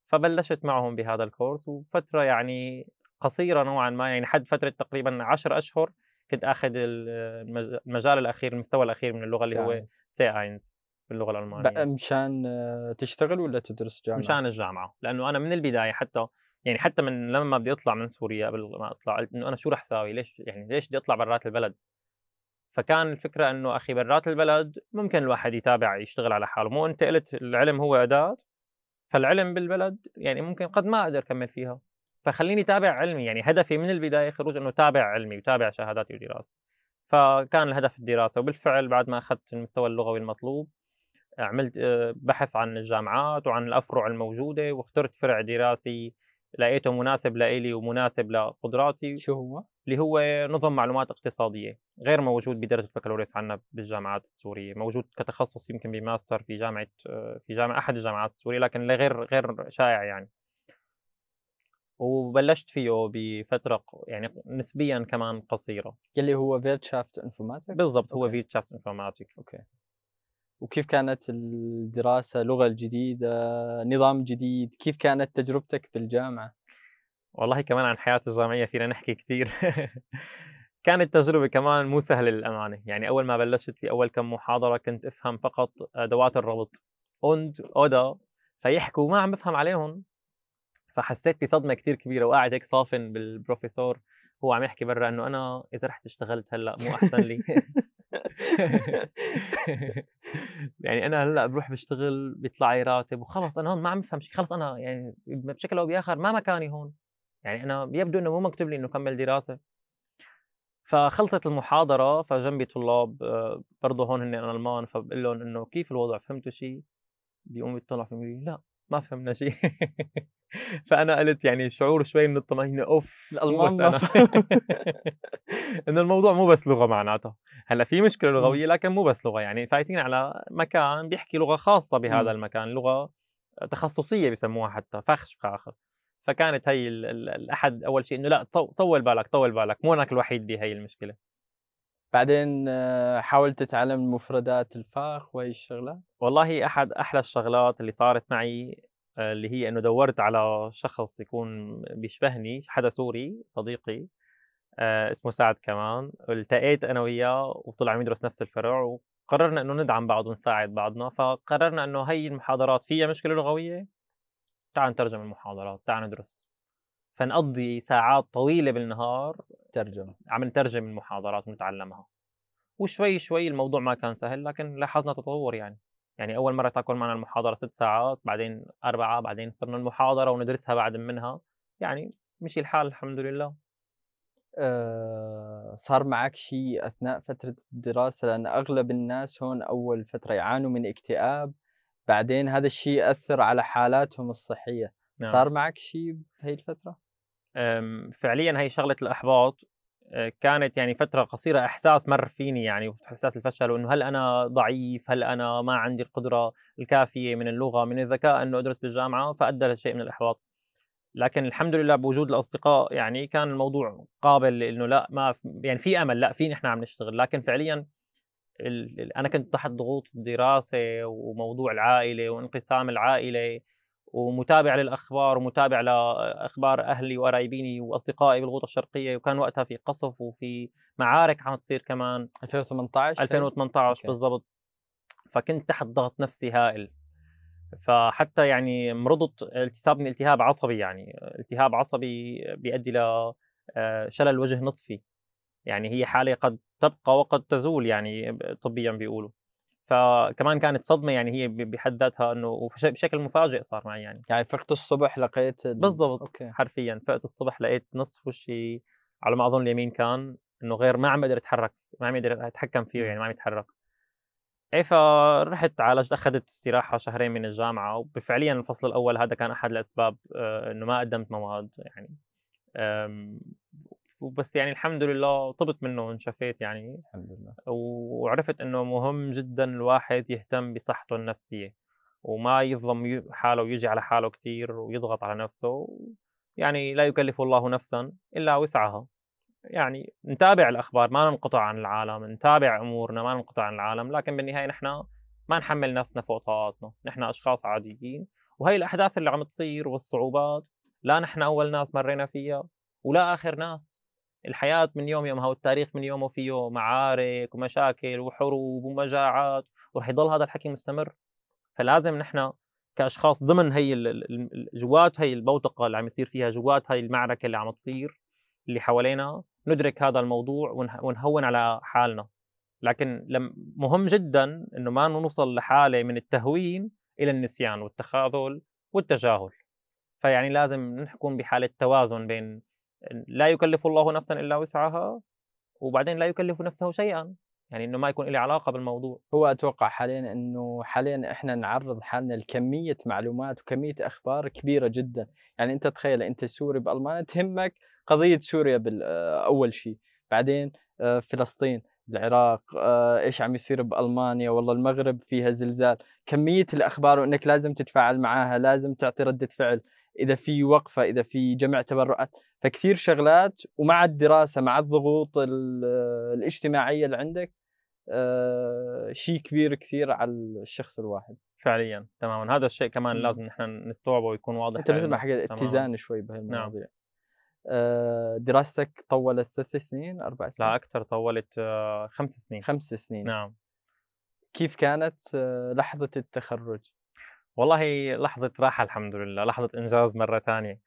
فبلشت 0.07 0.65
معهم 0.65 0.95
بهذا 0.95 1.23
الكورس 1.23 1.67
وفترة 1.67 2.23
يعني 2.23 2.87
قصيرة 3.19 3.63
نوعا 3.63 3.89
ما 3.89 4.09
يعني 4.09 4.25
حد 4.25 4.47
فترة 4.47 4.69
تقريبا 4.69 5.23
10 5.23 5.57
أشهر 5.57 5.91
كنت 6.31 6.43
آخذ 6.43 6.71
المجال 6.75 8.17
الأخير 8.17 8.53
المستوى 8.53 8.83
الأخير 8.83 9.13
من 9.13 9.23
اللغة 9.23 9.43
اللي 9.43 9.59
هو 9.59 9.81
C 10.13 10.29
eins 10.29 10.71
باللغة 11.09 11.31
الألمانية. 11.31 11.85
مشان 11.85 12.43
تشتغل 12.97 13.39
ولا 13.39 13.59
تدرس 13.59 14.01
جامعة؟ 14.05 14.19
مشان 14.19 14.45
الجامعة 14.45 14.95
لأنه 15.01 15.29
أنا 15.29 15.39
من 15.39 15.53
البداية 15.53 15.91
حتى 15.91 16.27
يعني 16.67 16.79
حتى 16.79 17.01
من 17.01 17.31
لما 17.31 17.57
بدي 17.57 17.71
أطلع 17.71 17.95
من 17.95 18.07
سوريا 18.07 18.47
قبل 18.47 18.59
ما 18.79 18.91
أطلع 18.91 19.17
قلت 19.17 19.33
إنه 19.33 19.47
أنا 19.47 19.55
شو 19.55 19.69
رح 19.69 19.83
ساوي؟ 19.83 20.13
ليش 20.13 20.39
يعني 20.39 20.67
ليش 20.67 20.87
بدي 20.87 20.97
أطلع 20.97 21.15
برات 21.15 21.45
البلد؟ 21.45 21.75
فكان 22.71 23.11
الفكرة 23.11 23.51
إنه 23.51 23.75
أخي 23.75 23.93
برات 23.93 24.27
البلد 24.27 24.79
ممكن 24.93 25.17
الواحد 25.17 25.53
يتابع 25.53 25.97
يشتغل 25.97 26.33
على 26.33 26.47
حاله 26.47 26.69
مو 26.69 26.85
أنت 26.85 27.03
قلت 27.03 27.33
العلم 27.33 27.81
هو 27.81 27.95
أداة 27.95 28.37
فالعلم 29.07 29.53
بالبلد 29.53 30.07
يعني 30.17 30.41
ممكن 30.41 30.67
قد 30.67 30.85
ما 30.85 31.03
أقدر 31.03 31.19
أكمل 31.19 31.47
فيها 31.47 31.79
فخليني 32.21 32.63
تابع 32.63 32.89
علمي 32.89 33.25
يعني 33.25 33.41
هدفي 33.45 33.77
من 33.77 33.89
البداية 33.89 34.29
خروج 34.29 34.57
إنه 34.57 34.69
تابع 34.69 35.03
علمي 35.03 35.37
وتابع 35.37 35.69
شهاداتي 35.69 36.15
ودراسة 36.15 36.55
فكان 37.07 37.67
الهدف 37.67 37.99
الدراسة 37.99 38.41
وبالفعل 38.41 38.87
بعد 38.87 39.09
ما 39.09 39.17
أخذت 39.17 39.53
المستوى 39.53 39.87
اللغوي 39.87 40.19
المطلوب 40.19 40.69
عملت 41.39 41.77
آه، 41.77 42.13
بحث 42.15 42.55
عن 42.55 42.77
الجامعات 42.77 43.47
وعن 43.47 43.67
الأفرع 43.67 44.07
الموجودة 44.07 44.71
واخترت 44.71 45.15
فرع 45.15 45.41
دراسي 45.41 46.13
لقيته 46.59 46.91
مناسب 46.91 47.37
لإلي 47.37 47.73
ومناسب 47.73 48.31
لقدراتي 48.31 49.19
شو 49.19 49.33
هو؟ 49.33 49.63
اللي 49.87 49.99
هو 49.99 50.47
نظم 50.49 50.73
معلومات 50.75 51.11
اقتصادية 51.11 51.79
غير 52.01 52.21
موجود 52.21 52.59
بدرجة 52.59 52.89
بكالوريوس 52.95 53.37
عندنا 53.37 53.59
بالجامعات 53.71 54.23
السورية 54.23 54.73
موجود 54.73 55.03
كتخصص 55.17 55.69
يمكن 55.69 55.91
بماستر 55.91 56.43
في 56.43 56.57
جامعة 56.57 56.87
في 57.47 57.53
جامعة 57.53 57.77
أحد 57.77 57.95
الجامعات 57.95 58.31
السورية 58.31 58.59
لكن 58.59 58.91
غير 58.91 59.23
غير 59.23 59.69
شائع 59.69 60.03
يعني. 60.03 60.29
وبلشت 61.99 62.69
فيه 62.69 62.91
بفترة 63.13 63.83
يعني 64.07 64.33
نسبيا 64.45 65.05
كمان 65.09 65.41
قصيرة. 65.41 65.95
اللي 66.17 66.35
هو 66.35 66.61
Wirtschaftsinformatik 66.61 67.75
بالضبط 67.75 68.13
هو 68.13 68.29
Wirtschaftsinformatik 68.29 69.33
okay. 69.37 69.57
وكيف 70.61 70.85
كانت 70.85 71.29
الدراسة 71.29 72.43
لغة 72.43 72.65
الجديدة 72.67 73.29
نظام 73.83 74.23
جديد 74.23 74.75
كيف 74.79 74.97
كانت 74.97 75.35
تجربتك 75.35 75.85
في 75.93 75.99
الجامعة؟ 75.99 76.53
والله 77.33 77.61
كمان 77.61 77.85
عن 77.85 77.97
حياتي 77.97 78.29
الجامعية 78.29 78.65
فينا 78.65 78.87
نحكي 78.87 79.15
كثير 79.15 79.51
كانت 80.83 81.13
تجربة 81.13 81.47
كمان 81.47 81.85
مو 81.85 81.99
سهلة 81.99 82.29
للأمانة. 82.31 82.81
يعني 82.85 83.07
أول 83.07 83.25
ما 83.25 83.37
بلشت 83.37 83.71
في 83.77 83.89
أول 83.89 84.09
كم 84.09 84.33
محاضرة 84.33 84.77
كنت 84.77 85.05
أفهم 85.05 85.37
فقط 85.37 85.71
أدوات 85.95 86.37
الربط. 86.37 86.81
أوند 87.23 87.61
أودا 87.77 88.15
فيحكوا 88.61 89.11
ما 89.11 89.19
عم 89.19 89.31
بفهم 89.31 89.55
عليهم. 89.55 90.03
فحسيت 90.95 91.41
بصدمة 91.41 91.73
كثير 91.73 91.95
كبيرة 91.95 92.25
وقاعد 92.25 92.53
هيك 92.53 92.63
صافن 92.63 93.13
بالبروفيسور. 93.13 93.99
هو 94.43 94.53
عم 94.53 94.63
يحكي 94.63 94.85
برا 94.85 95.09
إنه 95.09 95.27
أنا 95.27 95.63
إذا 95.73 95.87
رحت 95.87 96.05
اشتغلت 96.05 96.53
هلأ 96.53 96.75
مو 96.79 96.89
أحسن 96.95 97.17
لي. 97.17 97.39
يعني 100.79 101.05
أنا 101.05 101.23
هلأ 101.23 101.45
بروح 101.45 101.71
بشتغل 101.71 102.35
بيطلع 102.37 102.75
لي 102.75 102.83
راتب 102.83 103.21
وخلص 103.21 103.59
أنا 103.59 103.69
هون 103.69 103.81
ما 103.81 103.89
عم 103.89 104.01
بفهم 104.01 104.19
شيء 104.19 104.33
خلص 104.33 104.53
أنا 104.53 104.77
يعني 104.77 105.15
بشكل 105.27 105.79
أو 105.79 105.85
بآخر 105.85 106.15
ما 106.17 106.31
مكاني 106.31 106.71
هون. 106.71 106.93
يعني 107.43 107.63
أنا 107.63 107.89
يبدو 107.93 108.19
إنه 108.19 108.29
مو 108.29 108.39
مكتوب 108.39 108.69
لي 108.69 108.75
إنه 108.75 108.87
كمل 108.87 109.17
دراسة. 109.17 109.59
فخلصت 110.83 111.45
المحاضرة 111.45 112.21
فجنبي 112.21 112.65
طلاب 112.65 113.23
آه، 113.23 113.63
برضه 113.83 114.05
هون 114.05 114.21
هن 114.21 114.35
ألمان 114.35 114.85
فبقول 114.85 115.23
لهم 115.23 115.41
إنه 115.41 115.65
كيف 115.65 115.91
الوضع؟ 115.91 116.17
فهمتوا 116.17 116.51
شيء 116.51 116.81
بيقوم 117.45 117.77
يطلع 117.77 118.03
فيهم 118.03 118.43
لا 118.43 118.61
ما 118.89 118.99
فهمنا 118.99 119.33
شيء 119.33 119.53
فأنا 120.89 121.15
قلت 121.19 121.45
يعني 121.45 121.69
شعور 121.69 122.03
شوي 122.03 122.27
من 122.27 122.37
الطمأنينة 122.37 122.83
أوف 122.83 123.29
الألمان 123.31 123.81
أنا 123.81 123.99
إنه 125.87 126.01
الموضوع 126.01 126.33
مو 126.33 126.47
بس 126.47 126.67
لغة 126.67 126.85
معناتها 126.85 127.35
هلأ 127.67 127.83
في 127.83 128.01
مشكلة 128.01 128.31
لغوية 128.31 128.65
لكن 128.65 128.89
مو 128.89 129.03
بس 129.03 129.25
لغة 129.25 129.41
يعني 129.41 129.67
فايتين 129.67 129.99
على 129.99 130.43
مكان 130.51 131.09
بيحكي 131.09 131.37
لغة 131.37 131.55
خاصة 131.55 131.97
بهذا 131.97 132.31
المكان 132.31 132.67
لغة 132.67 133.09
تخصصية 133.71 134.29
بسموها 134.29 134.69
حتى 134.69 135.01
فخش 135.01 135.35
بخاخر 135.35 135.71
فكانت 136.27 136.69
هي 136.69 136.87
الأحد 136.87 137.83
أول 137.83 138.05
شيء 138.05 138.17
إنه 138.17 138.29
لا 138.29 138.43
طول 138.77 139.01
بالك 139.01 139.27
طول 139.27 139.51
بالك 139.51 139.85
مو 139.85 139.93
أنك 139.93 140.11
الوحيد 140.11 140.47
بهي 140.47 140.71
المشكلة. 140.71 141.15
بعدين 142.13 142.65
آه، 142.67 143.21
حاولت 143.21 143.59
تتعلم 143.63 144.13
مفردات 144.13 144.75
الفاخ 144.75 145.35
وهي 145.35 145.47
الشغلات؟ 145.47 145.99
والله 146.19 146.65
أحد 146.65 146.91
أحلى 146.91 147.19
الشغلات 147.19 147.81
اللي 147.81 147.91
صارت 147.91 148.25
معي 148.31 148.83
اللي 149.19 149.51
هي 149.51 149.69
إنه 149.69 149.79
دورت 149.79 150.19
على 150.19 150.69
شخص 150.71 151.19
يكون 151.19 151.81
بيشبهني 151.81 152.59
حدا 152.67 152.89
سوري 152.89 153.43
صديقي 153.47 154.07
آه، 154.79 155.11
اسمه 155.11 155.31
سعد 155.31 155.55
كمان. 155.63 156.11
التقيت 156.29 156.83
أنا 156.83 157.01
وياه 157.01 157.61
وطلع 157.65 157.91
عم 157.91 158.01
يدرس 158.01 158.25
نفس 158.25 158.41
الفرع 158.41 158.81
وقررنا 158.81 159.61
إنه 159.61 159.73
ندعم 159.73 160.07
بعض 160.07 160.27
ونساعد 160.27 160.73
بعضنا. 160.73 161.09
فقررنا 161.09 161.83
إنه 161.83 162.03
هي 162.03 162.27
المحاضرات 162.27 162.83
فيها 162.83 163.07
مشكلة 163.07 163.33
لغوية؟ 163.35 163.87
تعال 164.73 164.91
نترجم 164.91 165.21
المحاضرات 165.21 165.81
تعال 165.85 166.03
ندرس. 166.03 166.47
فنقضي 167.15 167.79
ساعات 167.79 168.27
طويلة 168.33 168.71
بالنهار 168.71 169.41
ترجمة. 169.73 170.15
عم 170.29 170.43
نترجم 170.43 170.83
المحاضرات 170.83 171.47
ونتعلمها. 171.47 172.05
وشوي 172.79 173.19
شوي 173.19 173.47
الموضوع 173.47 173.79
ما 173.79 173.93
كان 173.93 174.13
سهل 174.13 174.43
لكن 174.45 174.75
لاحظنا 174.75 175.13
تطور 175.13 175.55
يعني. 175.55 175.77
يعني 176.17 176.35
أول 176.37 176.53
مرة 176.53 176.69
تاكل 176.69 176.95
معنا 176.95 177.13
المحاضرة 177.13 177.53
ست 177.53 177.73
ساعات 177.73 178.19
بعدين 178.25 178.65
أربعة 178.85 179.21
بعدين 179.21 179.51
صرنا 179.51 179.77
المحاضرة 179.77 180.31
وندرسها 180.31 180.75
بعد 180.75 180.97
منها. 180.97 181.39
يعني 181.79 182.13
مشي 182.41 182.59
الحال 182.59 182.87
الحمد 182.87 183.19
لله. 183.19 183.53
أه 184.57 185.73
صار 185.75 186.03
معك 186.03 186.35
شيء 186.35 186.87
أثناء 186.87 187.19
فترة 187.19 187.55
الدراسة؟ 187.73 188.27
لأن 188.27 188.47
أغلب 188.47 188.91
الناس 188.91 189.43
هون 189.43 189.61
أول 189.61 190.05
فترة 190.05 190.33
يعانوا 190.33 190.69
من 190.69 190.85
اكتئاب 190.85 191.53
بعدين 192.07 192.49
هذا 192.49 192.65
الشيء 192.65 193.11
اثر 193.11 193.41
على 193.41 193.63
حالاتهم 193.63 194.29
الصحية. 194.29 194.93
نعم. 195.21 195.31
صار 195.31 195.49
معك 195.49 195.77
شيء 195.77 196.17
بهي 196.39 196.53
الفترة؟ 196.53 196.97
فعليا 198.13 198.59
هي 198.59 198.69
شغلة 198.69 198.95
الإحباط 199.01 199.61
كانت 200.41 200.77
يعني 200.77 200.95
فترة 200.95 201.23
قصيرة 201.23 201.59
إحساس 201.59 202.09
مر 202.09 202.27
فيني 202.27 202.63
يعني 202.63 202.93
إحساس 203.05 203.37
الفشل 203.37 203.71
وإنه 203.71 203.93
هل 203.93 204.03
أنا 204.03 204.47
ضعيف؟ 204.47 205.11
هل 205.11 205.23
أنا 205.23 205.61
ما 205.61 205.75
عندي 205.75 206.03
القدرة 206.03 206.51
الكافية 206.79 207.35
من 207.35 207.47
اللغة 207.47 207.85
من 207.85 207.99
الذكاء 207.99 208.43
إنه 208.43 208.59
أدرس 208.59 208.79
بالجامعة؟ 208.79 209.33
فأدى 209.33 209.65
لشيء 209.65 209.93
من 209.93 210.01
الإحباط. 210.01 210.41
لكن 211.15 211.45
الحمد 211.45 211.75
لله 211.75 211.95
بوجود 211.95 212.29
الأصدقاء 212.29 212.93
يعني 212.93 213.27
كان 213.27 213.49
الموضوع 213.49 214.05
قابل 214.21 214.59
لإنه 214.59 214.85
لا 214.85 215.07
ما 215.09 215.33
يعني 215.63 215.77
في 215.77 216.01
أمل 216.01 216.19
لا 216.19 216.31
في 216.31 216.49
نحن 216.49 216.67
عم 216.67 216.79
نشتغل. 216.79 217.17
لكن 217.17 217.41
فعليا 217.41 217.85
أنا 219.17 219.29
كنت 219.29 219.53
تحت 219.53 219.71
ضغوط 219.71 220.07
الدراسة 220.15 221.05
وموضوع 221.05 221.71
العائلة 221.71 222.29
وانقسام 222.29 222.89
العائلة. 222.89 223.59
ومتابع 224.13 224.75
للأخبار 224.75 225.37
ومتابع 225.37 225.81
لأخبار 225.81 226.81
أهلي 226.81 227.17
وقرايبيني 227.17 227.81
وأصدقائي 227.81 228.41
بالغوطة 228.41 228.63
الشرقية 228.63 229.15
وكان 229.15 229.39
وقتها 229.39 229.63
في 229.63 229.75
قصف 229.75 230.21
وفي 230.21 230.69
معارك 230.97 231.47
عم 231.47 231.55
تصير 231.55 231.81
كمان. 231.81 232.29
2018 232.43 233.21
2018 233.23 234.07
بالضبط. 234.07 234.45
فكنت 235.31 235.69
تحت 235.69 235.85
ضغط 235.85 236.19
نفسي 236.19 236.51
هائل. 236.51 236.91
فحتى 237.79 238.47
يعني 238.47 238.93
مرضت 238.93 239.43
التهاب 239.43 239.99
من 239.99 240.07
التهاب 240.07 240.41
عصبي 240.41 240.77
يعني 240.77 241.19
التهاب 241.39 241.75
عصبي 241.75 242.43
بيؤدي 242.57 242.91
ل 242.91 242.97
آه، 243.77 244.09
شلل 244.09 244.39
وجه 244.39 244.59
نصفي. 244.59 245.01
يعني 245.65 245.89
هي 245.89 246.05
حالة 246.05 246.33
قد 246.33 246.57
تبقى 246.79 247.19
وقد 247.19 247.43
تزول 247.43 247.85
يعني 247.85 248.37
طبيا 248.61 248.91
بيقولوا. 248.91 249.29
فكمان 249.87 250.59
كانت 250.59 250.83
صدمة 250.83 251.11
يعني 251.11 251.31
هي 251.31 251.47
بحد 251.47 252.03
ذاتها 252.03 252.45
وبش 252.45 252.85
بشكل 252.85 253.19
مفاجئ 253.19 253.61
صار 253.61 253.81
معي 253.85 254.01
يعني. 254.01 254.21
يعني 254.29 254.45
فقت 254.45 254.71
الصبح 254.71 255.17
لقيت 255.17 255.65
ال 255.65 255.73
بالضبط، 255.73 256.21
أوكي. 256.21 256.51
حرفيًا 256.51 257.01
فقت 257.07 257.23
الصبح 257.23 257.61
لقيت 257.61 257.87
نصف 257.93 258.27
وشي 258.27 258.81
على 259.23 259.35
ما 259.35 259.47
أظن 259.47 259.61
اليمين 259.61 259.91
كان 259.91 260.35
إنه 260.63 260.75
غير 260.75 260.97
ما 260.97 261.09
عم 261.09 261.21
باقدر 261.21 261.37
أتحرك، 261.37 261.73
ما 261.99 262.07
عم 262.07 262.13
باقدر 262.19 262.47
أتحكم 262.47 262.85
فيه. 262.85 263.03
يعني 263.03 263.19
ما 263.19 263.25
عم 263.25 263.31
يتحرك. 263.31 263.65
إيه 264.73 264.83
فرُحت 264.83 265.77
تعالجت، 265.77 266.11
أخذت 266.13 266.47
استراحة 266.49 266.97
شهرين 266.97 267.31
من 267.31 267.45
الجامعة، 267.45 267.97
وفعليًا 267.97 268.53
الفصل 268.53 268.87
الأول 268.87 269.17
هذا 269.17 269.35
كان 269.35 269.51
أحد 269.51 269.71
الأسباب 269.71 270.17
آآ 270.35 270.71
إنه 270.71 270.85
ما 270.85 270.99
قدّمت 270.99 271.31
مواد 271.31 271.69
يعني. 271.77 272.09
وبس 274.19 274.55
يعني 274.55 274.71
الحمد 274.71 275.03
لله 275.03 275.51
طِبت 275.51 275.83
منه 275.83 276.07
وانشفيت 276.07 276.61
يعني، 276.61 277.01
الحمد 277.05 277.31
لله. 277.31 277.53
وعرفت 277.67 278.61
إنه 278.61 278.83
مهم 278.83 279.29
جدًا 279.29 279.63
الواحد 279.63 280.29
يهتم 280.29 280.73
بصحته 280.73 281.15
النفسية، 281.15 281.73
وما 282.23 282.61
يظلم 282.61 283.23
حاله 283.31 283.63
وييجي 283.63 283.87
على 283.87 284.01
حاله 284.01 284.29
كتير 284.29 284.71
ويضغط 284.71 285.23
على 285.23 285.43
نفسه، 285.43 285.87
يعني 286.57 286.93
لا 286.93 287.05
يكلف 287.07 287.41
الله 287.41 287.69
نفسًا 287.69 288.11
إلا 288.37 288.55
وسعها. 288.55 289.05
يعني 289.63 290.13
نتابع 290.25 290.69
الأخبار 290.69 291.11
ما 291.11 291.29
ننقطع 291.29 291.61
عن 291.61 291.77
العالم، 291.77 292.31
نتابع 292.31 292.81
أمورنا 292.81 293.23
ما 293.23 293.33
ننقطع 293.33 293.63
عن 293.63 293.73
العالم، 293.73 294.11
لكن 294.11 294.37
بالنهاية 294.37 294.65
نحن 294.67 294.85
ما 295.49 295.57
نحمّل 295.59 295.93
نفسنا 295.93 296.21
فوق 296.21 296.37
طاقاتنا، 296.37 296.91
نحن 297.05 297.23
أشخاص 297.23 297.65
عاديين، 297.65 298.27
وهي 298.59 298.75
الأحداث 298.75 299.17
اللي 299.17 299.29
عم 299.29 299.43
تصير 299.43 299.87
والصعوبات 299.87 300.63
لا 301.03 301.19
نحن 301.19 301.41
أول 301.41 301.71
ناس 301.71 301.95
مرّينا 301.95 302.25
فيها 302.25 302.63
ولا 303.03 303.33
آخر 303.33 303.55
ناس، 303.55 304.01
الحياة 304.47 304.89
من 304.95 305.09
يوم 305.09 305.25
يومها 305.25 305.47
والتاريخ 305.47 305.95
من 305.95 306.03
يومه 306.03 306.27
فيه 306.27 306.69
معارك 306.69 307.55
ومشاكل 307.55 308.19
وحروب 308.19 308.83
ومجاعات، 308.83 309.65
ورح 309.93 310.09
يضل 310.09 310.27
هذا 310.27 310.43
الحكي 310.43 310.69
مستمر، 310.69 311.13
فلازم 311.77 312.17
نحن 312.17 312.51
كأشخاص 312.95 313.43
ضمن 313.43 313.71
هي 313.71 313.95
جوّات 314.73 315.21
هي 315.21 315.33
البوتقة 315.33 315.85
اللي 315.85 315.97
عم 315.97 316.05
يصير 316.05 316.25
فيها، 316.25 316.49
جوّات 316.49 316.91
هاي 316.91 316.99
المعركة 316.99 317.45
اللي 317.45 317.57
عم 317.57 317.71
تصير 317.71 318.21
اللي 318.69 318.79
حوالينا، 318.79 319.43
ندرك 319.67 320.03
هذا 320.03 320.19
الموضوع 320.19 320.71
ونه 320.71 320.99
ونهوّن 321.03 321.43
على 321.43 321.79
حالنا، 321.83 322.27
لكن 322.81 323.25
لم 323.27 323.53
مهم 323.75 324.05
جدًا 324.05 324.67
إنه 324.77 324.91
ما 324.91 325.07
نوصل 325.07 325.55
لحالة 325.55 326.03
من 326.03 326.17
التهوين 326.17 326.91
إلى 327.19 327.31
النسيان 327.31 327.81
والتخاذل 327.81 328.61
والتجاهل، 328.93 329.51
فيعني 330.21 330.49
لازم 330.49 330.79
نكون 330.99 331.37
بحالة 331.37 331.69
توازن 331.79 332.27
بين 332.27 332.61
لا 333.27 333.47
يكلف 333.47 333.87
الله 333.87 334.11
نفسًا 334.11 334.39
إلا 334.39 334.55
وسعها، 334.55 335.21
وبعدين 335.81 336.17
لا 336.17 336.25
يكلف 336.27 336.61
نفسه 336.61 336.91
شيئًا، 336.91 337.35
يعني 337.71 337.85
إنه 337.85 337.97
ما 337.97 338.09
يكون 338.09 338.27
إلي 338.27 338.37
علاقة 338.37 338.71
بالموضوع. 338.71 339.19
هو 339.33 339.45
أتوقع 339.47 339.89
حاليًا 339.89 340.31
إنه 340.31 340.83
حاليًا 340.83 341.31
إحنا 341.31 341.55
نعرّض 341.55 342.01
حالنا 342.01 342.33
لكمية 342.33 342.97
معلومات 343.05 343.61
وكمية 343.61 343.95
أخبار 344.01 344.49
كبيرة 344.49 344.87
جدًا، 344.87 345.27
يعني 345.59 345.73
أنت 345.73 345.87
تخيل 345.87 346.23
أنت 346.23 346.45
سوري 346.45 346.79
بألمانيا 346.79 347.21
تهمك 347.21 347.73
قضية 348.07 348.39
سوريا 348.39 348.83
آه، 349.03 349.45
أول 349.45 349.73
شي، 349.73 349.97
بعدين 350.31 350.71
آآ 351.01 351.19
فلسطين، 351.19 351.81
العراق، 352.09 352.61
آآ 352.77 353.19
إيش 353.19 353.41
عم 353.41 353.55
يصير 353.55 353.81
بألمانيا، 353.81 354.49
والله 354.49 354.73
المغرب 354.73 355.19
فيها 355.29 355.51
زلزال، 355.51 355.97
كمية 356.25 356.65
الأخبار 356.73 357.19
وإنك 357.19 357.47
لازم 357.47 357.73
تتفاعل 357.73 358.19
معاها، 358.21 358.57
لازم 358.59 358.93
تعطي 358.93 359.23
ردة 359.23 359.47
فعل، 359.47 359.81
إذا 360.19 360.35
في 360.35 360.63
وقفة، 360.63 361.03
إذا 361.03 361.23
في 361.23 361.55
جمع 361.55 361.81
تبرعات، 361.81 362.29
فكثير 362.63 362.95
شغلات 362.95 363.61
ومع 363.77 364.03
الدراسة 364.05 364.61
مع 364.61 364.79
الضغوط 364.79 365.37
ال 365.37 365.81
آه، 365.85 366.33
الاجتماعية 366.33 367.05
اللي 367.05 367.17
عندك 367.17 367.51
آآ 368.09 369.13
شيء 369.13 369.39
كبير 369.39 369.75
كثير 369.75 370.11
على 370.11 370.31
الشخص 370.31 370.99
الواحد. 370.99 371.35
فعليًا، 371.57 372.05
تمامًا، 372.19 372.55
هذا 372.55 372.65
الشيء 372.65 372.87
كمان. 372.87 373.17
لازم 373.17 373.43
نحن 373.43 373.89
نستوعبه 373.89 374.25
ويكون 374.25 374.55
واضح 374.55 374.79
أنت 374.79 374.91
مثل 374.91 375.07
ما 375.07 375.17
حكيت. 375.17 375.51
اتزان 375.51 375.97
شوي 375.97 376.21
بهاي 376.21 376.41
نعم. 376.41 376.73
آآ 377.67 378.37
دراستك 378.37 379.05
طوّلت 379.09 379.49
3 379.55 379.77
سنين، 379.77 380.21
4 380.21 380.49
سنين؟ 380.49 380.69
لا 380.69 380.75
أكثر 380.75 381.03
طوّلت 381.03 381.53
5 382.09 382.37
سنين، 382.37 382.63
5 382.63 382.93
سنين. 382.93 383.23
نعم. 383.23 383.55
كيف 384.53 384.75
كانت 384.75 385.17
آه، 385.35 385.73
لحظة 385.73 386.09
التخرُّج؟ 386.17 386.79
والله 387.57 388.15
لحظة 388.15 388.51
راحة 388.59 388.83
الحمد 388.83 389.15
لله، 389.15 389.43
لحظة 389.43 389.69
إنجاز 389.77 390.17
مرّة 390.17 390.39
تانية. 390.39 390.79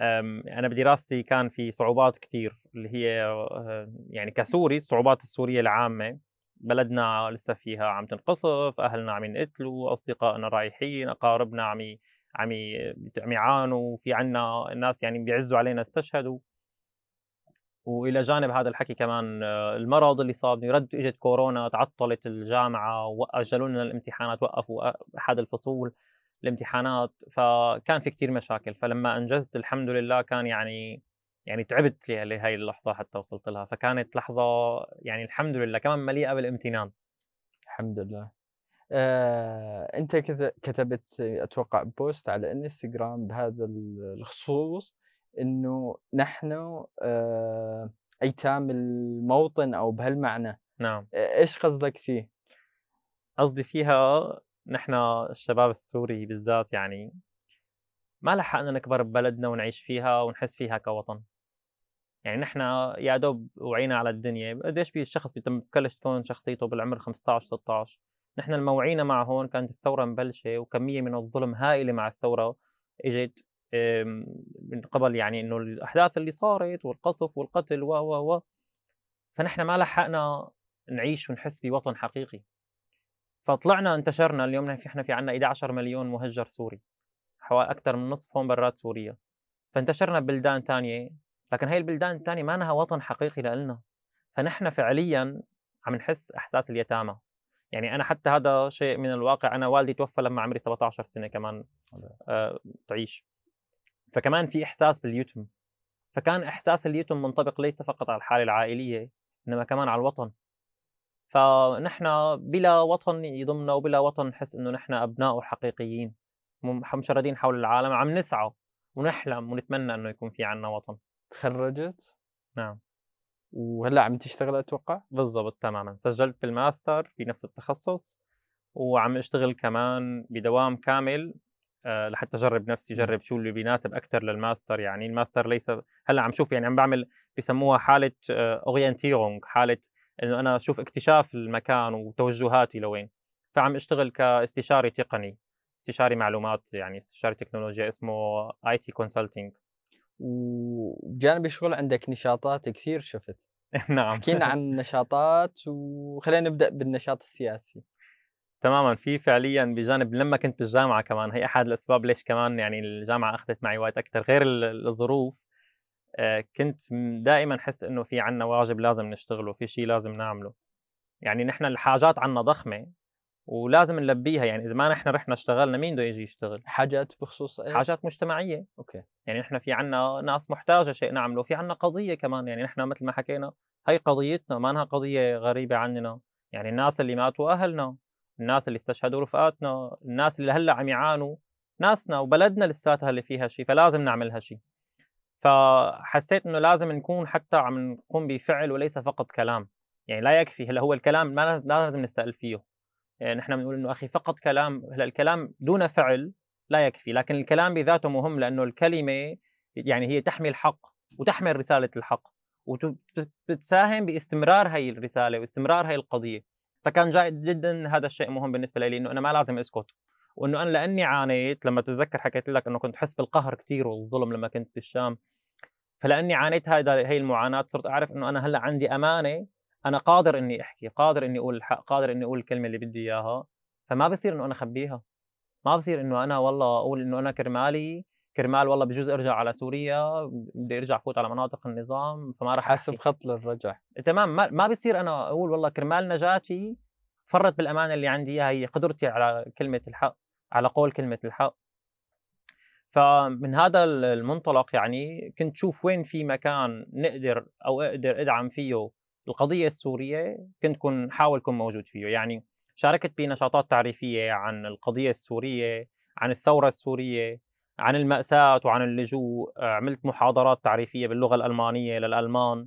آمم، 0.00 0.42
أنا 0.48 0.68
بدراستي 0.68 1.22
كان 1.22 1.48
في 1.48 1.70
صعوبات 1.70 2.18
كتير 2.18 2.58
اللي 2.74 2.88
هي 2.94 3.22
آآ، 3.24 3.92
يعني 4.10 4.30
كسوري 4.30 4.76
الصعوبات 4.76 5.22
السورية 5.22 5.60
العامة، 5.60 6.18
بلدنا 6.56 7.30
لسه 7.32 7.54
فيها 7.54 7.86
عم 7.86 8.06
تنقصف، 8.06 8.80
أهلنا 8.80 9.12
عم 9.12 9.24
ينقتلوا، 9.24 9.92
أصدقائنا 9.92 10.48
رايحين، 10.48 11.08
أقاربنا 11.08 11.64
عم 11.64 11.80
عم 12.36 12.50
عم 13.22 13.32
يعانوا، 13.32 13.96
في 13.98 14.12
عندنا 14.14 14.64
ناس 14.76 15.02
يعني 15.02 15.18
بيعزّوا 15.18 15.58
علينا 15.58 15.80
استشهدوا. 15.80 16.38
وإلى 17.88 18.20
جانب 18.20 18.50
هذا 18.50 18.68
الحكي 18.68 18.94
كمان 18.94 19.42
آه، 19.42 19.76
المرض 19.76 20.20
اللي 20.20 20.32
صابني، 20.32 20.70
رد 20.70 20.94
إجت 20.94 21.16
كورونا 21.16 21.68
تعطّلت 21.68 22.26
الجامعة 22.26 23.06
وأجّلوا 23.06 23.68
لنا 23.68 23.82
الامتحانات، 23.82 24.42
وقّفوا 24.42 24.88
أ 24.90 24.94
أحد 25.18 25.38
الفصول 25.38 25.92
الامتحانات، 26.44 27.10
فكان 27.32 28.00
في 28.00 28.10
كتير 28.10 28.30
مشاكل، 28.30 28.74
فلمّا 28.74 29.16
أنجزت 29.16 29.56
الحمد 29.56 29.88
لله 29.90 30.22
كان 30.22 30.46
يعني 30.46 31.02
يعني 31.46 31.64
تعبت 31.64 32.08
لهي 32.08 32.54
اللحظة 32.54 32.92
حتى 32.94 33.18
وصلت 33.18 33.48
لها، 33.48 33.64
فكانت 33.64 34.16
لحظة 34.16 34.42
يعني 35.02 35.24
الحمد 35.24 35.56
لله 35.56 35.78
كمان 35.78 35.98
مليئة 35.98 36.34
بالامتنان. 36.34 36.90
الحمد 37.66 37.98
لله. 37.98 38.30
أنت 39.94 40.16
كت 40.16 40.54
كتبت 40.62 41.20
أتوقع 41.20 41.82
بوست 41.82 42.28
على 42.28 42.52
الإنستجرام 42.52 43.26
بهذا 43.26 43.64
ال 43.64 44.14
الخصوص، 44.18 44.96
إنه 45.40 45.96
نحن 46.14 46.52
آآ 47.02 47.90
أيتام 48.22 48.70
الموطن 48.70 49.74
أو 49.74 49.90
بهالمعنى، 49.90 50.60
نعم، 50.78 51.06
أ 51.14 51.38
إيش 51.38 51.58
قصدك 51.58 51.96
فيه؟ 51.96 52.28
قصدي 53.38 53.62
فيها 53.62 54.40
نحن 54.66 54.94
الشباب 55.30 55.70
السوري 55.70 56.26
بالذات 56.26 56.72
يعني 56.72 57.12
ما 58.22 58.36
لحقنا 58.36 58.70
نكبر 58.70 59.02
ببلدنا 59.02 59.48
ونعيش 59.48 59.80
فيها 59.80 60.22
ونحس 60.22 60.56
فيها 60.56 60.78
كوطن. 60.78 61.22
يعني 62.24 62.40
نحن 62.40 62.60
يا 62.98 63.16
دوب 63.16 63.48
وعينا 63.56 63.98
على 63.98 64.10
الدنيا، 64.10 64.60
قديش 64.64 64.90
بي 64.90 65.02
الشخص 65.02 65.32
بيتم 65.32 65.60
بتبلش 65.60 65.94
تكون 65.94 66.24
شخصيته 66.24 66.66
بالعمر 66.66 66.98
15 66.98 67.46
16 67.46 68.00
نحن 68.38 68.54
لمّا 68.54 68.72
وعينا 68.72 69.04
مع 69.04 69.22
هون 69.22 69.48
كانت 69.48 69.70
الثورة 69.70 70.04
مبلشة 70.04 70.58
وكمية 70.58 71.02
من 71.02 71.14
الظلم 71.14 71.54
هائلة 71.54 71.92
مع 71.92 72.08
الثورة 72.08 72.56
إجت. 73.04 73.38
آمم، 73.38 73.47
من 74.62 74.80
قبل 74.92 75.16
يعني 75.16 75.40
إنه 75.40 75.56
الأحداث 75.56 76.18
اللي 76.18 76.30
صارت 76.30 76.84
والقصف 76.84 77.38
والقتل 77.38 77.82
و، 77.82 77.88
و، 77.94 78.34
و، 78.36 78.42
فنحن 79.34 79.62
ما 79.62 79.78
لحقنا 79.78 80.50
نعيش 80.90 81.30
ونحس 81.30 81.60
بوطن 81.60 81.96
حقيقي، 81.96 82.42
فطلعنا 83.46 83.94
انتشرنا 83.94 84.44
اليوم 84.44 84.76
في 84.76 84.86
إحنا 84.86 85.02
في 85.02 85.12
عندنا 85.12 85.32
11 85.32 85.72
مليون 85.72 86.06
مهجر 86.06 86.46
سوري، 86.46 86.80
حوا 87.40 87.70
أكتر 87.70 87.96
من 87.96 88.10
نصفهم 88.10 88.48
برات 88.48 88.78
سوريا، 88.78 89.16
فانتشرنا 89.74 90.20
ببلدان 90.20 90.64
تانية 90.64 91.10
لكن 91.52 91.68
هاي 91.68 91.78
البلدان 91.78 92.16
التانية 92.16 92.42
ما 92.42 92.56
لها 92.56 92.72
وطن 92.72 93.02
حقيقي 93.02 93.42
لإلنا، 93.42 93.80
فنحن 94.32 94.70
فعليًا 94.70 95.42
عم 95.86 95.94
نحس 95.94 96.32
إحساس 96.32 96.70
اليتامى، 96.70 97.18
يعني 97.72 97.94
أنا 97.94 98.04
حتى 98.04 98.30
هذا 98.30 98.68
شيء 98.68 98.98
من 98.98 99.12
الواقع، 99.12 99.54
أنا 99.54 99.66
والدي 99.66 99.94
توفى 99.94 100.22
لمّا 100.22 100.42
عمري 100.42 100.58
17 100.58 101.04
سنة 101.04 101.26
كمان 101.26 101.64
آآ 102.28 102.58
تعيش، 102.88 103.24
فكمان 104.12 104.46
في 104.46 104.64
إحساس 104.64 104.98
باليتم، 104.98 105.46
فكان 106.14 106.42
إحساس 106.42 106.86
اليتم 106.86 107.22
منطبق 107.22 107.60
ليس 107.60 107.82
فقط 107.82 108.10
على 108.10 108.16
الحالة 108.16 108.42
العائلية، 108.42 109.10
إنما 109.48 109.64
كمان 109.64 109.88
على 109.88 110.00
الوطن، 110.00 110.30
فنحن 111.28 112.36
بلا 112.36 112.80
وطن 112.80 113.24
يضمنا 113.24 113.72
وبلا 113.72 113.98
وطن 113.98 114.26
نحس 114.26 114.54
إنه 114.54 114.70
نحن 114.70 114.94
أبناؤه 114.94 115.38
الحقيقيين، 115.38 116.14
مم 116.62 116.82
مشردين 116.94 117.36
حول 117.36 117.58
العالم 117.58 117.92
عم 117.92 118.10
نسعى 118.10 118.50
ونحلم 118.94 119.52
ونتمنى 119.52 119.94
إنه 119.94 120.08
يكون 120.08 120.30
في 120.30 120.44
عندنا 120.44 120.68
وطن. 120.68 120.96
تخرّجت 121.30 121.94
نعم. 122.56 122.78
وهلّأ 123.52 124.02
عم 124.02 124.18
تشتغل 124.18 124.56
أتوقع؟ 124.56 125.00
بالضبط 125.10 125.56
تمامًا، 125.60 125.96
سجّلت 125.96 126.36
بالماستر 126.42 127.12
في 127.16 127.24
نفس 127.24 127.44
التخصص، 127.44 128.20
وعم 128.74 129.16
أشتغل 129.16 129.52
كمان 129.52 130.26
بدوام 130.30 130.76
كامل 130.76 131.34
لحتى 131.86 132.36
أجرّب 132.36 132.70
نفسي،. 132.70 132.94
أجرّب 132.94 133.20
شو 133.20 133.36
اللي 133.36 133.52
بيناسب 133.52 133.94
أكتر 133.94 134.22
للماستر 134.22 134.80
يعني، 134.80 135.06
الماستر 135.06 135.48
ليس 135.48 135.70
هلّأ 136.06 136.22
عم 136.22 136.32
شوف 136.32 136.52
يعني 136.52 136.66
عم 136.66 136.76
باعمل 136.76 137.08
بسموها 137.36 137.78
حالة 137.78 138.12
آآ 138.30 138.62
Orientierung 138.68 139.40
حالة 139.44 139.78
إنه 140.22 140.40
أنا 140.40 140.56
أشوف 140.56 140.80
اكتشاف 140.80 141.34
المكان 141.34 141.94
وتوجهاتي 141.94 142.78
لوين، 142.78 143.10
فعم 143.52 143.74
أشتغل 143.74 144.10
كاستشاري 144.10 144.90
تقني، 144.90 145.38
استشاري 145.80 146.16
معلومات 146.16 146.64
يعني 146.72 146.98
استشاري 146.98 147.34
تكنولوجيا 147.34 147.88
اسمه 147.88 148.48
IT 148.50 148.92
consulting 149.02 149.58
وبجانب 150.20 151.46
الشغل 151.46 151.74
عندك 151.74 152.08
نشاطات 152.10 152.68
كثير 152.68 153.00
شُفت، 153.00 153.46
نعم. 153.90 154.22
احكِ 154.22 154.30
لنا 154.30 154.46
عن 154.46 154.58
النشاطات 154.58 155.60
وخلّينا 155.68 156.50
نبدأ 156.50 156.68
بالنشاط 156.70 157.22
السياسي. 157.22 157.82
تماما. 158.60 158.94
في 158.94 159.18
فعليا 159.18 159.64
بجانب 159.64 160.14
لما 160.14 160.36
كنت 160.36 160.58
بالجامعة 160.58 161.02
كمان 161.02 161.32
هي 161.32 161.44
أحد 161.44 161.66
الأسباب 161.66 162.04
ليش 162.04 162.24
كمان 162.24 162.58
يعني 162.58 162.80
الجامعة 162.80 163.34
أخذت 163.34 163.64
معي 163.64 163.78
وقت 163.78 163.98
أكثر 163.98 164.20
غير 164.20 164.42
الظروف 164.86 165.48
آه، 166.18 166.44
كنت 166.56 166.80
دائما 167.22 167.56
أحس 167.56 167.84
إنه 167.84 168.02
في 168.02 168.20
عنا 168.20 168.44
واجب 168.44 168.80
لازم 168.80 169.06
نشتغله 169.06 169.52
في 169.52 169.66
شيء 169.66 169.86
لازم 169.86 170.12
نعمله. 170.12 170.52
يعني 171.20 171.44
نحن 171.44 171.64
الحاجات 171.64 172.18
عنا 172.18 172.42
ضخمة 172.42 172.86
ولازم 173.46 174.00
نلبيها. 174.00 174.44
يعني 174.44 174.64
إذا 174.64 174.74
ما 174.74 174.88
نحن 174.88 175.08
رحنا 175.08 175.34
اشتغلنا 175.34 175.78
مين 175.78 175.94
بده 175.94 176.02
يجي 176.02 176.22
يشتغل؟ 176.22 176.62
حاجات 176.64 177.12
بخصوص 177.20 177.60
إيه؟ 177.60 177.74
حاجات 177.74 178.04
مجتمعية. 178.04 178.64
أوكي. 178.78 179.02
يعني 179.26 179.40
نحن 179.40 179.58
في 179.58 179.72
عنا 179.72 180.20
ناس 180.24 180.50
محتاجة 180.50 180.92
شيء 180.92 181.12
نعمله 181.12 181.42
في 181.42 181.54
عنا 181.54 181.74
قضية 181.74 182.14
كمان. 182.14 182.48
يعني 182.48 182.62
نحن 182.62 182.80
مثل 182.80 183.04
ما 183.04 183.12
حكينا 183.12 183.52
هي 183.88 183.96
قضيتنا 183.96 184.58
ما 184.58 184.70
إنها 184.70 184.84
قضية 184.84 185.36
غريبة 185.36 185.76
عننا. 185.76 186.20
يعني 186.52 186.68
الناس 186.68 187.00
اللي 187.00 187.14
ماتوا 187.14 187.52
أهلنا. 187.52 187.96
الناس 188.40 188.68
اللي 188.68 188.76
استشهدوا 188.76 189.20
رفقاتنا 189.20 189.96
الناس 190.04 190.40
اللي 190.40 190.52
هلأ 190.52 190.72
عم 190.72 190.88
يعانوا 190.88 191.36
ناسنا 191.80 192.18
وبلدنا 192.18 192.64
لساتها 192.64 193.10
اللي 193.10 193.22
فيها 193.22 193.48
شيء 193.48 193.66
فلازم 193.66 194.00
نعمل 194.00 194.30
هالشيء 194.30 194.58
فحسيت 195.38 196.46
إنه 196.46 196.58
لازم 196.58 196.92
نكون 196.92 197.28
حتى 197.28 197.56
عم 197.56 197.92
نقوم 197.92 198.26
بفعل 198.26 198.72
وليس 198.72 198.98
فقط 198.98 199.30
كلام. 199.30 199.68
يعني 200.06 200.20
لا 200.20 200.40
يكفي 200.40 200.68
هلأ 200.68 200.80
هو 200.80 200.92
الكلام 200.92 201.26
ما 201.26 201.62
لازم 201.64 202.00
نستقل 202.00 202.32
فيه. 202.32 202.62
يعني 203.20 203.34
نحن 203.34 203.56
بنقول 203.56 203.74
إنه 203.74 203.90
أخي 203.90 204.08
فقط 204.08 204.38
كلام 204.38 204.84
هلأ 204.92 205.04
الكلام 205.04 205.54
دون 205.60 205.86
فعل 205.86 206.32
لا 206.70 206.86
يكفي. 206.86 207.12
لكن 207.12 207.34
الكلام 207.34 207.74
بذاته 207.74 208.08
مهم 208.08 208.40
لأنه 208.40 208.62
الكلمة 208.62 209.36
يعني 209.76 210.08
هي 210.08 210.20
تحمل 210.20 210.48
الحق 210.48 210.86
وتحمل 211.18 211.56
رسالة 211.56 211.90
الحق 211.96 212.28
وتساهم 212.66 214.06
باستمرار 214.06 214.68
هي 214.68 214.90
الرسالة 214.90 215.38
واستمرار 215.38 215.86
هي 215.86 215.94
القضية. 215.94 216.57
فكان 216.84 217.10
جدا 217.42 217.88
هذا 217.88 218.06
الشيء 218.06 218.30
مهم 218.30 218.52
بالنسبة 218.52 218.88
لي 218.88 218.96
انه 218.96 219.10
أنا 219.10 219.20
ما 219.20 219.32
لازم 219.32 219.58
أسكت. 219.58 219.90
وأنه 220.36 220.62
أنا 220.62 220.70
لأني 220.70 221.04
عانيت 221.04 221.66
لما 221.66 221.80
تتذكر 221.80 222.18
حكيت 222.18 222.48
لك 222.48 222.66
إنه 222.66 222.78
كنت 222.78 222.94
أحس 222.94 223.14
بالقهر 223.14 223.54
كثير 223.54 223.88
والظلم 223.88 224.32
لما 224.32 224.48
كنت 224.48 224.74
بالشام. 224.74 225.18
فلأني 225.98 226.34
عانيت 226.34 226.68
هذا 226.68 226.94
هي 226.94 227.16
المعاناة 227.16 227.64
صرت 227.66 227.86
أعرف 227.86 228.10
إنه 228.10 228.28
أنا 228.28 228.46
هلأ 228.46 228.58
عندي 228.58 228.94
أمانة 228.94 229.46
أنا 229.86 229.98
قادر 229.98 230.38
إني 230.38 230.60
أحكي 230.60 230.88
قادر 230.88 231.24
إني 231.24 231.38
أقول 231.38 231.56
الحق 231.56 231.84
قادر 231.84 232.12
إني 232.12 232.24
أقول 232.24 232.38
الكلمة 232.38 232.66
اللي 232.66 232.78
بدي 232.78 232.98
إياها. 233.00 233.44
فما 233.90 234.08
بصير 234.08 234.32
إنه 234.34 234.44
أنا 234.44 234.52
أخبيها. 234.52 235.02
ما 235.64 235.76
بصير 235.76 236.00
إنه 236.00 236.24
أنا 236.24 236.38
والله 236.38 236.78
أقول 236.78 237.02
إنه 237.02 237.18
أنا 237.18 237.30
كرمالي 237.30 238.04
كرمال 238.38 238.68
والله 238.68 238.84
بجوز 238.84 239.08
ارجع 239.08 239.34
على 239.34 239.52
سوريا 239.52 240.30
بدي 240.54 240.78
ارجع 240.78 240.98
فوت 240.98 241.18
على 241.18 241.28
مناطق 241.28 241.66
النظام 241.66 242.32
فما 242.32 242.54
راح 242.54 242.64
حسب 242.64 242.96
خط 242.96 243.24
للرجع 243.24 243.76
تمام 244.04 244.36
ما, 244.36 244.50
ما 244.50 244.66
بصير 244.66 245.00
أنا 245.00 245.28
أقول 245.28 245.50
والله 245.50 245.68
كرمال 245.68 246.08
نجاتي 246.08 246.76
فرط 247.30 247.56
بالأمانة 247.58 247.94
اللي 247.94 248.08
عندي 248.08 248.30
إياها 248.30 248.50
هي 248.50 248.66
قدرتي 248.66 249.06
على 249.06 249.44
كلمة 249.58 249.80
الحق 249.88 250.16
على 250.52 250.68
قول 250.68 250.92
كلمة 250.92 251.18
الحق. 251.24 251.56
فمن 252.90 253.54
هذا 253.54 253.84
المنطلق 253.84 254.74
يعني 254.74 255.34
كنت 255.38 255.56
شوف 255.56 255.84
وين 255.84 256.02
في 256.02 256.24
مكان 256.24 256.86
نقدر 256.92 257.46
أو 257.66 257.82
أقدر 257.82 258.20
أدعم 258.20 258.48
فيه 258.48 258.90
القضية 259.28 259.66
السورية 259.66 260.36
كنت 260.62 260.76
كن 260.76 261.12
حاول 261.12 261.40
كون 261.40 261.58
موجود 261.58 261.88
فيه. 261.88 262.06
يعني 262.06 262.44
شاركت 262.74 263.18
بنشاطات 263.18 263.70
تعريفية 263.70 264.32
عن 264.32 264.66
القضية 264.66 265.10
السورية 265.10 265.88
عن 266.16 266.30
الثورة 266.30 266.68
السورية 266.68 267.40
عن 267.78 267.96
المأساة 267.96 268.60
وعن 268.64 268.82
اللجوء 268.82 269.52
عملت 269.58 270.06
محاضرات 270.06 270.64
تعريفية 270.64 271.06
باللغة 271.06 271.34
الألمانية 271.34 271.98
للألمان 271.98 272.66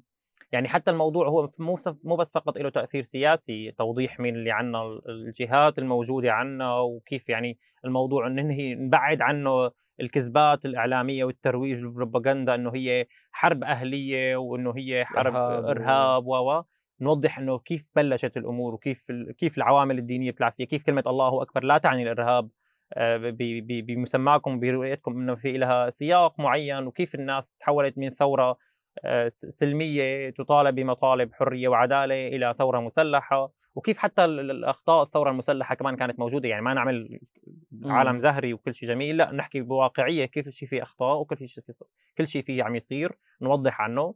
يعني 0.51 0.68
حتى 0.68 0.91
الموضوع 0.91 1.28
هو 1.28 1.49
مو 1.59 1.78
مو 2.03 2.16
بس 2.16 2.34
فقط 2.34 2.57
له 2.57 2.70
تأثير 2.70 3.03
سياسي 3.03 3.72
توضيح 3.72 4.20
مين 4.20 4.36
اللي 4.36 4.51
عنا 4.51 4.99
الجهات 5.09 5.80
الموجودة 5.80 6.32
عنا 6.32 6.80
وكيف 6.80 7.30
يعني 7.30 7.57
الموضوع 7.86 8.28
ننهي 8.28 8.76
نبعد 8.76 9.22
عنه 9.22 9.72
الكذبات 10.01 10.66
الإعلامية 10.66 11.24
والترويج 11.24 11.84
والبروباغندا 11.84 12.55
إنه 12.55 12.72
هي 12.76 13.05
حرب 13.32 13.64
أهلية 13.64 14.36
وإنه 14.36 14.74
هي 14.78 15.05
حرب 15.05 15.36
إرهاب, 15.36 15.66
إرهاب 15.66 16.28
و 16.28 16.64
نوضح 17.01 17.39
إنه 17.39 17.59
كيف 17.59 17.91
بلشت 17.95 18.38
الأمور 18.38 18.74
وكيف 18.74 19.12
كيف 19.38 19.57
العوامل 19.57 19.97
الدينية 19.97 20.32
بتلعب 20.32 20.51
فيها 20.51 20.66
كيف 20.66 20.84
كلمة 20.84 21.03
الله 21.07 21.41
أكبر 21.41 21.64
لا 21.64 21.78
تعني 21.78 22.03
الإرهاب 22.03 22.49
آه، 22.94 23.36
بمسماكم 23.82 24.60
برؤيتكم 24.60 25.12
إنه 25.12 25.36
في 25.36 25.58
لها 25.58 25.89
سياق 25.89 26.39
معين 26.39 26.88
وكيف 26.88 27.16
الناس 27.16 27.58
تحولت 27.58 27.98
من 27.98 28.10
ثورة 28.10 28.58
آه، 29.06 29.28
سلمية 29.28 30.30
تطالب 30.30 30.76
بمطالب 30.76 31.34
حرية 31.34 31.68
وعدالة 31.68 32.28
إلى 32.28 32.54
ثورة 32.58 32.80
مسلحة 32.80 33.52
وكيف 33.76 33.98
حتى 33.98 34.26
الأخطاء 34.26 35.02
الثورة 35.02 35.32
المسلحة 35.32 35.76
كمان 35.76 35.96
كانت 35.96 36.20
موجودة 36.20 36.50
يعني 36.50 36.62
ما 36.62 36.74
نعمل 36.74 37.20
عالم 37.86 38.20
زهري 38.20 38.54
وكل 38.54 38.74
شيء 38.74 38.89
جميل 38.89 39.18
لا 39.18 39.32
نحكي 39.32 39.62
بواقعية 39.62 40.26
كيف 40.26 40.50
شيء 40.50 40.68
فيه 40.68 40.84
أخطاء 40.84 41.20
وكل 41.20 41.48
شيء 41.48 41.64
في 41.64 41.86
كل 42.18 42.28
شيء 42.28 42.44
فيه 42.44 42.64
عم 42.64 42.76
يصير 42.76 43.18
نوضح 43.42 43.82
عنه 43.82 44.16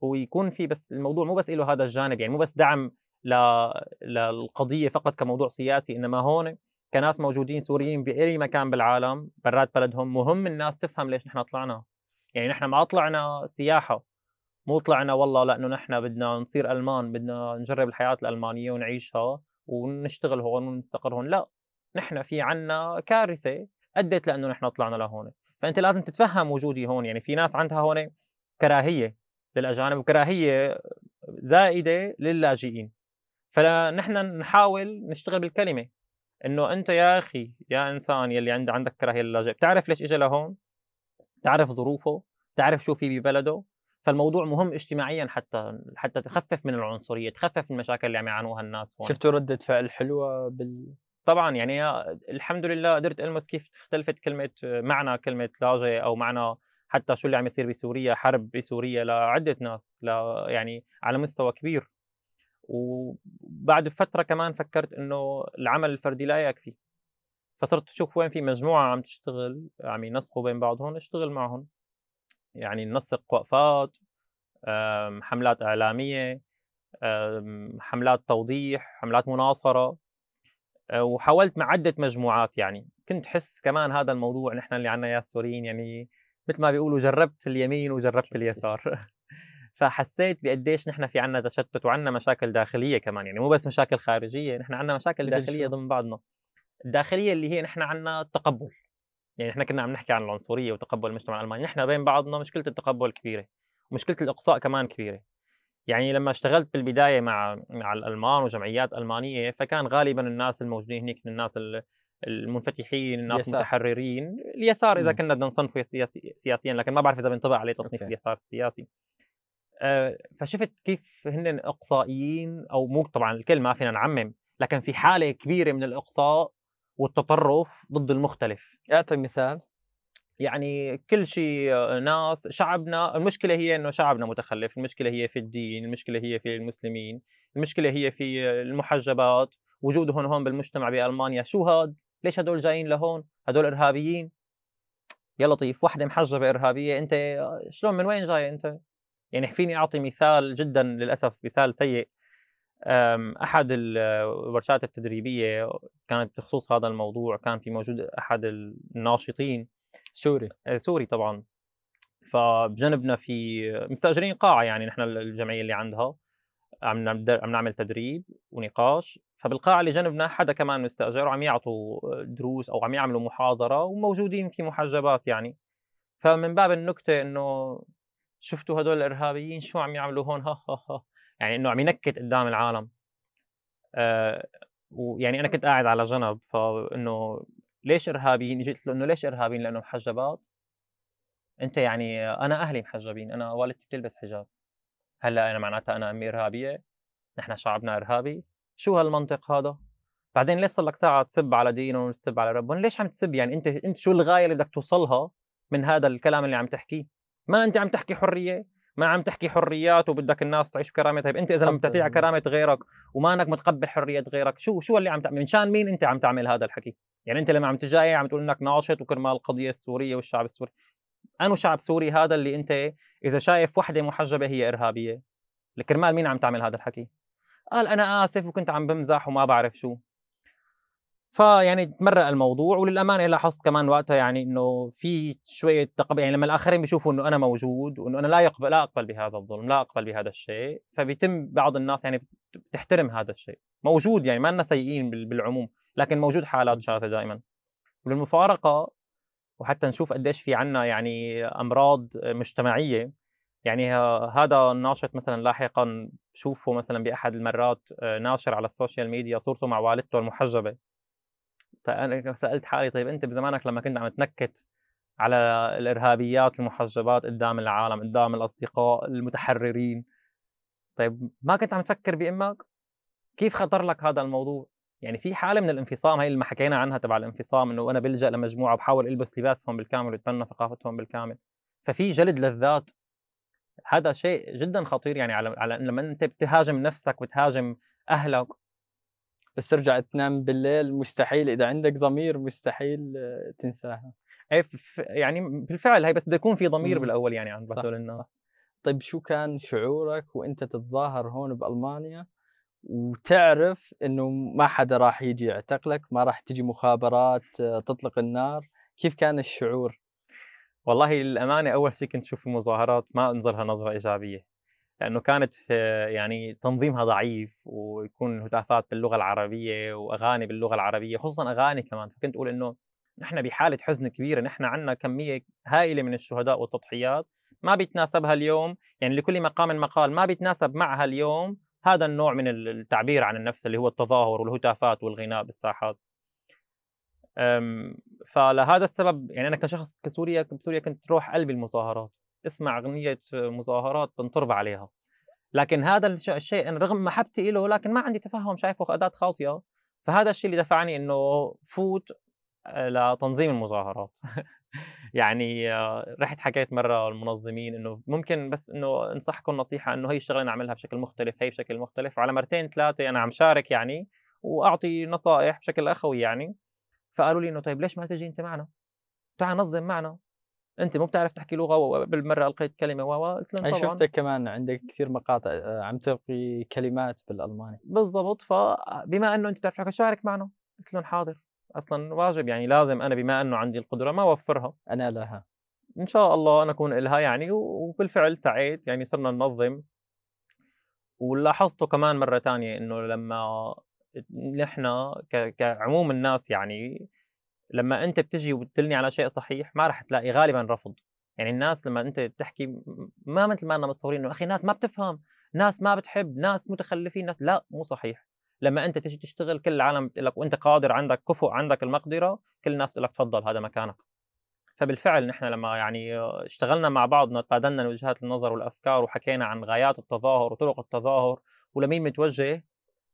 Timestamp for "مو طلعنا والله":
14.66-15.44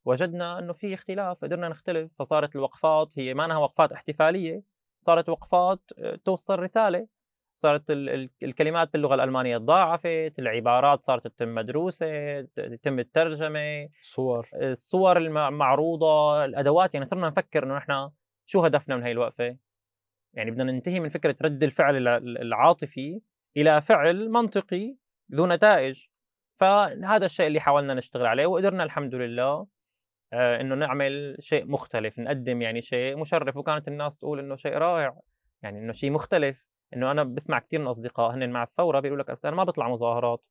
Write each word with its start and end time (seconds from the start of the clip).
وجدنا 0.05 0.59
إنه 0.59 0.73
في 0.73 0.95
اختلاف 0.95 1.45
قدرنا 1.45 1.69
نختلف 1.69 2.13
فصارت 2.19 2.57
الوقفات 2.57 3.19
هي 3.19 3.35
ما 3.35 3.45
انها 3.45 3.59
وقفات 3.59 3.93
احتفالية 3.93 4.63
صارت 4.99 5.29
وقفات 5.29 5.81
آه، 5.99 6.19
توصل 6.25 6.59
رسالة. 6.59 7.07
صارت 7.55 7.83
الكلمات 8.43 8.93
باللغة 8.93 9.15
الألمانية 9.15 9.59
تضاعفت 9.59 10.33
العبارات 10.39 11.05
صارت 11.05 11.27
تتم 11.27 11.55
مدروسة 11.55 12.07
يتم 12.59 12.99
الترجمة 12.99 13.89
صور. 14.03 14.49
الصور 14.55 15.17
المعروضة 15.17 16.45
الأدوات 16.45 16.95
يعني 16.95 17.05
صرنا 17.05 17.29
نفكر 17.29 17.65
إنه 17.65 17.77
نحن 17.77 18.11
شو 18.47 18.61
هدفنا 18.61 18.97
من 18.97 19.03
هي 19.03 19.13
الوقفة؟ 19.13 19.57
يعني 20.35 20.51
بدنا 20.51 20.73
ننتهي 20.73 21.01
من 21.01 21.09
فكرة 21.09 21.37
رد 21.43 21.63
الفعل 21.63 22.09
العاطفي 22.19 23.21
إلى 23.57 23.81
فعل 23.81 24.31
منطقي 24.31 24.97
ذو 25.35 25.47
نتائج. 25.47 26.07
فهذا 26.57 27.27
الشيء 27.27 27.47
اللي 27.47 27.61
حاولنا 27.61 27.95
نشتغل 27.95 28.27
عليه 28.27 28.47
وقدرنا 28.47 28.85
الحمد 28.85 29.15
لله 29.15 29.45
آه، 29.45 29.67
إنه 30.33 30.75
نعمل 30.75 31.37
شيء 31.41 31.67
مختلف 31.67 32.19
نقدم 32.19 32.63
يعني 32.63 32.81
شيء 32.81 33.17
مشرف. 33.17 33.57
وكانت 33.57 33.89
الناس 33.89 34.19
تقول 34.19 34.39
إنه 34.39 34.57
شيء 34.57 34.73
رائع 34.73 35.21
يعني 35.63 35.79
إنه 35.79 35.93
شيء 35.93 36.11
مختلف. 36.11 36.67
إنه 36.97 37.11
أنا 37.11 37.25
بسمع 37.25 37.59
كثير 37.59 37.81
من 37.81 37.87
أصدقاء 37.87 38.35
هن 38.35 38.51
مع 38.51 38.63
الثورة 38.63 39.01
بيقولوا 39.01 39.23
لك 39.23 39.31
بس 39.31 39.47
أنا 39.47 39.57
ما 39.57 39.65
بطلع 39.65 39.89
مظاهرات. 39.89 40.45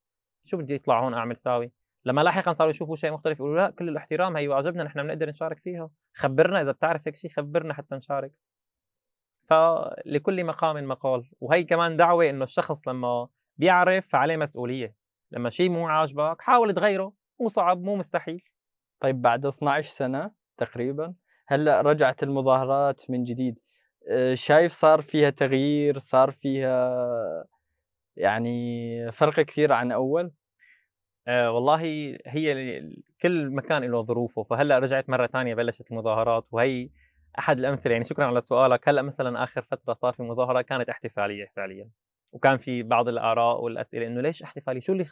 شو 0.43 0.57
بدي 0.57 0.75
اطلع 0.75 1.03
هون 1.03 1.13
أعمل 1.13 1.37
ساوي؟ 1.37 1.71
لما 2.05 2.21
لاحقا 2.21 2.53
صاروا 2.53 2.69
يشوفوا 2.69 2.95
شيء 2.95 3.11
مختلف 3.11 3.39
يقولوا 3.39 3.57
لا 3.57 3.69
كل 3.69 3.89
الاحترام 3.89 4.37
هي 4.37 4.47
واجبنا 4.47 4.83
نحن 4.83 5.03
بنقدر 5.03 5.29
نشارك 5.29 5.59
فيها. 5.59 5.89
خبرنا 6.13 6.61
إذا 6.61 6.71
بتعرف 6.71 7.07
هيك 7.07 7.15
شيء 7.15 7.31
خبرنا 7.31 7.73
حتى 7.73 7.95
نشارك. 7.95 8.31
فلكل 9.43 10.43
مقام 10.43 10.87
مقال. 10.87 11.29
وهي 11.39 11.63
كمان 11.63 11.97
دعوة 11.97 12.29
إنه 12.29 12.43
الشخص 12.43 12.87
لما 12.87 13.27
بيعرف 13.57 14.15
عليه 14.15 14.37
مسؤولية. 14.37 14.95
لما 15.31 15.49
شيء 15.49 15.69
مو 15.69 15.87
عاجبك 15.87 16.41
حاول 16.41 16.73
تغيره 16.73 17.13
مو 17.39 17.49
صعب 17.49 17.81
مو 17.81 17.95
مستحيل. 17.95 18.43
طيب 19.01 19.21
بعد 19.21 19.45
12 19.45 19.89
سنة 19.89 20.31
تقريبا 20.57 21.13
هلأ 21.47 21.81
رجعت 21.81 22.23
المظاهرات 22.23 23.09
من 23.09 23.23
جديد. 23.23 23.59
شايف 24.33 24.71
صار 24.71 25.01
فيها 25.01 25.29
تغيير 25.29 25.97
صار 25.97 26.31
فيها 26.31 27.05
يعني 28.17 29.11
فرق 29.11 29.39
كثير 29.39 29.73
عن 29.73 29.91
أول؟ 29.91 30.31
آه 31.27 31.51
والله 31.51 31.81
هي 32.25 32.81
كل 33.21 33.49
مكان 33.49 33.83
له 33.83 34.01
ظروفه. 34.01 34.43
فهلأ 34.43 34.79
رجعت 34.79 35.09
مرة 35.09 35.27
ثانية 35.27 35.55
بلشت 35.55 35.91
المظاهرات 35.91 36.45
وهي 36.51 36.89
أحد 37.39 37.59
الأمثلة. 37.59 37.91
يعني 37.93 38.03
شكرا 38.03 38.25
على 38.25 38.41
سؤالك. 38.41 38.89
هلأ 38.89 39.01
مثلا 39.01 39.43
آخر 39.43 39.61
فترة 39.61 39.93
صار 39.93 40.13
في 40.13 40.23
مظاهرة 40.23 40.61
كانت 40.61 40.89
احتفالية 40.89 41.45
فعليا. 41.55 41.89
وكان 42.33 42.57
في 42.57 42.83
بعض 42.83 43.07
الآراء 43.07 43.63
والأسئلة 43.63 44.07
إنه 44.07 44.21
ليش 44.21 44.43
احتفالي 44.43 44.81
شو 44.81 44.93
اللي. 44.93 45.05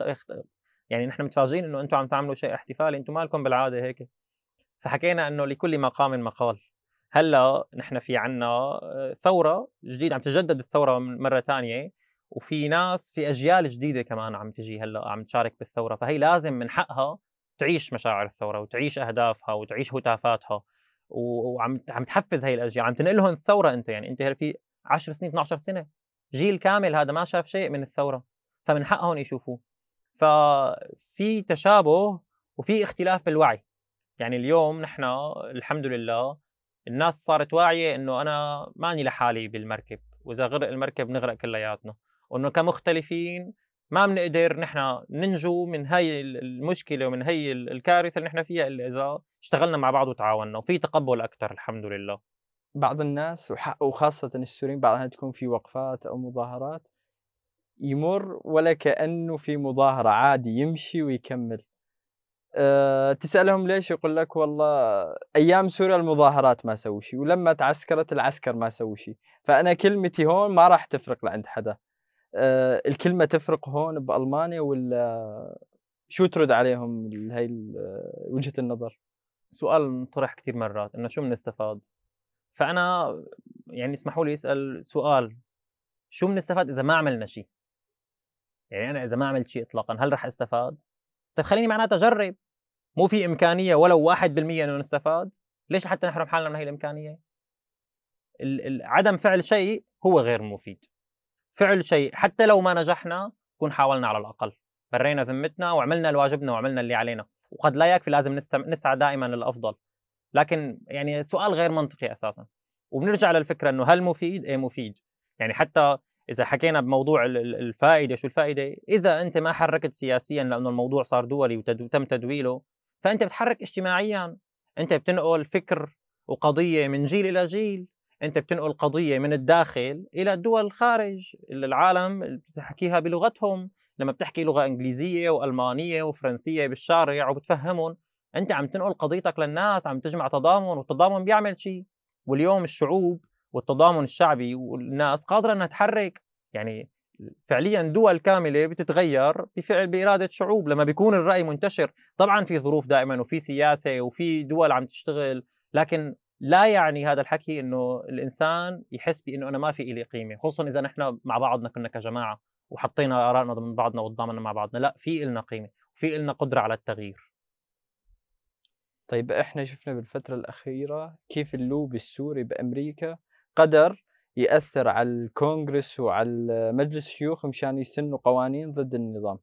يعني 0.90 1.06
نحن 1.06 1.24
متفاجئين 1.24 1.66
إنه 1.66 1.82
أنتم 1.82 1.98
عم 1.98 2.08
تعملوا 2.08 2.34
شيء 2.34 2.54
احتفالي 2.54 2.98
أنتم 2.98 3.14
مالكم 3.14 3.44
بالعادة 3.44 3.84
هيك؟ 3.84 4.10
فحكينا 4.80 5.28
إنه 5.28 5.46
لكل 5.46 5.80
مقام 5.80 6.20
مقال. 6.24 6.60
هلأ 7.12 7.68
نحن 7.76 8.00
في 8.00 8.18
عنا 8.18 8.46
آه، 8.48 9.16
ثورة 9.20 9.68
جديدة 9.84 10.16
عم 10.16 10.22
تجدد 10.22 10.60
الثورة 10.60 11.00
مرة 11.00 11.40
ثانية 11.40 11.92
وفي 12.30 12.68
ناس 12.68 13.12
في 13.16 13.30
أجيال 13.30 13.70
جديدة 13.70 14.02
كمان 14.02 14.36
عم 14.36 14.52
تجي 14.52 14.80
هلأ 14.80 15.08
عم 15.08 15.24
تشارك 15.24 15.56
بالثورة. 15.60 15.96
فهي 15.96 16.18
لازم 16.18 16.54
من 16.54 16.70
حقها 16.70 17.18
تعيش 17.58 17.94
مشاعر 17.94 18.26
الثورة 18.26 18.60
وتعيش 18.62 19.00
أهدافها 19.00 19.56
وتعيش 19.56 19.94
هتافاتها 19.94 20.62
وعم 21.10 21.82
عم 21.90 22.04
تحفز 22.04 22.46
هي 22.46 22.54
الأجيال. 22.54 22.86
عم 22.86 22.94
تنقلهم 22.94 23.34
الثورة 23.34 23.74
أنت 23.74 23.90
يعني 23.90 24.10
أنت 24.10 24.24
في 24.24 24.56
10 24.86 25.14
سنين 25.14 25.30
12 25.30 25.58
سنة. 25.58 25.86
جيل 26.34 26.58
كامل 26.58 26.96
هذا 26.96 27.12
ما 27.12 27.26
شاف 27.26 27.48
شيء 27.48 27.70
من 27.70 27.82
الثورة 27.82 28.24
فمن 28.64 28.86
حقهم 28.86 29.18
يشوفوه. 29.18 29.69
ففي 30.20 31.42
تشابه 31.42 32.20
وفي 32.58 32.84
اختلاف 32.84 33.26
بالوعي. 33.26 33.64
يعني 34.20 34.36
اليوم 34.36 34.82
نحن 34.82 35.04
الحمد 35.52 35.86
لله 35.86 36.38
الناس 36.88 37.26
صارت 37.26 37.54
واعية 37.54 37.96
إنه 37.96 38.22
أنا 38.22 38.68
ماني 38.76 39.04
لحالي 39.04 39.48
بالمركب 39.48 40.00
وإذا 40.26 40.48
غرق 40.48 40.68
المركب 40.68 41.10
نغرق 41.10 41.34
كلياتنا. 41.34 41.96
وإنه 42.30 42.50
كمختلفين 42.50 43.54
ما 43.92 44.06
بنقدر 44.06 44.60
نحن 44.60 45.04
ننجو 45.10 45.66
من 45.66 45.86
هي 45.88 46.22
المشكلة 46.22 47.08
ومن 47.08 47.22
هي 47.22 47.52
الكارثة 47.52 48.20
اللي 48.20 48.28
نحن 48.28 48.44
فيها 48.44 48.68
إلا 48.68 48.88
إذا 48.88 49.20
اشتغلنا 49.42 49.78
مع 49.78 49.92
بعض 49.92 50.08
وتعاوننا 50.08 50.58
وفي 50.58 50.78
تقبل 50.78 51.22
أكثر 51.22 51.52
الحمد 51.52 51.86
لله. 51.86 52.20
بعض 52.76 53.02
الناس 53.02 53.54
وخاصة 53.82 54.32
السوريين 54.36 54.80
بعضها 54.80 55.08
تكون 55.08 55.32
في 55.32 55.48
وقفات 55.48 56.06
أو 56.06 56.18
مظاهرات 56.18 56.88
يمر 57.80 58.42
ولا 58.44 58.74
كأنه 58.74 59.38
في 59.38 59.58
مظاهرة 59.58 60.10
عادي 60.10 60.50
يمشي 60.50 61.04
ويكمل. 61.04 61.64
أه 62.56 63.14
تسألهم 63.14 63.68
ليش؟ 63.68 63.92
يقول 63.92 64.16
لك 64.16 64.36
والله 64.36 65.06
أيام 65.36 65.70
سوريا 65.70 65.96
المظاهرات 65.96 66.66
ما 66.66 66.76
سووا 66.76 67.02
شيء 67.02 67.20
ولما 67.20 67.54
تعسكرت 67.54 68.14
العسكر 68.14 68.56
ما 68.56 68.70
سووا 68.70 68.96
شيء 68.96 69.16
فأنا 69.44 69.74
كلمتي 69.74 70.26
هون 70.26 70.52
ما 70.56 70.68
راح 70.68 70.86
تفرق 70.86 71.26
لعند 71.26 71.46
حدا. 71.46 71.78
أه 72.36 72.82
الكلمة 72.88 73.26
تفرق 73.26 73.70
هون 73.70 74.00
بألمانيا 74.00 74.62
ولا 74.62 75.58
شو 76.10 76.26
ترد 76.26 76.52
عليهم 76.52 77.10
هاي 77.32 77.50
وجهة 78.28 78.54
النظر؟ 78.60 79.00
سؤال 79.52 80.10
طرح 80.12 80.34
كثير 80.34 80.56
مرات 80.56 80.96
إنه 80.96 81.08
شو 81.08 81.22
بنستفاد 81.22 81.80
فأنا 82.54 83.16
يعني 83.68 83.94
اسمحوا 83.94 84.26
لي 84.26 84.34
أسأل 84.34 84.86
سؤال 84.86 85.38
شو 86.10 86.28
بنستفاد 86.28 86.70
إذا 86.70 86.82
ما 86.82 86.96
عملنا 86.96 87.26
شيء 87.26 87.48
يعني 88.72 88.90
أنا 88.90 89.04
إذا 89.04 89.16
ما 89.16 89.28
عملت 89.28 89.48
شيء 89.48 89.64
اطلاقا 89.64 89.98
هل 90.00 90.14
رح 90.14 90.26
أستفاد؟ 90.26 90.78
طيب 91.36 91.46
خليني 91.46 91.68
معناتها 91.68 91.96
اجرب 91.96 92.36
مو 92.98 93.08
في 93.08 93.26
إمكانية 93.26 93.76
ولو 93.76 94.16
1% 94.16 94.24
إنه 94.24 94.78
نستفاد؟ 94.78 95.32
ليش 95.70 95.88
حتى 95.88 96.08
نحرم 96.08 96.28
حالنا 96.28 96.50
من 96.50 96.56
هي 96.56 96.64
الإمكانية؟ 96.64 97.20
عدم 98.82 99.18
فعل 99.18 99.44
شيء 99.44 99.86
هو 100.06 100.20
غير 100.20 100.42
مفيد. 100.42 100.86
فعل 101.54 101.84
شيء 101.84 102.16
حتى 102.16 102.46
لو 102.46 102.62
ما 102.62 102.74
نجحنا 102.74 103.32
نكون 103.56 103.72
حاولنا 103.72 104.08
على 104.08 104.18
الأقل. 104.18 104.52
برينا 104.94 105.24
ذمتنا 105.24 105.72
وعملنا 105.72 106.10
الواجبنا 106.10 106.52
وعملنا 106.52 106.82
اللي 106.82 106.96
علينا. 106.96 107.26
وقد 107.52 107.76
لا 107.76 107.96
يكفي 107.96 108.12
لازم 108.12 108.40
نسعى 108.56 108.98
دائما 108.98 109.26
للأفضل. 109.26 109.76
لكن 110.34 110.80
يعني 110.88 111.24
سؤال 111.24 111.54
غير 111.54 111.72
منطقي 111.72 112.12
أساسا. 112.12 112.46
وبنرجع 112.92 113.32
للفكرة 113.32 113.70
إنه 113.70 113.84
هل 113.84 114.04
مفيد؟ 114.04 114.46
إيه 114.46 114.58
مفيد. 114.58 115.00
يعني 115.40 115.54
حتى 115.54 115.98
إذا 116.30 116.46
حكينا 116.46 116.82
بموضوع 116.82 117.26
الفائدة 117.26 118.16
شو 118.16 118.28
الفائدة؟ 118.28 118.76
إذا 118.90 119.22
أنت 119.22 119.38
ما 119.38 119.54
حركت 119.54 119.94
سياسيا 119.94 120.44
لأنه 120.44 120.70
الموضوع 120.70 121.04
صار 121.04 121.26
دولي 121.26 121.58
وتم 121.58 122.06
تدويله 122.06 122.62
فأنت 123.04 123.24
بتحرك 123.24 123.62
اجتماعيا. 123.62 124.38
أنت 124.78 124.94
بتنقل 124.94 125.46
فكر 125.46 125.96
وقضية 126.28 126.88
من 126.88 127.06
جيل 127.06 127.26
إلى 127.26 127.46
جيل. 127.46 127.88
أنت 128.24 128.38
بتنقل 128.38 128.74
قضية 128.74 129.20
من 129.20 129.34
الداخل 129.34 130.06
إلى 130.16 130.34
الدول 130.34 130.66
الخارج. 130.66 131.36
العالم 131.52 132.42
بتحكيها 132.50 133.00
بلغتهم. 133.00 133.70
لما 134.00 134.12
بتحكي 134.12 134.44
لغة 134.44 134.66
إنجليزية 134.66 135.30
وألمانية 135.30 136.04
وفرنسية 136.04 136.68
بالشارع 136.68 137.30
وبتفهمهم 137.30 137.98
أنت 138.36 138.52
عم 138.52 138.68
تنقل 138.68 138.94
قضيتك 138.94 139.40
للناس 139.40 139.88
عم 139.88 140.00
تجمع 140.00 140.28
تضامن 140.28 140.66
والتضامن 140.66 141.24
بيعمل 141.24 141.60
شيء. 141.60 141.86
واليوم 142.26 142.64
الشعوب 142.64 143.26
والتضامن 143.54 144.04
الشعبي 144.04 144.56
والناس 144.56 145.26
قادرة 145.26 145.54
إنها 145.54 145.68
تحرك. 145.68 146.22
يعني 146.54 146.90
فعليا 147.46 147.82
دول 147.82 148.20
كاملة 148.20 148.68
بتتغير 148.68 149.46
بفعل 149.58 149.88
بإرادة 149.88 150.28
شعوب. 150.32 150.70
لما 150.70 150.84
بيكون 150.84 151.14
الرأي 151.14 151.44
منتشر 151.44 151.92
طبعا 152.18 152.44
في 152.44 152.60
ظروف 152.60 152.88
دائما 152.88 153.22
وفي 153.22 153.40
سياسة 153.40 154.02
وفي 154.02 154.44
دول 154.44 154.72
عم 154.72 154.86
تشتغل 154.86 155.46
لكن 155.74 156.16
لا 156.40 156.68
يعني 156.68 157.06
هذا 157.06 157.22
الحكي 157.22 157.60
إنه 157.60 158.02
الإنسان 158.10 158.84
يحس 158.92 159.22
بإنه 159.22 159.50
أنا 159.50 159.58
ما 159.58 159.72
في 159.72 159.84
لي 159.84 160.04
قيمة 160.04 160.36
خصوصا 160.36 160.68
إذا 160.68 160.82
نحن 160.82 161.20
مع 161.24 161.38
بعضنا 161.38 161.70
كنا 161.70 161.90
كجماعة 161.90 162.42
وحطينا 162.70 163.30
آرائنا 163.30 163.54
ضمن 163.54 163.76
بعضنا 163.76 164.02
وتضامنا 164.02 164.42
مع 164.42 164.52
بعضنا. 164.52 164.80
لا 164.80 164.96
في 164.98 165.26
لنا 165.26 165.42
قيمة 165.42 165.70
وفي 165.96 166.18
لنا 166.18 166.34
قدرة 166.34 166.60
على 166.60 166.74
التغيير. 166.74 167.32
طيب 169.08 169.32
إحنا 169.32 169.66
شفنا 169.66 169.94
بالفترة 169.94 170.36
الأخيرة 170.36 171.16
كيف 171.30 171.56
اللوبي 171.56 171.96
السوري 171.96 172.44
بأمريكا 172.44 173.18
قدر 173.60 174.04
يأثر 174.38 174.88
على 174.88 175.10
الكونغرس 175.10 176.00
وعلى 176.00 176.72
مجلس 176.72 177.08
الشيوخ 177.08 177.46
مشان 177.46 177.78
يسنوا 177.78 178.20
قوانين 178.24 178.74
ضد 178.74 178.94
النظام. 178.94 179.40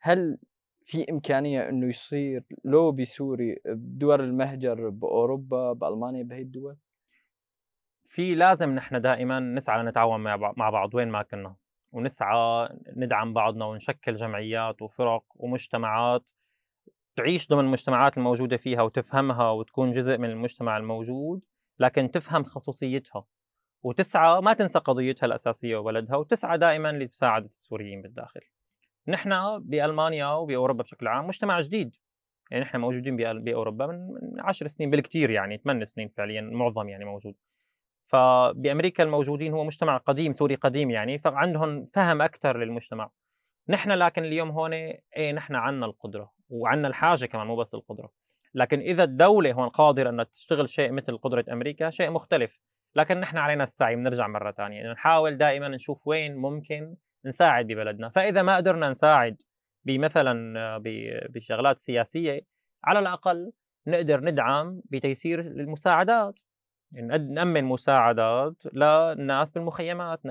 هل 0.00 0.38
في 0.84 1.10
إمكانية 1.10 1.68
إنه 1.68 1.88
يصير 1.88 2.44
لوبي 2.64 3.04
سوري 3.04 3.56
بدول 3.66 4.20
المهجر 4.20 4.88
بأوروبا 4.88 5.72
بألمانيا 5.72 6.22
بهي 6.22 6.42
الدول؟ 6.42 6.76
في 8.04 8.34
لازم 8.34 8.70
نحن 8.70 9.00
دائما 9.00 9.40
نسعى 9.40 9.82
لنتعاون 9.82 10.20
مع 10.56 10.70
بعض 10.70 10.94
وين 10.94 11.08
ما 11.08 11.22
كنا 11.22 11.56
ونسعى 11.92 12.68
ندعم 12.96 13.32
بعضنا 13.32 13.64
ونشكل 13.64 14.14
جمعيات 14.14 14.82
وفرق 14.82 15.24
ومجتمعات 15.34 16.30
تعيش 17.16 17.48
ضمن 17.48 17.64
المجتمعات 17.64 18.18
الموجودة 18.18 18.56
فيها 18.56 18.82
وتفهمها 18.82 19.50
وتكون 19.50 19.92
جزء 19.92 20.18
من 20.18 20.30
المجتمع 20.30 20.76
الموجود 20.76 21.42
لكن 21.78 22.10
تفهم 22.10 22.44
خصوصيتها. 22.44 23.24
وتسعى 23.82 24.40
ما 24.40 24.52
تنسى 24.52 24.78
قضيتها 24.78 25.26
الأساسية 25.26 25.76
وبلدها 25.76 26.16
وتسعى 26.16 26.58
دائما 26.58 26.92
لمساعدة 26.92 27.46
السوريين 27.46 28.02
بالداخل. 28.02 28.40
نحن 29.08 29.58
بألمانيا 29.58 30.26
وبأوروبا 30.26 30.82
بشكل 30.82 31.08
عام 31.08 31.26
مجتمع 31.26 31.60
جديد 31.60 31.96
يعني 32.50 32.64
نحن 32.64 32.80
موجودين 32.80 33.16
بأوروبا 33.16 33.86
من 33.86 34.40
10 34.40 34.66
سنين 34.66 34.90
بالكثير 34.90 35.30
يعني 35.30 35.58
8 35.58 35.84
سنين 35.84 36.08
فعليا 36.08 36.40
معظم 36.40 36.88
يعني 36.88 37.04
موجود. 37.04 37.34
فبأمريكا 38.04 39.04
الموجودين 39.04 39.52
هو 39.52 39.64
مجتمع 39.64 39.96
قديم 39.96 40.32
سوري 40.32 40.54
قديم 40.54 40.90
يعني 40.90 41.18
فعندهم 41.18 41.86
فهم 41.92 42.22
أكثر 42.22 42.58
للمجتمع 42.58 43.10
نحن 43.68 43.90
لكن 43.90 44.24
اليوم 44.24 44.50
هون 44.50 44.72
إيه 44.72 45.32
نحن 45.32 45.54
عندنا 45.54 45.86
القدرة 45.86 46.32
وعندنا 46.48 46.88
الحاجة 46.88 47.26
كمان 47.26 47.46
مو 47.46 47.56
بس 47.56 47.74
القدرة 47.74 48.12
لكن 48.54 48.80
إذا 48.80 49.04
الدولة 49.04 49.52
هون 49.52 49.68
قادرة 49.68 50.10
إنها 50.10 50.24
تشتغل 50.24 50.68
شيء 50.68 50.92
مثل 50.92 51.18
قدرة 51.18 51.44
أمريكا 51.52 51.90
شيء 51.90 52.10
مختلف 52.10 52.60
لكن 52.96 53.20
نحن 53.20 53.36
علينا 53.38 53.62
السعي 53.62 53.96
بنرجع 53.96 54.26
مرة 54.26 54.52
ثانية 54.52 54.76
يعني 54.76 54.92
نحاول 54.92 55.38
دائما 55.38 55.68
نشوف 55.68 56.06
وين 56.06 56.36
ممكن 56.36 56.96
نساعد 57.24 57.66
ببلدنا. 57.66 58.08
فإذا 58.08 58.42
ما 58.42 58.56
قدرنا 58.56 58.90
نساعد 58.90 59.42
بمثلا 59.84 60.78
بشغلات 61.28 61.78
سياسية 61.78 62.40
على 62.84 62.98
الأقل 62.98 63.52
نقدر 63.86 64.20
ندعم 64.20 64.80
بتيسير 64.84 65.40
المساعدات. 65.40 66.40
نأمن 67.30 67.64
مساعدات 67.64 68.62
للناس 68.74 69.50
بالمخيمات 69.50 70.26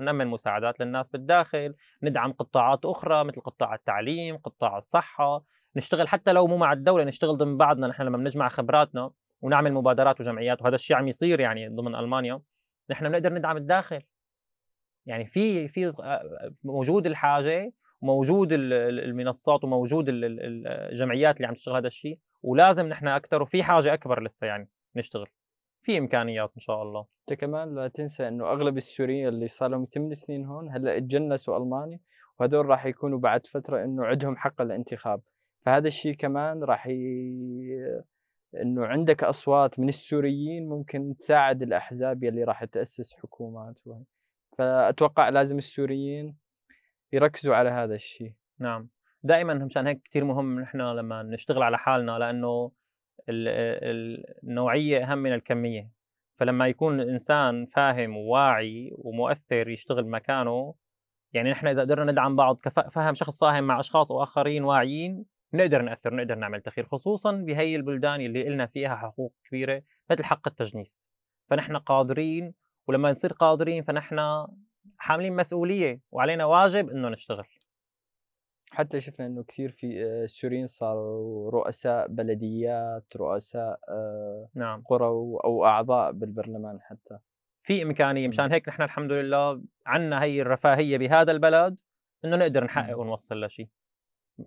نأمن 0.00 0.26
مساعدات 0.26 0.80
للناس 0.80 1.08
بالداخل 1.08 1.74
ندعم 2.02 2.32
قطاعات 2.32 2.84
أخرى 2.84 3.24
مثل 3.24 3.40
قطاع 3.40 3.74
التعليم 3.74 4.36
قطاع 4.36 4.78
الصحة. 4.78 5.44
نشتغل 5.76 6.08
حتى 6.08 6.32
لو 6.32 6.46
مو 6.46 6.56
مع 6.56 6.72
الدولة 6.72 7.04
نشتغل 7.04 7.36
ضمن 7.36 7.56
بعضنا. 7.56 7.86
نحن 7.86 8.02
لما 8.02 8.16
بنجمع 8.16 8.48
خبراتنا 8.48 9.10
ونعمل 9.40 9.72
مبادرات 9.72 10.20
وجمعيات 10.20 10.62
وهذا 10.62 10.74
الشيء 10.74 10.96
عم 10.96 11.08
يصير 11.08 11.40
يعني 11.40 11.68
ضمن 11.68 11.94
ألمانيا. 11.94 12.40
نحن 12.90 13.08
بنقدر 13.08 13.34
ندعم 13.34 13.56
الداخل. 13.56 14.02
يعني 15.06 15.26
في 15.26 15.68
في 15.68 15.92
موجود 16.64 17.06
الحاجة 17.06 17.72
وموجود 18.00 18.48
المنصات 18.52 19.64
وموجود 19.64 20.04
الجمعيات 20.08 21.36
اللي 21.36 21.46
عم 21.46 21.54
تشتغل 21.54 21.76
هذا 21.76 21.86
الشيء. 21.86 22.18
ولازم 22.42 22.88
نحن 22.88 23.08
أكثر 23.08 23.42
وفي 23.42 23.62
حاجة 23.62 23.94
أكبر 23.94 24.22
لسه 24.22 24.46
يعني 24.46 24.68
نشتغل. 24.96 25.26
في 25.80 25.98
إمكانيات 25.98 26.52
إن 26.56 26.60
شاء 26.60 26.82
الله. 26.82 27.06
أنت 27.20 27.40
كمان 27.40 27.74
لا 27.74 27.88
تنسى 27.88 28.28
إنه 28.28 28.52
أغلب 28.52 28.76
السوريين 28.76 29.28
اللي 29.28 29.48
صار 29.48 29.68
لهم 29.68 29.84
ثمان 29.84 30.14
سنين 30.14 30.44
هون 30.44 30.68
هلأ 30.70 30.96
اتجنسوا 30.96 31.56
ألماني 31.56 32.00
وهدول 32.40 32.66
راح 32.66 32.86
يكونوا 32.86 33.18
بعد 33.18 33.46
فترة 33.46 33.84
إنه 33.84 34.04
عندهم 34.04 34.36
حق 34.36 34.60
الانتخاب. 34.60 35.20
فهذا 35.60 35.88
الشيء 35.88 36.14
كمان 36.14 36.64
راح. 36.64 36.88
إنه 38.62 38.86
عندك 38.86 39.24
أصوات 39.24 39.78
من 39.78 39.88
السوريين 39.88 40.68
ممكن 40.68 41.16
تساعد 41.18 41.62
الأحزاب 41.62 42.24
يلي 42.24 42.44
راح 42.44 42.64
تأسس 42.64 43.12
حكومات 43.14 43.86
وهي. 43.86 44.04
فأتوقع 44.58 45.28
لازم 45.28 45.58
السوريين 45.58 46.36
يركزوا 47.12 47.54
على 47.54 47.70
هذا 47.70 47.94
الشيء. 47.94 48.32
نعم. 48.58 48.88
دائما 49.22 49.54
مشان 49.54 49.86
هيك 49.86 50.02
كثير 50.04 50.24
مهم 50.24 50.60
نحن 50.60 50.80
لما 50.80 51.22
نشتغل 51.22 51.62
على 51.62 51.78
حالنا 51.78 52.18
لأنه 52.18 52.72
النوعية 53.28 55.04
أهم 55.04 55.18
من 55.18 55.34
الكمية. 55.34 55.90
فلما 56.38 56.68
يكون 56.68 57.00
الإنسان 57.00 57.66
فاهم 57.66 58.16
وواعي 58.16 58.94
ومؤثر 58.98 59.68
يشتغل 59.68 60.06
مكانه 60.06 60.74
يعني 61.32 61.50
نحن 61.50 61.66
إذا 61.66 61.82
قدرنا 61.82 62.12
ندعم 62.12 62.36
بعض 62.36 62.58
كفهم 62.58 63.14
شخص 63.14 63.40
فاهم 63.40 63.64
مع 63.64 63.80
أشخاص 63.80 64.10
وآخرين 64.10 64.64
واعيين 64.64 65.24
نقدر 65.54 65.82
نأثر 65.82 66.14
نقدر 66.14 66.34
نعمل 66.34 66.60
تغيير 66.60 66.88
خصوصا 66.88 67.32
بهي 67.32 67.76
البلدان 67.76 68.20
اللي 68.20 68.48
لنا 68.48 68.66
فيها 68.66 68.96
حقوق 68.96 69.34
كبيرة 69.44 69.82
مثل 70.10 70.24
حق 70.24 70.48
التجنيس. 70.48 71.08
فنحن 71.50 71.76
قادرين 71.76 72.54
ولما 72.86 73.10
نصير 73.10 73.32
قادرين 73.32 73.82
فنحن 73.82 74.46
حاملين 74.98 75.36
مسؤولية 75.36 76.00
وعلينا 76.10 76.44
واجب 76.44 76.90
إنه 76.90 77.08
نشتغل. 77.08 77.46
حتى 78.70 79.00
شفنا 79.00 79.26
إنه 79.26 79.42
كثير 79.42 79.70
في 79.70 80.04
آه، 80.04 80.26
سوريين 80.26 80.66
صاروا 80.66 81.50
رؤساء 81.50 82.08
بلديات 82.08 83.16
رؤساء 83.16 83.80
آه، 83.88 84.48
نعم. 84.54 84.82
قرى 84.82 85.06
أو 85.06 85.64
أعضاء 85.64 86.12
بالبرلمان 86.12 86.80
حتى. 86.80 87.18
في 87.60 87.82
إمكانية 87.82 88.28
مشان 88.28 88.52
هيك 88.52 88.68
نحن 88.68 88.82
الحمد 88.82 89.12
لله 89.12 89.62
عندنا 89.86 90.22
هي 90.22 90.42
الرفاهية 90.42 90.98
بهذا 90.98 91.32
البلد 91.32 91.80
إنه 92.24 92.36
نقدر 92.36 92.64
نحقق 92.64 92.98
ونوصل 92.98 93.44
لشيء 93.44 93.68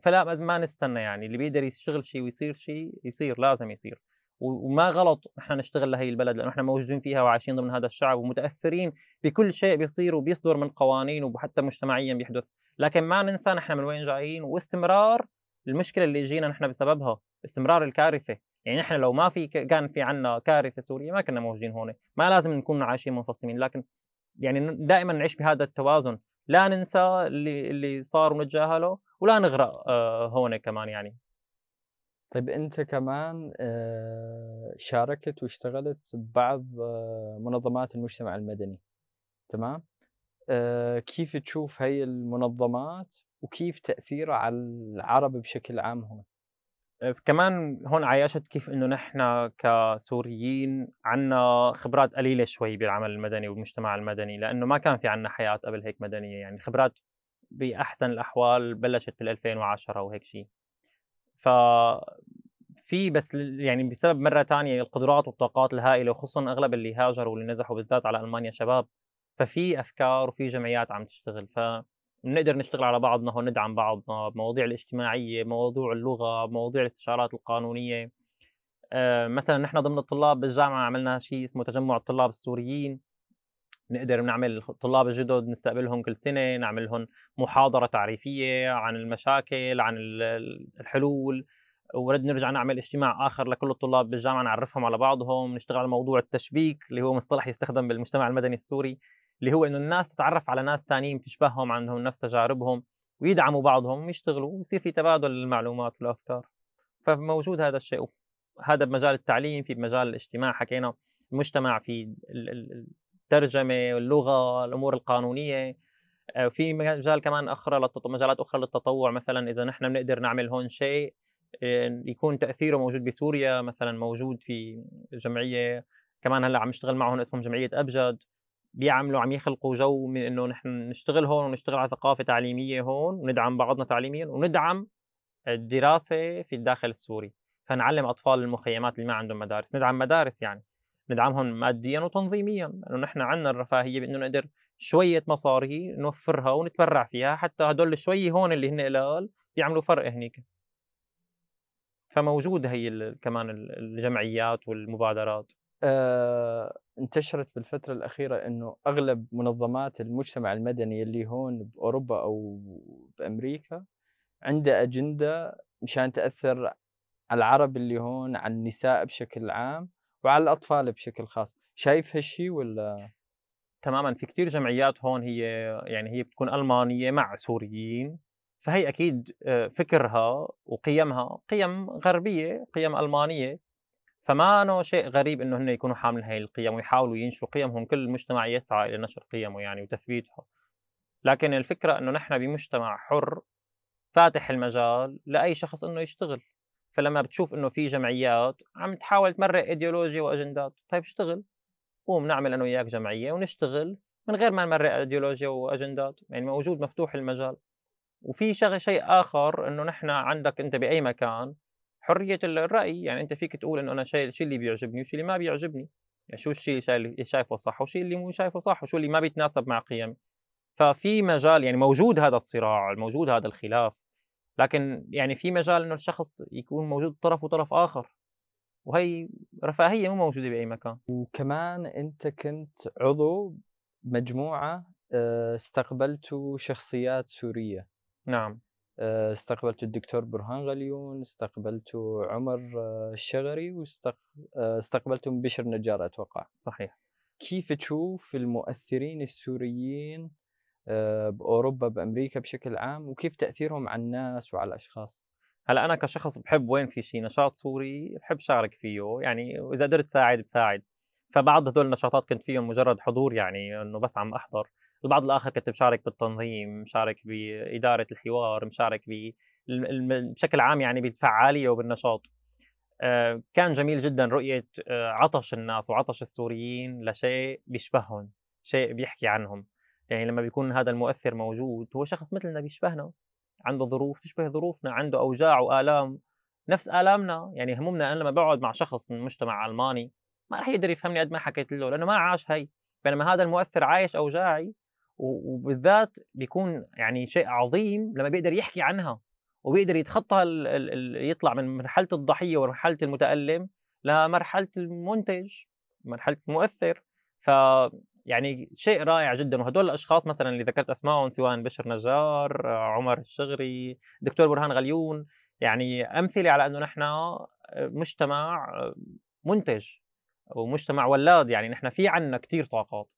فلا 0.01 0.35
ما 0.35 0.57
نستنى 0.57 0.99
يعني. 0.99 1.25
اللي 1.25 1.37
بيقدر 1.37 1.63
يشتغل 1.63 2.05
شيء 2.05 2.21
ويصير 2.21 2.53
شيء 2.53 2.93
يصير 3.03 3.39
لازم 3.39 3.71
يصير. 3.71 4.01
وما 4.39 4.89
غلط 4.89 5.31
نحن 5.37 5.53
نشتغل 5.53 5.91
لهي 5.91 6.09
البلد 6.09 6.35
لأنه 6.35 6.49
نحن 6.49 6.61
موجودين 6.61 6.99
فيها 6.99 7.21
وعايشين 7.21 7.55
ضمن 7.55 7.71
هذا 7.71 7.85
الشعب 7.85 8.19
ومتأثرين 8.19 8.91
بكل 9.23 9.53
شيء 9.53 9.75
بيصير 9.75 10.15
وبيصدر 10.15 10.57
من 10.57 10.69
قوانين 10.69 11.23
وحتى 11.23 11.61
مجتمعيا 11.61 12.13
بيحدث. 12.13 12.47
لكن 12.79 13.03
ما 13.03 13.23
ننسى 13.23 13.53
نحن 13.53 13.77
من 13.77 13.83
وين 13.83 14.05
جايين 14.05 14.43
واستمرار 14.43 15.25
المشكلة 15.67 16.03
اللي 16.03 16.23
جينا 16.23 16.47
نحن 16.47 16.67
بسببها 16.67 17.19
استمرار 17.45 17.83
الكارثة. 17.83 18.37
يعني 18.65 18.79
نحن 18.79 18.95
لو 18.95 19.13
ما 19.13 19.29
في 19.29 19.47
كان 19.47 19.87
في 19.87 20.01
عنا 20.01 20.39
كارثة 20.39 20.81
سورية 20.81 21.11
ما 21.11 21.21
كنا 21.21 21.39
موجودين 21.39 21.71
هون. 21.71 21.93
ما 22.17 22.29
لازم 22.29 22.53
نكون 22.53 22.81
عايشين 22.81 23.13
منفصلين 23.13 23.59
لكن 23.59 23.83
يعني 24.39 24.75
دائما 24.79 25.13
نعيش 25.13 25.35
بهذا 25.35 25.63
التوازن. 25.63 26.17
لا 26.47 26.67
ننسى 26.67 26.99
اللي 27.27 27.69
اللي 27.69 28.03
صار 28.03 28.33
ونتجاهله. 28.33 28.97
ولا 29.21 29.39
نغرق 29.39 29.87
آه، 29.87 30.27
هون 30.27 30.57
كمان 30.57 30.89
يعني 30.89 31.17
طيب 32.31 32.49
أنت 32.49 32.81
كمان 32.81 33.53
آه، 33.59 34.73
شاركت 34.77 35.43
واشتغلت 35.43 36.15
ببعض 36.15 36.65
آه، 36.79 37.37
منظمات 37.41 37.95
المجتمع 37.95 38.35
المدني 38.35 38.77
تمام؟ 39.49 39.83
كيف 40.99 41.37
تشوف 41.37 41.81
هاي 41.81 42.03
المنظمات 42.03 43.17
وكيف 43.41 43.79
تأثيرها 43.79 44.35
على 44.35 44.55
العرب 44.55 45.31
بشكل 45.31 45.79
عام 45.79 46.03
هون؟ 46.03 46.23
كمان 47.25 47.81
هون 47.87 48.03
عايشت 48.03 48.47
كيف 48.47 48.69
إنه 48.69 48.85
نحن 48.85 49.49
كسوريين 49.57 50.87
عنا 51.05 51.71
خبرات 51.75 52.15
قليلة 52.15 52.45
شوي 52.45 52.77
بالعمل 52.77 53.11
المدني 53.11 53.47
والمجتمع 53.47 53.95
المدني 53.95 54.37
لأنه 54.37 54.65
ما 54.65 54.77
كان 54.77 54.97
في 54.97 55.07
عنا 55.07 55.29
حياة 55.29 55.55
قبل 55.55 55.83
هيك 55.83 56.01
مدنية 56.01 56.41
يعني 56.41 56.59
خبرات 56.59 56.99
بأحسن 57.51 58.11
الأحوال 58.11 58.75
بلشت 58.75 59.15
بال 59.19 59.29
2010 59.29 60.01
وهيك 60.01 60.23
شيء 60.23 60.47
ف 61.37 61.49
في 62.77 63.09
بس 63.09 63.33
يعني 63.35 63.83
بسبب 63.83 64.19
مرة 64.19 64.43
ثانية 64.43 64.81
القدرات 64.81 65.27
والطاقات 65.27 65.73
الهائلة 65.73 66.11
وخصوصا 66.11 66.51
أغلب 66.51 66.73
اللي 66.73 66.95
هاجروا 66.95 67.33
واللي 67.33 67.51
نزحوا 67.51 67.75
بالذات 67.75 68.05
على 68.05 68.19
ألمانيا 68.19 68.51
شباب 68.51 68.85
ففي 69.37 69.79
أفكار 69.79 70.29
وفي 70.29 70.47
جمعيات 70.47 70.91
عم 70.91 71.05
تشتغل. 71.05 71.47
ف 71.47 71.59
بنقدر 72.23 72.57
نشتغل 72.57 72.83
على 72.83 72.99
بعضنا 72.99 73.33
وندعم 73.37 73.75
بعضنا 73.75 74.29
بمواضيع 74.29 74.65
الاجتماعية 74.65 75.43
مواضيع 75.43 75.91
اللغة 75.91 76.47
مواضيع 76.47 76.81
الاستشارات 76.81 77.33
القانونية. 77.33 78.11
أه 78.93 79.27
مثلا 79.27 79.57
نحن 79.57 79.79
ضمن 79.79 79.97
الطلاب 79.97 80.39
بالجامعة 80.39 80.85
عملنا 80.85 81.19
شيء 81.19 81.43
اسمه 81.43 81.63
تجمع 81.63 81.97
الطلاب 81.97 82.29
السوريين. 82.29 82.99
نقدر 83.91 84.21
نعمل 84.21 84.57
الطلاب 84.69 85.07
الجدد 85.07 85.47
نستقبلهم 85.47 86.01
كل 86.01 86.15
سنة 86.15 86.57
نعمل 86.57 86.85
لهم 86.85 87.07
محاضرة 87.37 87.85
تعريفية 87.85 88.69
عن 88.69 88.95
المشاكل 88.95 89.81
عن 89.81 89.95
الحلول. 90.79 91.45
ورد 91.93 92.25
نرجع 92.25 92.49
نعمل 92.49 92.77
اجتماع 92.77 93.27
آخر 93.27 93.47
لكل 93.47 93.71
الطلاب 93.71 94.09
بالجامعة 94.09 94.43
نعرفهم 94.43 94.85
على 94.85 94.97
بعضهم 94.97 95.55
نشتغل 95.55 95.77
على 95.77 95.87
موضوع 95.87 96.19
التشبيك 96.19 96.77
اللي 96.89 97.01
هو 97.01 97.13
مصطلح 97.13 97.47
يستخدم 97.47 97.87
بالمجتمع 97.87 98.27
المدني 98.27 98.55
السوري 98.55 98.97
اللي 99.41 99.53
هو 99.53 99.65
إنه 99.65 99.77
الناس 99.77 100.15
تتعرف 100.15 100.49
على 100.49 100.63
ناس 100.63 100.85
ثانيين 100.85 101.17
بتشبههم 101.17 101.71
عندهم 101.71 102.03
نفس 102.03 102.19
تجاربهم 102.19 102.83
ويدعموا 103.19 103.61
بعضهم 103.61 104.05
ويشتغلوا 104.05 104.57
ويصير 104.57 104.79
في 104.79 104.91
تبادل 104.91 105.31
للمعلومات 105.31 105.93
والأفكار. 106.01 106.45
فموجود 107.03 107.61
هذا 107.61 107.77
الشيء 107.77 108.09
هذا 108.63 108.85
بمجال 108.85 109.13
التعليم 109.13 109.63
في 109.63 109.73
بمجال 109.73 110.07
الاجتماع 110.07 110.53
حكينا 110.53 110.93
المجتمع 111.31 111.79
في 111.79 112.15
الترجمه 113.33 113.93
واللغة 113.93 114.65
الأمور 114.65 114.93
القانونية. 114.93 115.77
آه، 116.35 116.47
في 116.47 116.73
مجال 116.73 117.21
كمان 117.21 117.49
أخرى 117.49 117.89
مجالات 118.05 118.39
أخرى 118.39 118.61
للتطوع 118.61 119.11
مثلا 119.11 119.49
إذا 119.49 119.63
نحن 119.63 119.93
بنقدر 119.93 120.19
نعمل 120.19 120.49
هون 120.49 120.67
شيء 120.67 121.13
آه، 121.63 122.01
يكون 122.05 122.39
تأثيره 122.39 122.77
موجود 122.77 123.03
بسوريا 123.03 123.61
مثلا 123.61 123.91
موجود 123.91 124.41
في 124.41 124.83
جمعية 125.13 125.85
كمان 126.21 126.43
هلأ 126.43 126.59
عم 126.59 126.69
نشتغل 126.69 126.95
معهم 126.95 127.19
اسمهم 127.19 127.41
جمعية 127.41 127.69
أبجد. 127.73 128.17
بيعملوا 128.73 129.19
عم 129.19 129.31
يخلقوا 129.31 129.75
جو 129.75 130.07
من 130.07 130.21
إنه 130.21 130.47
نحن 130.47 130.89
نشتغل 130.89 131.25
هون 131.25 131.45
ونشتغل 131.45 131.75
على 131.75 131.89
ثقافة 131.89 132.23
تعليمية 132.23 132.81
هون 132.81 133.15
وندعم 133.15 133.57
بعضنا 133.57 133.85
تعليميا 133.85 134.25
وندعم 134.25 134.87
الدراسة 135.47 136.41
في 136.41 136.55
الداخل 136.55 136.89
السوري. 136.89 137.33
فنعلم 137.65 138.05
أطفال 138.05 138.39
المخيمات 138.39 138.95
اللي 138.95 139.07
ما 139.07 139.13
عندهم 139.13 139.39
مدارس 139.39 139.75
ندعم 139.75 139.99
مدارس 139.99 140.41
يعني. 140.41 140.63
ندعمهم 141.13 141.45
ماديا 141.45 141.99
وتنظيميا 141.99 142.67
لأنه 142.67 142.97
نحن 142.97 143.21
عندنا 143.21 143.49
الرفاهية 143.49 143.99
بإنه 143.99 144.19
نقدر 144.19 144.47
شوية 144.77 145.23
مصاري 145.27 145.95
نوفرها 145.95 146.51
ونتبرع 146.51 147.03
فيها 147.03 147.35
حتى 147.35 147.63
هدول 147.63 147.97
شوي 147.97 148.31
هون 148.31 148.53
اللي 148.53 148.69
هن 148.69 148.81
قلال 148.81 149.29
بيعملوا 149.55 149.81
فرق 149.81 150.11
هنيك. 150.11 150.43
فموجودة 152.09 152.69
هي 152.71 153.15
كمان 153.21 153.49
الجمعيات 153.49 154.67
والمبادرات. 154.67 155.51
آه، 155.83 156.79
انتشرت 156.99 157.47
بالفترة 157.55 157.93
الأخيرة 157.93 158.35
إنه 158.35 158.75
أغلب 158.87 159.27
منظمات 159.31 160.01
المجتمع 160.01 160.53
المدني 160.53 161.03
اللي 161.03 161.25
هون 161.25 161.63
بأوروبا 161.63 162.21
أو 162.21 162.61
بأمريكا 163.19 163.85
عندها 164.43 164.83
أجندة 164.83 165.57
مشان 165.81 166.11
تأثر 166.11 166.65
على 167.31 167.37
العرب 167.39 167.77
اللي 167.77 167.99
هون 167.99 168.35
على 168.35 168.53
النساء 168.53 169.05
بشكل 169.05 169.49
عام. 169.49 169.89
وعلى 170.23 170.43
الأطفال 170.43 170.91
بشكل 170.91 171.27
خاص، 171.27 171.57
شايف 171.75 172.15
هالشي 172.15 172.49
والّا؟ 172.49 173.11
تمامًا، 173.81 174.13
في 174.13 174.25
كتير 174.25 174.47
جمعيات 174.49 175.05
هون 175.05 175.23
هي 175.23 175.39
يعني 175.87 176.11
هي 176.11 176.23
بتكون 176.23 176.49
ألمانية 176.53 177.11
مع 177.11 177.35
سوريين، 177.35 178.19
فهي 178.59 178.89
أكيد 178.89 179.35
آآ 179.47 179.69
فكرها 179.69 180.47
وقيمها 180.65 181.39
قيم 181.49 181.89
غربية، 181.89 182.65
قيم 182.75 182.95
ألمانية، 182.97 183.59
فمانو 184.25 184.81
شيء 184.83 185.09
غريب 185.09 185.41
إنه 185.41 185.57
هن 185.57 185.69
يكونوا 185.69 185.95
حاملين 185.95 186.25
هاي 186.25 186.37
القيم 186.37 186.73
ويحاولوا 186.73 187.17
ينشروا 187.17 187.51
قيمهم، 187.51 187.85
كل 187.85 187.99
المجتمع 187.99 188.47
يسعى 188.47 188.89
إلى 188.89 188.97
نشر 188.97 189.23
قيمه 189.31 189.61
يعني 189.61 189.81
وتثبيتها، 189.83 190.45
لكن 191.25 191.53
الفكرة 191.53 191.97
إنه 191.97 192.11
نحن 192.11 192.37
بمجتمع 192.37 192.97
حُر 192.97 193.41
فاتح 194.13 194.49
المجال 194.49 195.19
لأي 195.25 195.55
شخص 195.55 195.83
إنه 195.83 196.01
يشتغل، 196.01 196.41
فلمّا 196.93 197.21
بتشوف 197.21 197.53
إنه 197.53 197.69
في 197.69 197.87
جمعيات 197.87 198.61
عم 198.75 198.95
تحاول 198.95 199.33
تمرّق 199.33 199.63
إيديولوجيا 199.65 200.21
وأجندات، 200.21 200.73
طيب 200.89 201.03
اشتغل، 201.03 201.43
قوم 202.07 202.27
نعمل 202.27 202.53
أنا 202.53 202.63
وياك 202.63 202.85
جمعية 202.85 203.31
ونشتغل 203.31 203.97
من 204.27 204.35
غير 204.35 204.51
ما 204.51 204.65
نمرّق 204.65 204.93
إيديولوجيا 204.93 205.47
وأجندات، 205.47 206.19
يعني 206.29 206.45
موجود 206.45 206.81
مفتوح 206.81 207.15
المجال. 207.15 207.55
وفي 208.21 208.53
شغ 208.53 208.77
شيء 208.77 209.01
آخر 209.05 209.67
إنه 209.67 209.83
نحن 209.83 210.09
عندك 210.09 210.61
أنت 210.61 210.75
بأي 210.75 211.01
مكان 211.01 211.53
حرية 212.01 212.39
الرأي، 212.43 213.03
يعني 213.03 213.21
أنت 213.21 213.33
فيك 213.33 213.55
تقول 213.55 213.79
إنه 213.79 213.91
أنا 213.91 214.03
شايل 214.03 214.27
الشيء 214.29 214.47
اللي 214.47 214.57
بيعجبني 214.57 214.99
والشيء 214.99 215.19
اللي 215.19 215.31
ما 215.31 215.37
بيعجبني، 215.37 215.89
يعني 216.29 216.41
شو 216.41 216.51
الشيء 216.51 216.81
اللي 216.89 217.25
شايفه 217.25 217.55
صح 217.55 217.81
والشيء 217.81 218.01
اللي 218.01 218.15
مو 218.15 218.31
شايفه 218.31 218.59
صح 218.59 218.83
وشو 218.83 218.97
اللي 218.97 219.07
ما 219.07 219.19
بيتناسب 219.19 219.67
مع 219.67 219.79
قيمي. 219.79 220.15
ففي 220.75 221.21
مجال 221.21 221.63
يعني 221.63 221.77
موجود 221.77 222.19
هذا 222.19 222.35
الصراع، 222.35 222.93
موجود 222.93 223.29
هذا 223.29 223.47
الخلاف، 223.47 223.93
لكن 224.59 225.05
يعني 225.09 225.35
في 225.35 225.51
مجال 225.51 225.83
إنه 225.83 225.93
الشخص 225.93 226.41
يكون 226.51 226.89
موجود 226.89 227.15
طرف 227.21 227.43
وطرف 227.43 227.73
آخر، 227.73 228.11
وهي 228.85 229.29
رفاهية 229.63 230.09
مو 230.09 230.15
موجودة 230.15 230.49
بأي 230.49 230.65
مكان. 230.65 230.97
وكمان 231.07 231.85
أنت 231.85 232.27
كنت 232.27 232.79
عضو 233.01 233.55
مجموعة 234.03 234.85
آآ 235.13 235.55
استقبلتوا 235.55 236.57
شخصيات 236.57 237.29
سورية. 237.29 237.87
نعم. 238.25 238.59
آآ 238.99 239.33
استقبلتوا 239.33 239.87
الدكتور 239.87 240.25
برهان 240.25 240.69
غليون، 240.69 241.21
استقبلتوا 241.21 242.25
عمر 242.25 242.73
آه، 242.77 243.11
الشغري، 243.13 243.71
واستق 243.71 244.17
آآ 244.57 244.79
استقبلتوا 244.79 245.31
بشر 245.31 245.63
نجار 245.63 246.05
أتوقع. 246.05 246.45
صحيح. 246.55 246.99
كيف 247.39 247.73
تشوف 247.73 248.35
المؤثرين 248.35 249.21
السوريين 249.21 250.31
آآ 250.87 251.29
بأوروبا، 251.29 251.87
بأمريكا 251.87 252.39
بشكل 252.39 252.77
عام، 252.77 253.07
وكيف 253.07 253.35
تأثيرهم 253.35 253.89
على 253.89 254.01
الناس 254.01 254.53
وعلى 254.53 254.67
الأشخاص؟ 254.67 255.21
هلأ 255.67 255.85
أنا 255.85 255.95
كشخص 255.95 256.37
باحب 256.37 256.69
وين 256.69 256.87
في 256.87 257.01
شي 257.01 257.21
نشاط 257.21 257.53
سوري 257.53 258.09
باحب 258.09 258.39
شارك 258.39 258.73
فيه، 258.73 259.19
يعني 259.21 259.59
وإذا 259.59 259.85
قدرت 259.85 260.05
ساعد 260.05 260.39
بساعد، 260.39 260.83
فبعض 261.33 261.67
هدول 261.67 261.85
النشاطات 261.85 262.29
كنت 262.29 262.43
فيهم 262.43 262.67
مجرد 262.67 262.99
حضور 262.99 263.33
يعني 263.33 263.81
إنه 263.81 263.99
بس 263.99 264.17
عم 264.17 264.33
أحضر، 264.33 264.67
البعض 265.03 265.23
الآخر 265.23 265.49
كنت 265.49 265.69
بشارك 265.69 266.05
بالتنظيم، 266.05 266.81
مشارك 266.81 267.15
بإدارة 267.25 268.07
الحوار، 268.11 268.65
مشارك 268.65 269.01
بشكل 269.67 270.59
عام 270.59 270.81
يعني 270.81 271.01
بالفعالية 271.01 271.69
وبالنشاط. 271.69 272.21
آآ 273.01 273.41
كان 273.53 273.73
جميل 273.73 273.99
جدًا 273.99 274.25
رؤية 274.25 274.67
آآ 274.87 275.11
عطش 275.11 275.53
الناس 275.53 275.89
وعطش 275.89 276.21
السوريين 276.21 277.09
لشيء 277.09 277.61
بيشبههم، 277.67 278.31
شيء 278.63 278.93
بيحكي 278.93 279.27
عنهم، 279.27 279.65
يعني 280.11 280.25
لمّا 280.25 280.41
بيكون 280.41 280.71
هذا 280.71 280.91
المؤثر 280.91 281.35
موجود 281.35 281.87
هو 281.95 282.05
شخص 282.05 282.33
مثلنا 282.33 282.61
بيشبهنا، 282.61 283.11
عنده 283.65 283.85
ظروف 283.85 284.19
تشبه 284.19 284.47
ظروفنا، 284.47 284.91
عنده 284.91 285.19
أوجاع 285.19 285.59
وآلام 285.59 286.19
نفس 286.69 286.89
آلامنا، 286.89 287.51
يعني 287.53 287.79
همومنا 287.79 288.13
أنا 288.13 288.19
لمّا 288.19 288.31
باقعد 288.31 288.61
مع 288.61 288.71
شخص 288.71 289.11
من 289.11 289.21
مجتمع 289.21 289.65
ألماني 289.65 290.11
ما 290.49 290.57
راح 290.57 290.67
يقدر 290.67 290.89
يفهمني 290.89 291.19
قد 291.19 291.31
ما 291.31 291.39
حكيت 291.39 291.71
له، 291.71 291.89
لأنه 291.89 292.05
ما 292.05 292.15
عاش 292.15 292.51
هي، 292.51 292.67
بينما 293.03 293.33
هذا 293.33 293.43
المؤثر 293.43 293.83
عايش 293.83 294.15
أوجاعي 294.15 294.73
وبالذات 295.17 296.17
بيكون 296.33 296.85
يعني 296.93 297.27
شيء 297.27 297.47
عظيم 297.47 298.13
لمّا 298.17 298.29
بيقدر 298.29 298.53
يحكي 298.53 298.81
عنها، 298.81 299.19
وبيقدر 299.63 299.95
يتخطى 299.95 300.43
ال 300.43 300.67
ال 300.67 300.93
ال 300.93 301.29
يطلع 301.29 301.53
من 301.53 301.77
مرحلة 301.77 302.07
الضحية 302.13 302.57
ومرحلة 302.57 302.97
المتألم 303.01 303.69
لمرحلة 304.03 304.67
المنتج، 304.77 305.63
مرحلة 306.05 306.37
المؤثر، 306.47 307.03
ف 307.39 307.49
يعني 308.31 308.69
شيء 308.75 309.03
رائع 309.03 309.33
جدًا، 309.35 309.61
وهدول 309.61 309.85
الأشخاص 309.85 310.27
مثلًا 310.27 310.49
اللي 310.49 310.63
ذكرت 310.63 310.89
أسمائهم 310.89 311.29
سواء 311.29 311.61
بشر 311.61 311.89
نجار، 311.89 312.67
عمر 312.67 313.17
الشغري، 313.19 313.97
دكتور 314.21 314.47
برهان 314.47 314.71
غليون، 314.71 315.25
يعني 315.59 316.05
أمثلة 316.19 316.51
على 316.51 316.65
إنه 316.65 316.79
نحن 316.79 317.01
مجتمع 317.77 318.67
منتج 319.45 319.87
ومجتمع 320.55 321.05
ولّاد، 321.05 321.49
يعني 321.49 321.69
نحن 321.69 321.89
في 321.89 322.07
عندنا 322.07 322.37
كتير 322.37 322.65
طاقات. 322.65 323.09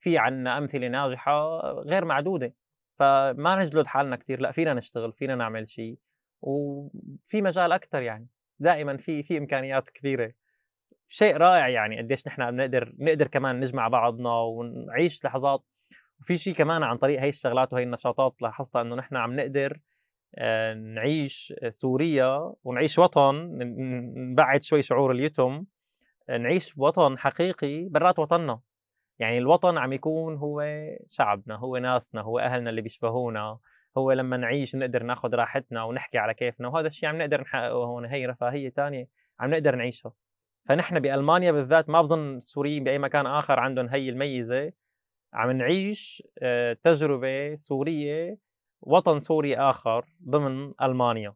في 0.00 0.18
عنا 0.18 0.58
أمثلة 0.58 0.88
ناجحة 0.88 1.60
غير 1.60 2.04
معدودة، 2.04 2.54
فما 2.98 3.56
نجلد 3.56 3.86
حالنا 3.86 4.16
كتير، 4.16 4.40
لأ 4.40 4.52
فينا 4.52 4.74
نشتغل، 4.74 5.12
فينا 5.12 5.34
نعمل 5.34 5.68
شي، 5.68 5.98
وفي 6.42 7.42
مجال 7.42 7.72
أكتر 7.72 8.02
يعني، 8.02 8.28
دائمًا 8.58 8.96
في 8.96 9.22
في 9.22 9.38
إمكانيات 9.38 9.90
كبيرة، 9.90 10.32
شيء 11.08 11.36
رائع 11.36 11.68
يعني 11.68 11.98
قديش 11.98 12.26
نحن 12.26 12.50
بنقدر 12.50 12.94
نقدر 12.98 13.26
كمان 13.26 13.60
نجمع 13.60 13.88
بعضنا 13.88 14.40
ونعيش 14.40 15.24
لحظات. 15.24 15.64
وفي 16.20 16.38
شي 16.38 16.52
كمان 16.52 16.82
عن 16.82 16.96
طريق 16.96 17.20
هي 17.20 17.28
الشغلات 17.28 17.72
وهي 17.72 17.82
النشاطات 17.82 18.42
لاحظتها 18.42 18.82
إنه 18.82 18.96
نحن 18.96 19.16
عم 19.16 19.36
نقدر 19.40 19.78
آه، 20.34 20.74
نعيش 20.74 21.54
سوريا 21.68 22.52
ونعيش 22.64 22.98
وطن 22.98 23.48
نبعد 24.32 24.62
شوي 24.62 24.82
شعور 24.82 25.12
اليتم 25.12 25.64
نعيش 26.28 26.74
وطن 26.78 27.18
حقيقي 27.18 27.88
برات 27.88 28.18
وطننا. 28.18 28.60
يعني 29.18 29.38
الوطن 29.38 29.78
عم 29.78 29.92
يكون 29.92 30.36
هو 30.36 30.64
شعبنا 31.10 31.56
هو 31.56 31.76
ناسنا 31.76 32.20
هو 32.20 32.38
أهلنا 32.38 32.70
اللي 32.70 32.82
بيشبهونا 32.82 33.58
هو 33.98 34.12
لما 34.12 34.36
نعيش 34.36 34.76
نقدر 34.76 35.02
ناخذ 35.02 35.34
راحتنا 35.34 35.84
ونحكي 35.84 36.18
على 36.18 36.34
كيفنا. 36.34 36.68
وهذا 36.68 36.86
الشيء 36.86 37.08
عم 37.08 37.18
نقدر 37.18 37.40
نحققه 37.40 37.84
هون. 37.84 38.04
هي 38.04 38.26
رفاهية 38.26 38.68
تانية 38.68 39.08
عم 39.40 39.50
نقدر 39.50 39.76
نعيشها. 39.76 40.12
فنحن 40.64 41.00
بألمانيا 41.00 41.52
بالذات 41.52 41.88
ما 41.88 42.02
بظن 42.02 42.36
السوريين 42.36 42.84
بأي 42.84 42.98
مكان 42.98 43.26
آخر 43.26 43.60
عندهم 43.60 43.88
هي 43.88 44.08
الميزة. 44.08 44.72
عم 45.32 45.50
نعيش 45.50 46.22
آه، 46.42 46.72
تجربة 46.72 47.54
سورية 47.54 48.38
وطن 48.80 49.18
سوري 49.18 49.56
آخر 49.56 50.06
ضمن 50.28 50.72
ألمانيا. 50.82 51.34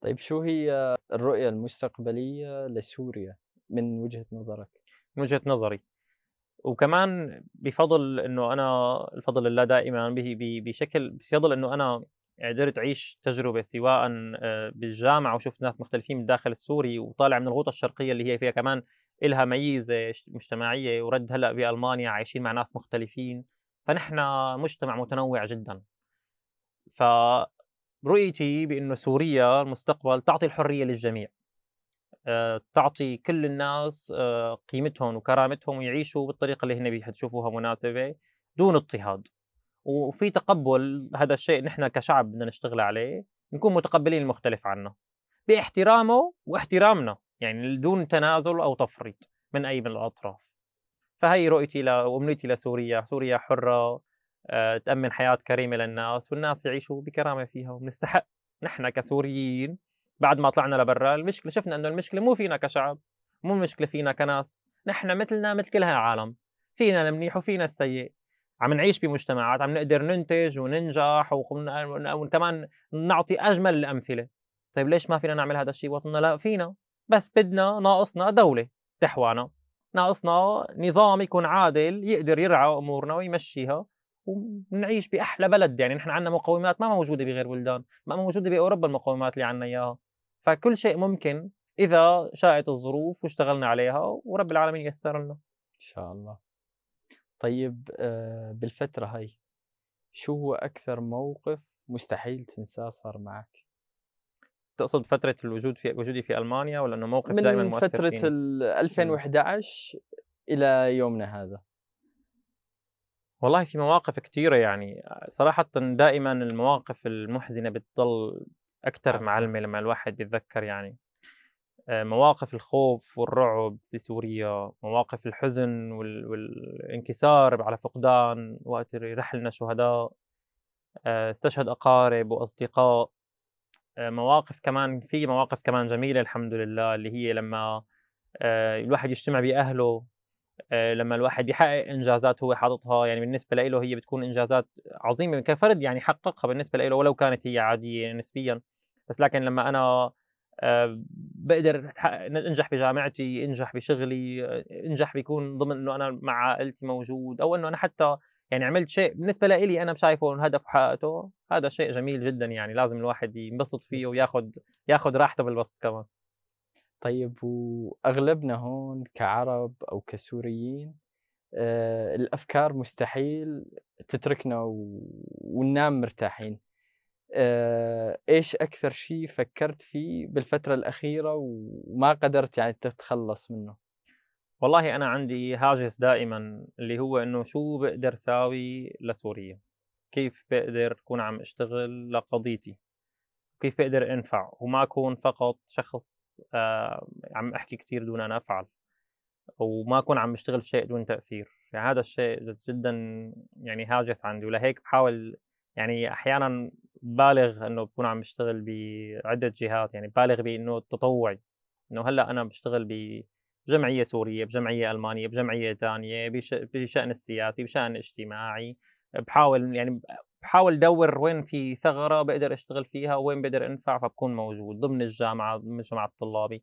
طيب 0.00 0.18
شو 0.18 0.40
هي 0.40 0.96
الرؤية 1.12 1.48
المستقبلية 1.48 2.66
لسوريا 2.66 3.36
من 3.70 4.00
وجهة 4.00 4.26
نظرك؟ 4.32 4.68
من 5.16 5.22
وجهة 5.22 5.42
نظري. 5.46 5.80
وكمان 6.64 7.42
بفضل 7.54 8.20
إنه 8.20 8.52
أنا 8.52 8.96
الفضل 9.14 9.44
لله 9.44 9.64
دائما 9.64 10.10
به 10.10 10.60
بشكل 10.64 11.10
بفضل 11.10 11.52
إنه 11.52 11.74
أنا 11.74 12.04
قدرت 12.42 12.78
أعيش 12.78 13.18
تجربة 13.22 13.60
سواء 13.60 14.08
آه، 14.42 14.72
بالجامعة 14.74 15.34
وشفت 15.34 15.62
ناس 15.62 15.80
مختلفين 15.80 16.16
من 16.16 16.22
الداخل 16.22 16.50
السوري 16.50 16.98
وطالع 16.98 17.38
من 17.38 17.46
الغوطه 17.48 17.68
الشرقية 17.68 18.12
اللي 18.12 18.32
هي 18.32 18.38
فيها 18.38 18.50
كمان 18.50 18.82
إلها 19.22 19.44
ميزة 19.44 20.12
مجتمعية 20.28 21.02
ورد 21.02 21.32
هلأ 21.32 21.52
بألمانيا 21.52 22.10
عايشين 22.10 22.42
مع 22.42 22.52
ناس 22.52 22.76
مختلفين. 22.76 23.44
فنحن 23.86 24.16
مجتمع 24.60 24.96
متنوع 24.96 25.44
جدا. 25.44 25.82
فرؤيتي 26.92 28.66
بأنه 28.66 28.94
سوريا 28.94 29.62
المستقبل 29.62 30.22
تعطي 30.22 30.46
الحرية 30.46 30.84
للجميع. 30.84 31.28
آه، 32.26 32.60
تعطي 32.74 33.16
كل 33.16 33.44
الناس 33.44 34.12
آه، 34.16 34.54
قيمتهم 34.54 35.16
وكرامتهم 35.16 35.78
ويعيشوا 35.78 36.26
بالطريقة 36.26 36.64
اللي 36.64 36.78
هن 36.78 36.90
بيشوفوها 36.90 37.50
مناسبة 37.50 38.14
دون 38.56 38.76
اضطهاد. 38.76 39.28
وفي 39.84 40.30
تقبل 40.30 41.10
هذا 41.16 41.34
الشيء 41.34 41.64
نحن 41.64 41.86
كشعب 41.86 42.32
بدنا 42.32 42.44
نشتغل 42.44 42.80
عليه 42.80 43.24
نكون 43.52 43.74
متقبلين 43.74 44.22
المختلف 44.22 44.66
عنا 44.66 44.94
باحترامه 45.48 46.32
واحترامنا 46.46 47.16
يعني 47.40 47.76
دون 47.76 48.08
تنازل 48.08 48.60
أو 48.60 48.74
تفريط 48.74 49.30
من 49.52 49.64
أي 49.64 49.80
من 49.80 49.86
الأطراف. 49.86 50.50
فهي 51.18 51.48
رؤيتي 51.48 51.82
وأمنيتي 51.82 52.48
لسوريا. 52.48 53.00
سوريا 53.04 53.38
حرة 53.38 54.00
آه، 54.50 54.78
تأمن 54.78 55.12
حياة 55.12 55.34
كريمة 55.34 55.76
للناس 55.76 56.32
والناس 56.32 56.66
يعيشوا 56.66 57.02
بكرامة 57.02 57.44
فيها. 57.44 57.70
وبنستحق 57.70 58.26
نحن 58.62 58.88
كسوريين 58.88 59.78
بعد 60.18 60.38
ما 60.38 60.50
طلعنا 60.50 60.76
لبرا 60.76 61.14
المشكلة 61.14 61.52
شفنا 61.52 61.76
إنه 61.76 61.88
المشكلة 61.88 62.20
مو 62.20 62.34
فينا 62.34 62.56
كشعب 62.56 62.98
مو 63.42 63.54
المشكلة 63.54 63.86
فينا 63.86 64.12
كناس. 64.12 64.66
نحن 64.86 65.18
مثلنا 65.18 65.54
مثل 65.54 65.70
كل 65.70 65.82
هالعالم. 65.82 66.36
فينا 66.74 67.08
المنيح 67.08 67.36
وفينا 67.36 67.64
السيء. 67.64 68.12
عم 68.60 68.72
نعيش 68.72 68.98
بمجتمعات 68.98 69.60
عم 69.60 69.74
نقدر 69.74 70.02
ننتج 70.02 70.58
وننجح 70.58 71.32
وكمان 71.32 72.68
نعطي 72.92 73.40
أجمل 73.40 73.74
الأمثلة. 73.74 74.28
طيب 74.74 74.88
ليش 74.88 75.10
ما 75.10 75.18
فينا 75.18 75.34
نعمل 75.34 75.56
هذا 75.56 75.70
الشيء 75.70 75.90
بوطننا؟ 75.90 76.18
لا 76.18 76.36
فينا. 76.36 76.74
بس 77.08 77.32
بدنا 77.36 77.80
ناقصنا 77.80 78.30
دولة 78.30 78.68
تحوانا. 79.00 79.50
ناقصنا 79.94 80.66
نظام 80.76 81.20
يكون 81.20 81.44
عادل 81.44 82.08
يقدر 82.08 82.38
يرعى 82.38 82.78
أمورنا 82.78 83.14
ويمشيها 83.14 83.84
ونعيش 84.26 85.08
بأحلى 85.08 85.48
بلد. 85.48 85.80
يعني 85.80 85.94
نحن 85.94 86.10
عندنا 86.10 86.30
مقومات 86.30 86.80
ما 86.80 86.88
موجودة 86.88 87.24
بغير 87.24 87.48
بلدان 87.48 87.84
ما 88.06 88.16
موجودة 88.16 88.50
بأوروبا 88.50 88.86
المقومات 88.86 89.34
اللي 89.34 89.44
عندنا 89.44 89.66
إياها. 89.66 89.98
فكل 90.46 90.76
شيء 90.76 90.96
ممكن 90.96 91.50
إذا 91.78 92.30
شاءت 92.34 92.68
الظروف 92.68 93.24
واشتغلنا 93.24 93.66
عليها 93.66 94.20
ورب 94.24 94.52
العالمين 94.52 94.82
ييسر 94.82 95.18
لنا. 95.24 95.32
إن 95.74 95.80
شاء 95.80 96.12
الله. 96.12 96.49
طيب 97.40 97.90
آآ 98.00 98.52
بالفترة 98.52 99.06
هاي 99.06 99.38
شو 100.12 100.32
هو 100.34 100.54
أكثر 100.54 101.00
موقف 101.00 101.60
مستحيل 101.88 102.44
تنساه 102.44 102.90
صار 102.90 103.18
معك؟ 103.18 103.64
تقصد 104.78 105.06
فترة 105.06 105.36
الوجود 105.44 105.78
في 105.78 105.92
وجودي 105.92 106.22
في 106.22 106.38
ألمانيا 106.38 106.80
والّا 106.80 106.96
إنه 106.96 107.06
موقف 107.06 107.42
دائمًا 107.42 107.62
من 107.62 107.70
مؤثر 107.70 108.00
فترة 108.00 108.08
فيني؟ 108.08 108.26
ال 108.28 108.62
إمم. 108.92 109.20
2011 109.22 109.98
إلى 110.48 110.96
يومنا 110.96 111.42
هذا. 111.42 111.60
والله 113.42 113.64
في 113.64 113.78
مواقف 113.78 114.18
كتيرة 114.18 114.56
يعني 114.56 115.02
صراحةً 115.28 115.66
دائمًا 115.76 116.32
المواقف 116.32 117.06
المحزنة 117.06 117.70
بتضل 117.70 118.46
عفوًا. 119.10 119.20
معلمة 119.22 119.60
لمّا 119.60 119.78
الواحد 119.78 120.16
بيتذكر 120.16 120.62
يعني. 120.64 120.96
آآ 121.88 122.04
مواقف 122.04 122.54
الخوف 122.54 123.18
والرعب 123.18 123.76
في 123.90 123.98
سوريا، 123.98 124.70
مواقف 124.82 125.26
الحزن 125.26 125.92
وال 125.92 126.26
والانكسار 126.26 127.62
على 127.62 127.76
فقدان 127.76 128.58
وقت 128.64 128.94
رحلنا 128.96 129.50
شهداء، 129.50 130.12
آآ 131.06 131.30
استشهد 131.30 131.68
أقارب 131.68 132.30
وأصدقاء، 132.30 133.10
آآ 133.98 134.10
مواقف 134.10 134.60
كمان 134.64 135.00
في 135.00 135.26
مواقف 135.26 135.62
كمان 135.64 135.88
جميلة 135.88 136.20
الحمد 136.20 136.54
لله 136.54 136.94
اللي 136.94 137.12
هي 137.14 137.32
لمّا 137.34 137.82
الواحد 138.44 139.10
يجتمع 139.10 139.40
بأهله، 139.40 140.04
لمّا 140.72 141.14
الواحد 141.16 141.48
يحقق 141.48 141.88
إنجازات 141.88 142.42
هو 142.42 142.54
حاططها 142.54 143.06
يعني 143.06 143.20
بالنسبة 143.20 143.56
لإله 143.56 143.82
هي 143.82 143.94
بتكون 143.96 144.24
إنجازات 144.24 144.68
عظيمة 145.02 145.40
كفرد 145.40 145.82
يعني 145.82 146.00
حققها 146.00 146.48
بالنسبة 146.48 146.78
لإله 146.78 146.96
ولو 146.96 147.14
كانت 147.14 147.46
هي 147.46 147.58
عادية 147.58 148.12
نسبيًا، 148.12 148.60
بس 149.08 149.20
لكن 149.20 149.42
لمّا 149.42 149.68
أنا 149.68 150.12
آآ 150.60 151.02
باقدر 151.34 151.88
أتحقق 151.88 152.20
أنجح 152.26 152.68
بجامعتي، 152.70 153.44
أنجح 153.44 153.74
بشغلي، 153.74 154.44
آه، 154.46 154.64
أنجح 154.86 155.14
بيكون 155.14 155.58
ضمن 155.58 155.76
إنه 155.76 155.94
أنا 155.94 156.18
مع 156.22 156.32
عائلتي 156.32 156.86
موجود، 156.86 157.40
أو 157.40 157.54
إنه 157.56 157.68
أنا 157.68 157.76
حتى 157.76 158.16
يعني 158.50 158.64
عملت 158.64 158.88
شيء 158.88 159.14
بالنسبة 159.14 159.46
لإلي 159.46 159.82
أنا 159.82 159.94
شايفه 159.94 160.44
هدف 160.44 160.66
وحققته، 160.66 161.30
هذا 161.52 161.68
شيء 161.68 161.90
جميل 161.90 162.26
جدًا 162.26 162.46
يعني 162.46 162.74
لازم 162.74 162.96
الواحد 162.98 163.36
ينبسط 163.36 163.84
فيه 163.84 164.06
وياخد 164.06 164.56
ياخد 164.88 165.16
راحته 165.16 165.44
بالبسط 165.44 165.76
كمان. 165.82 166.04
طيب 167.00 167.38
وأغلبنا 167.44 168.54
هون 168.54 169.04
كعرب 169.14 169.74
أو 169.92 170.00
كسوريين 170.00 170.94
آآ 171.54 172.14
الأفكار 172.14 172.72
مستحيل 172.72 173.64
تتركنا 174.08 174.60
و 174.62 175.00
وننام 175.42 176.00
مرتاحين. 176.00 176.58
آآ 177.34 178.18
إيش 178.28 178.56
أكثر 178.56 178.90
شي 178.92 179.26
فكّرت 179.28 179.82
فيه 179.82 180.26
بالفترة 180.26 180.74
الأخيرة 180.74 181.34
وما 181.36 182.12
قدرت 182.12 182.58
يعني 182.58 182.72
تتخلّص 182.72 183.50
منه؟ 183.50 183.76
والله 184.60 184.96
أنا 184.96 185.06
عندي 185.08 185.56
هاجس 185.56 185.98
دائمًا 186.00 186.66
اللي 186.78 186.98
هو 186.98 187.18
إنه 187.18 187.42
شو 187.42 187.78
باقدر 187.78 188.14
ساوي 188.14 188.92
لسوريا، 189.00 189.60
كيف 190.12 190.44
باقدر 190.50 190.92
أكون 190.92 191.20
عم 191.20 191.40
أشتغل 191.40 192.12
لقضيتي، 192.12 192.76
كيف 193.60 193.78
باقدر 193.78 194.14
أنفع؟ 194.14 194.50
وما 194.60 194.82
أكون 194.82 195.14
فقط 195.16 195.58
شخص 195.66 196.40
آآ 196.54 197.06
عم 197.34 197.54
أحكي 197.54 197.76
كتير 197.76 198.04
دون 198.04 198.20
أن 198.20 198.32
أفعل، 198.32 198.66
وما 199.58 199.98
أكون 199.98 200.18
عم 200.18 200.30
باشتغل 200.30 200.64
شيء 200.64 200.84
دون 200.86 201.06
تأثير، 201.06 201.48
يعني 201.72 201.90
هذا 201.90 202.00
الشيء 202.00 202.56
جدًا 202.68 202.92
يعني 203.62 203.86
هاجس 203.86 204.24
عندي. 204.26 204.46
ولهيك 204.46 204.80
باحاول 204.82 205.36
يعني 205.80 206.12
أحيانًا 206.12 206.70
بالغ 207.02 207.66
إنه 207.66 207.84
باكون 207.84 208.06
عم 208.06 208.18
باشتغل 208.18 208.64
بعدة 209.24 209.52
جهات، 209.56 209.94
يعني 209.94 210.08
بالغ 210.16 210.42
بإنه 210.42 210.78
التطوعي، 210.78 211.40
إنه 211.92 212.08
هلأ 212.08 212.30
أنا 212.30 212.44
باشتغل 212.44 212.84
بجمعية 213.68 214.02
سورية، 214.02 214.44
بجمعية 214.44 214.90
ألمانية، 214.90 215.28
بجمعية 215.28 215.72
تانية، 215.72 216.28
بش 216.28 216.54
بالشأن 216.54 217.10
السياسي، 217.10 217.62
بشأن 217.62 217.96
اجتماعي، 217.96 218.76
باحاول 219.14 219.76
يعني 219.76 219.90
ب 219.90 220.02
باحاول 220.42 220.74
أدوّر 220.74 221.18
وين 221.18 221.42
في 221.42 221.74
ثغرة 221.76 222.22
باقدر 222.22 222.52
أشتغل 222.52 222.84
فيها 222.84 223.16
وين 223.16 223.42
باقدر 223.42 223.66
أنفع 223.66 223.98
فباكون 223.98 224.36
موجود، 224.36 224.80
ضمن 224.80 225.02
الجامعة، 225.02 225.56
ضمن 225.58 225.70
المجتمع 225.72 226.04
الطلابي، 226.04 226.62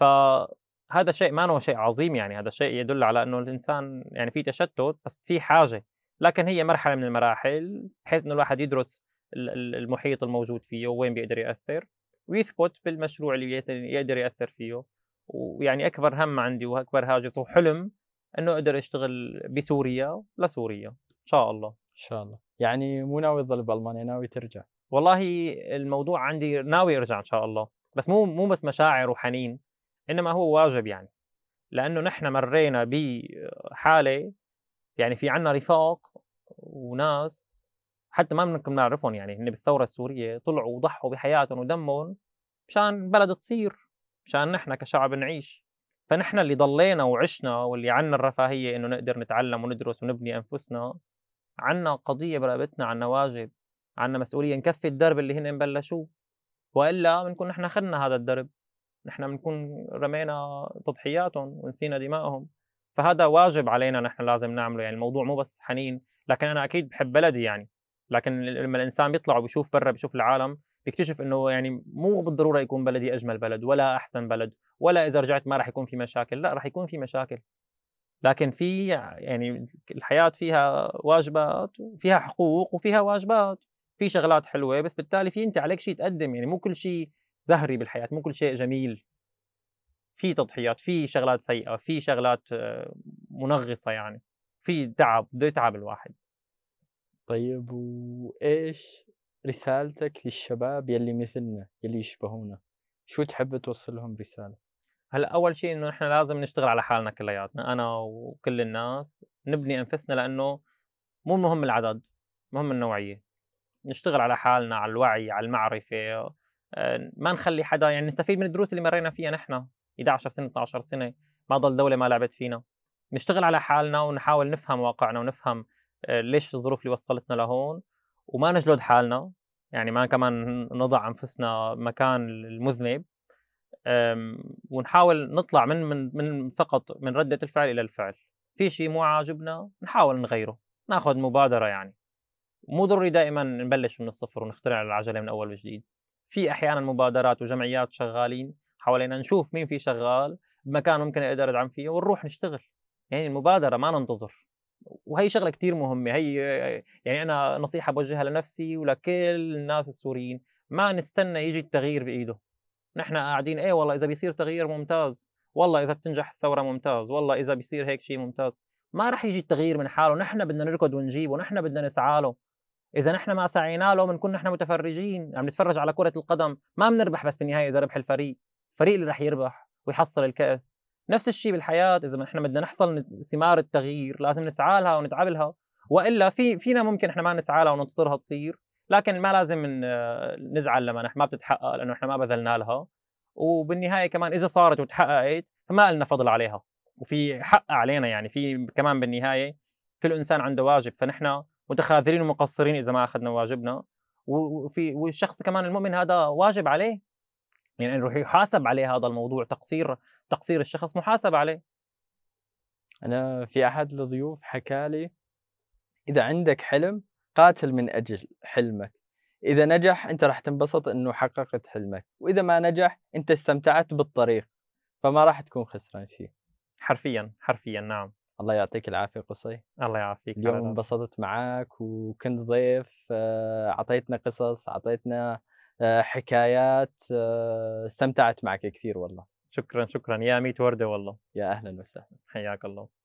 فهذا 0.00 1.12
شيء 1.12 1.32
ما 1.32 1.44
هو 1.46 1.58
شيء 1.58 1.76
عظيم 1.76 2.16
يعني، 2.16 2.38
هذا 2.38 2.50
شيء 2.50 2.74
يدل 2.80 3.04
على 3.04 3.22
إنه 3.22 3.38
الإنسان 3.38 4.04
يعني 4.12 4.30
في 4.30 4.42
تشتُّت 4.42 4.96
بس 5.06 5.18
في 5.24 5.40
حاجة، 5.40 5.84
لكن 6.22 6.48
هي 6.48 6.64
مرحلة 6.64 6.94
من 6.94 7.04
المراحل 7.04 7.88
بحيث 8.04 8.24
إنه 8.24 8.34
الواحد 8.34 8.60
يدرس 8.60 9.02
ال 9.36 9.50
ال 9.50 9.74
المحيط 9.74 10.22
الموجود 10.22 10.62
فيه 10.62 10.86
ووين 10.86 11.14
بيقدر 11.14 11.38
يأثّر، 11.38 11.86
ويثبت 12.28 12.80
بالمشروع 12.84 13.34
اللي 13.34 13.60
يقدر 13.68 14.16
يأثّر 14.16 14.46
فيه، 14.46 14.82
ويعني 15.28 15.86
أكبر 15.86 16.24
هَم 16.24 16.40
عندي 16.40 16.66
وأكبر 16.66 17.04
هاجس 17.04 17.38
وحلم 17.38 17.90
إنه 18.38 18.52
أقدر 18.52 18.78
أشتغل 18.78 19.42
بسوريا 19.50 20.22
لسوريا، 20.38 20.88
إن 20.88 21.26
شاء 21.26 21.50
الله. 21.50 21.68
إن 21.68 21.74
شاء 21.94 22.22
الله. 22.22 22.38
يعني 22.58 23.04
مو 23.04 23.20
ناوي 23.20 23.42
تظل 23.42 23.62
بألمانيا، 23.62 24.04
ناوي 24.04 24.28
ترجع. 24.28 24.62
والله 24.90 25.52
الموضوع 25.76 26.20
عندي 26.20 26.62
ناوي 26.62 26.96
أرجع 26.96 27.18
إن 27.18 27.24
شاء 27.24 27.44
الله، 27.44 27.68
بس 27.96 28.08
مو 28.08 28.24
مو 28.24 28.46
بس 28.46 28.64
مشاعر 28.64 29.10
وحنين، 29.10 29.58
إنما 30.10 30.32
هو 30.32 30.56
واجب 30.56 30.86
يعني، 30.86 31.08
لإنه 31.70 32.00
نحن 32.00 32.26
مرّينا 32.26 32.84
بحالة 32.84 34.32
يعني 34.98 35.16
في 35.16 35.28
عندنا 35.28 35.52
رفاق 35.52 36.00
وناس 36.58 37.64
حتى 38.10 38.34
ما 38.34 38.44
بنكون 38.44 38.74
بنعرفهم 38.74 39.14
يعني 39.14 39.36
هن 39.36 39.50
بالثورة 39.50 39.82
السورية 39.82 40.38
طلعوا 40.38 40.76
وضحوا 40.76 41.10
بحياتهم 41.10 41.58
ودمهم 41.58 42.16
مشان 42.68 43.10
بلد 43.10 43.32
تصير، 43.32 43.88
مشان 44.26 44.52
نحن 44.52 44.74
كشعب 44.74 45.14
نعيش، 45.14 45.64
فنحن 46.10 46.38
اللي 46.38 46.54
ضلينا 46.54 47.04
وعشنا 47.04 47.56
واللي 47.56 47.90
عنا 47.90 48.16
الرفاهية 48.16 48.76
إنه 48.76 48.88
نقدر 48.88 49.18
نتعلم 49.18 49.64
وندرس 49.64 50.02
ونبني 50.02 50.36
أنفسنا، 50.36 50.94
عنا 51.58 51.94
قضية 51.94 52.38
برقبتنا، 52.38 52.86
عنا 52.86 53.06
واجب، 53.06 53.50
عنا 53.98 54.18
مسؤولية 54.18 54.56
نكفي 54.56 54.88
الدرب 54.88 55.18
اللي 55.18 55.34
هن 55.34 55.58
بلشوه، 55.58 56.08
وإلا 56.74 57.24
بنكون 57.24 57.48
نحن 57.48 57.68
خدنا 57.68 58.06
هذا 58.06 58.14
الدرب، 58.14 58.48
نحن 59.06 59.26
بنكون 59.26 59.86
رمينا 59.92 60.68
تضحياتهم 60.86 61.48
ونسينا 61.48 61.98
دمائهم، 61.98 62.48
فهذا 62.96 63.26
واجب 63.26 63.68
علينا 63.68 64.00
نحن 64.00 64.22
لازم 64.22 64.50
نعمله، 64.50 64.82
يعني 64.82 64.94
الموضوع 64.94 65.24
مو 65.24 65.36
بس 65.36 65.58
حنين، 65.60 66.00
لكن 66.28 66.46
أنا 66.46 66.64
أكيد 66.64 66.88
باحب 66.88 67.12
بلدي 67.12 67.42
يعني، 67.42 67.68
لكن 68.10 68.40
لمّا 68.44 68.78
الإنسان 68.78 69.12
بيطلع 69.12 69.36
وبيشوف 69.38 69.72
برّا 69.72 69.90
بيشوف 69.90 70.14
العالم، 70.14 70.58
بيكتشف 70.86 71.20
إنه 71.20 71.50
يعني 71.50 71.82
مو 71.94 72.20
بالضرورة 72.20 72.60
يكون 72.60 72.84
بلدي 72.84 73.14
أجمل 73.14 73.38
بلد 73.38 73.64
ولا 73.64 73.96
أحسن 73.96 74.28
بلد، 74.28 74.52
ولا 74.80 75.06
إذا 75.06 75.20
رجعت 75.20 75.46
ما 75.46 75.56
راح 75.56 75.68
يكون 75.68 75.86
في 75.86 75.96
مشاكل، 75.96 76.42
لأ 76.42 76.52
راح 76.52 76.66
يكون 76.66 76.86
في 76.86 76.98
مشاكل، 76.98 77.38
لكن 78.22 78.50
في 78.50 78.88
يعني 79.18 79.68
الحياة 79.90 80.28
فيها 80.28 80.92
واجبات 80.94 81.80
وفيها 81.80 82.18
حقوق 82.18 82.74
وفيها 82.74 83.00
واجبات، 83.00 83.64
في 83.98 84.08
شغلات 84.08 84.46
حلوة 84.46 84.80
بس 84.80 84.94
بالتالي 84.94 85.30
في 85.30 85.44
أنت 85.44 85.58
عليك 85.58 85.80
شي 85.80 85.94
تقدّم، 85.94 86.34
يعني 86.34 86.46
مو 86.46 86.58
كل 86.58 86.76
شي 86.76 87.10
زهري 87.44 87.76
بالحياة، 87.76 88.08
مو 88.12 88.22
كل 88.22 88.34
شيء 88.34 88.54
جميل. 88.54 89.04
في 90.14 90.34
تضحيات، 90.34 90.80
في 90.80 91.06
شغلات 91.06 91.42
سيئة، 91.42 91.76
في 91.76 92.00
شغلات 92.00 92.48
آه، 92.52 92.94
منغصة 93.30 93.90
يعني، 93.90 94.22
في 94.62 94.86
تعب، 94.86 95.28
بده 95.32 95.46
يتعب 95.46 95.76
الواحد. 95.76 96.14
طيب 97.26 97.70
وإيش 97.72 99.10
رسالتك 99.46 100.20
للشباب 100.24 100.90
يلّي 100.90 101.12
مثلنا، 101.12 101.66
يلّي 101.82 101.98
يشبهونا؟ 101.98 102.58
شو 103.06 103.22
تحب 103.22 103.56
توصّل 103.56 103.94
لهم 103.96 104.16
رسالة؟ 104.20 104.54
هلأ 105.12 105.28
أول 105.28 105.56
شي 105.56 105.72
إنه 105.72 105.88
نحن 105.88 106.04
لازم 106.04 106.38
نشتغل 106.40 106.68
على 106.68 106.82
حالنا 106.82 107.10
كلّياتنا، 107.10 107.72
أنا 107.72 107.96
وكل 107.96 108.60
الناس، 108.60 109.24
نبني 109.46 109.80
أنفسنا 109.80 110.14
لإنه 110.14 110.60
مو 111.26 111.36
مهم 111.36 111.64
العدد، 111.64 112.02
مهم 112.52 112.72
النوعية، 112.72 113.22
نشتغل 113.84 114.20
على 114.20 114.36
حالنا، 114.36 114.76
على 114.76 114.90
الوعي، 114.92 115.30
على 115.30 115.46
المعرفة، 115.46 115.96
آآ 116.74 117.12
ما 117.16 117.32
نخلّي 117.32 117.64
حدا 117.64 117.90
يعني 117.90 118.06
نستفيد 118.06 118.38
من 118.38 118.46
الدروس 118.46 118.72
اللي 118.72 118.82
مرّينا 118.84 119.10
فيها 119.10 119.30
نحن، 119.30 119.66
11 120.00 120.30
سنة، 120.30 120.46
12 120.46 120.80
سنة، 120.80 121.14
ما 121.50 121.58
ضل 121.58 121.76
دولة 121.76 121.96
ما 121.96 122.08
لعبت 122.08 122.34
فينا، 122.34 122.62
نشتغل 123.12 123.44
على 123.44 123.60
حالنا 123.60 124.00
ونحاول 124.02 124.50
نفهم 124.50 124.80
واقعنا 124.80 125.20
ونفهم 125.20 125.66
آآ 126.06 126.22
ليش 126.22 126.54
الظروف 126.54 126.82
اللي 126.82 126.92
وصّلتنا 126.92 127.34
لهون، 127.36 127.82
وما 128.28 128.52
نجلد 128.52 128.80
حالنا، 128.80 129.32
يعني 129.72 129.90
ما 129.90 130.06
كمان 130.06 130.62
نضع 130.72 131.08
أنفسنا 131.08 131.74
مكان 131.74 132.28
المذنب، 132.30 133.04
ونحاول 134.70 135.34
نطلع 135.34 135.66
من 135.66 135.84
من 135.84 136.10
من 136.14 136.50
فقط 136.50 137.02
من 137.02 137.16
ردة 137.16 137.38
الفعل 137.42 137.70
إلى 137.70 137.80
الفعل، 137.80 138.14
في 138.56 138.70
شي 138.70 138.88
مو 138.88 139.02
عاجبنا 139.02 139.70
نحاول 139.82 140.20
نغيّره، 140.20 140.58
ناخُد 140.90 141.16
مبادرة 141.16 141.66
يعني، 141.68 141.94
مو 142.68 142.86
ضروري 142.86 143.10
دائمًا 143.10 143.42
نبلّش 143.44 144.00
من 144.00 144.08
الصفر 144.08 144.44
ونخترع 144.44 144.82
العجلة 144.82 145.20
من 145.20 145.28
أول 145.28 145.48
وجديد، 145.52 145.84
في 146.28 146.50
أحيانًا 146.50 146.80
مبادرات 146.80 147.42
وجمعيات 147.42 147.92
شغّالين. 147.92 148.54
حوالينا 148.82 149.18
نشوف 149.18 149.54
مين 149.54 149.66
في 149.66 149.78
شغّال 149.78 150.38
بمكان 150.64 151.00
ممكن 151.00 151.22
أقدر 151.22 151.50
أدعم 151.50 151.68
فيه 151.68 151.88
ونروح 151.88 152.24
نشتغل، 152.24 152.62
يعني 153.10 153.26
المبادرة 153.26 153.76
ما 153.76 153.90
ننتظر. 153.90 154.46
وهي 155.06 155.28
شغلة 155.28 155.50
كتير 155.50 155.74
مهمة، 155.74 156.14
هي 156.14 156.34
يعني 157.04 157.22
أنا 157.22 157.58
نصيحة 157.58 157.92
باوجّهها 157.92 158.24
لنفسي 158.24 158.76
ولكل 158.76 159.56
الناس 159.56 159.88
السوريين، 159.88 160.40
ما 160.70 160.92
نستنى 160.92 161.38
ييجي 161.38 161.58
التغيير 161.58 162.04
بإيده، 162.04 162.38
نحن 162.96 163.16
قاعدين 163.16 163.58
إيه 163.58 163.72
والله 163.72 163.94
إذا 163.94 164.06
بيصير 164.06 164.32
تغيير 164.32 164.68
ممتاز، 164.68 165.28
والله 165.54 165.82
إذا 165.82 165.92
بتنجح 165.92 166.30
الثورة 166.30 166.62
ممتاز، 166.62 167.10
والله 167.10 167.34
إذا 167.40 167.54
بيصير 167.54 167.88
هيك 167.88 168.00
شيء 168.00 168.18
ممتاز، 168.18 168.62
ما 168.92 169.10
رح 169.10 169.24
ييجي 169.24 169.38
التغيير 169.38 169.78
من 169.78 169.88
حاله، 169.88 170.14
نحن 170.14 170.44
بدنا 170.44 170.64
نركض 170.64 170.94
ونجيبه، 170.94 171.36
نحن 171.36 171.60
بدنا 171.60 171.80
نسعى 171.80 172.22
له، 172.22 172.34
إذا 172.96 173.12
نحن 173.12 173.32
ما 173.32 173.46
سعينا 173.46 173.94
له 173.94 174.04
بنكون 174.04 174.32
نحن 174.32 174.48
متفرجين، 174.48 175.32
عم 175.36 175.48
نتفرج 175.48 175.78
على 175.78 175.92
كرة 175.92 176.12
القدم، 176.16 176.56
ما 176.76 176.90
بنربح 176.90 177.26
بس 177.26 177.36
بالنهاية 177.36 177.68
إذا 177.68 177.80
ربح 177.80 177.96
الفريق، 177.96 178.38
الفريق 178.72 178.94
اللي 178.94 179.06
رح 179.06 179.20
يربح 179.20 179.68
ويحصل 179.86 180.24
الكأس، 180.24 180.76
نفس 181.10 181.28
الشيء 181.28 181.52
بالحياة 181.52 182.00
إذا 182.04 182.16
نحن 182.16 182.42
بدنا 182.42 182.60
نحصل 182.60 183.04
ثمار 183.32 183.58
التغيير 183.58 184.16
لازم 184.20 184.42
نسعى 184.42 184.82
لها 184.82 184.96
ونتعب 184.96 185.28
لها، 185.28 185.54
وإلا 185.90 186.30
في 186.30 186.58
فينا 186.58 186.82
ممكن 186.82 187.08
إحنا 187.08 187.22
ما 187.22 187.34
نسعى 187.34 187.64
لها 187.64 187.72
وننتظرها 187.72 188.16
تصير، 188.16 188.58
لكن 188.90 189.20
ما 189.20 189.32
لازم 189.32 189.62
نزعل 190.56 190.86
لما 190.86 191.02
نحن 191.02 191.18
ما 191.18 191.26
بتتحقق 191.26 191.74
لأنه 191.74 191.92
إحنا 191.92 192.08
ما 192.08 192.16
بذلنا 192.16 192.58
لها، 192.58 192.86
وبالنهاية 193.34 194.06
كمان 194.06 194.32
إذا 194.32 194.46
صارت 194.46 194.80
وتحققت 194.80 195.46
فما 195.68 195.92
لنا 195.92 196.04
فضل 196.04 196.28
عليها، 196.28 196.62
وفي 196.96 197.44
حق 197.44 197.64
علينا 197.70 198.08
يعني 198.08 198.28
في 198.28 198.66
كمان 198.76 199.00
بالنهاية 199.00 199.56
كل 200.02 200.12
إنسان 200.12 200.40
عنده 200.40 200.64
واجب 200.64 200.92
فنحن 200.98 201.42
متخاذلين 201.70 202.20
ومقصرين 202.20 202.76
إذا 202.76 202.92
ما 202.92 203.04
أخذنا 203.04 203.30
واجبنا. 203.30 203.82
وفي 204.26 204.94
والشخص 204.94 205.42
كمان 205.42 205.64
المؤمن 205.64 205.94
هذا 205.94 206.26
واجب 206.26 206.68
عليه 206.68 207.00
يعني 207.78 207.94
يروح 207.94 208.16
يحاسب 208.16 208.66
عليه 208.66 208.96
هذا 208.96 209.06
الموضوع 209.06 209.44
تقصير 209.44 209.96
تقصير 210.28 210.60
الشخص 210.60 210.96
محاسب 210.96 211.34
عليه. 211.34 211.62
أنا 213.02 213.46
في 213.46 213.66
أحد 213.66 213.92
الضيوف 213.92 214.38
حكى 214.42 214.88
لي 214.88 215.10
إذا 216.08 216.22
عندك 216.22 216.60
حلم 216.60 217.02
قاتل 217.34 217.72
من 217.72 217.90
أجل 217.90 218.26
حلمك. 218.42 218.92
إذا 219.44 219.64
نجح 219.64 220.06
أنت 220.06 220.24
راح 220.24 220.40
تنبسط 220.40 220.88
إنه 220.88 221.12
حققت 221.12 221.66
حلمك. 221.66 222.06
وإذا 222.20 222.42
ما 222.42 222.60
نجح 222.60 223.00
أنت 223.16 223.30
استمتعت 223.30 223.94
بالطريق 223.94 224.48
فما 225.02 225.24
راح 225.24 225.40
تكون 225.40 225.64
خسران 225.64 226.06
شيء. 226.08 226.30
حرفيا 226.78 227.32
حرفيا 227.40 227.80
نعم. 227.80 228.12
الله 228.40 228.54
يعطيك 228.54 228.88
العافية 228.88 229.20
قصي. 229.20 229.60
الله 229.82 229.98
يعافيك 229.98 230.36
اليوم 230.38 230.66
انبسطت 230.66 231.20
معك 231.20 231.80
وكنت 231.80 232.40
ضيف 232.40 233.06
آه، 233.10 233.70
أعطيتنا 233.70 234.16
قصص 234.16 234.68
أعطيتنا 234.68 235.40
حكايات 235.84 237.02
آه، 237.12 237.86
استمتعت 237.86 238.44
معك 238.44 238.60
كثير 238.66 238.98
والله. 238.98 239.24
شكرا 239.50 239.86
شكرا. 239.86 240.18
يا 240.24 240.40
ميت 240.40 240.60
وردة 240.60 240.88
والله. 240.88 241.16
يا 241.34 241.50
أهلا 241.52 241.80
وسهلا. 241.80 242.06
حياك 242.28 242.64
الله. 242.64 243.01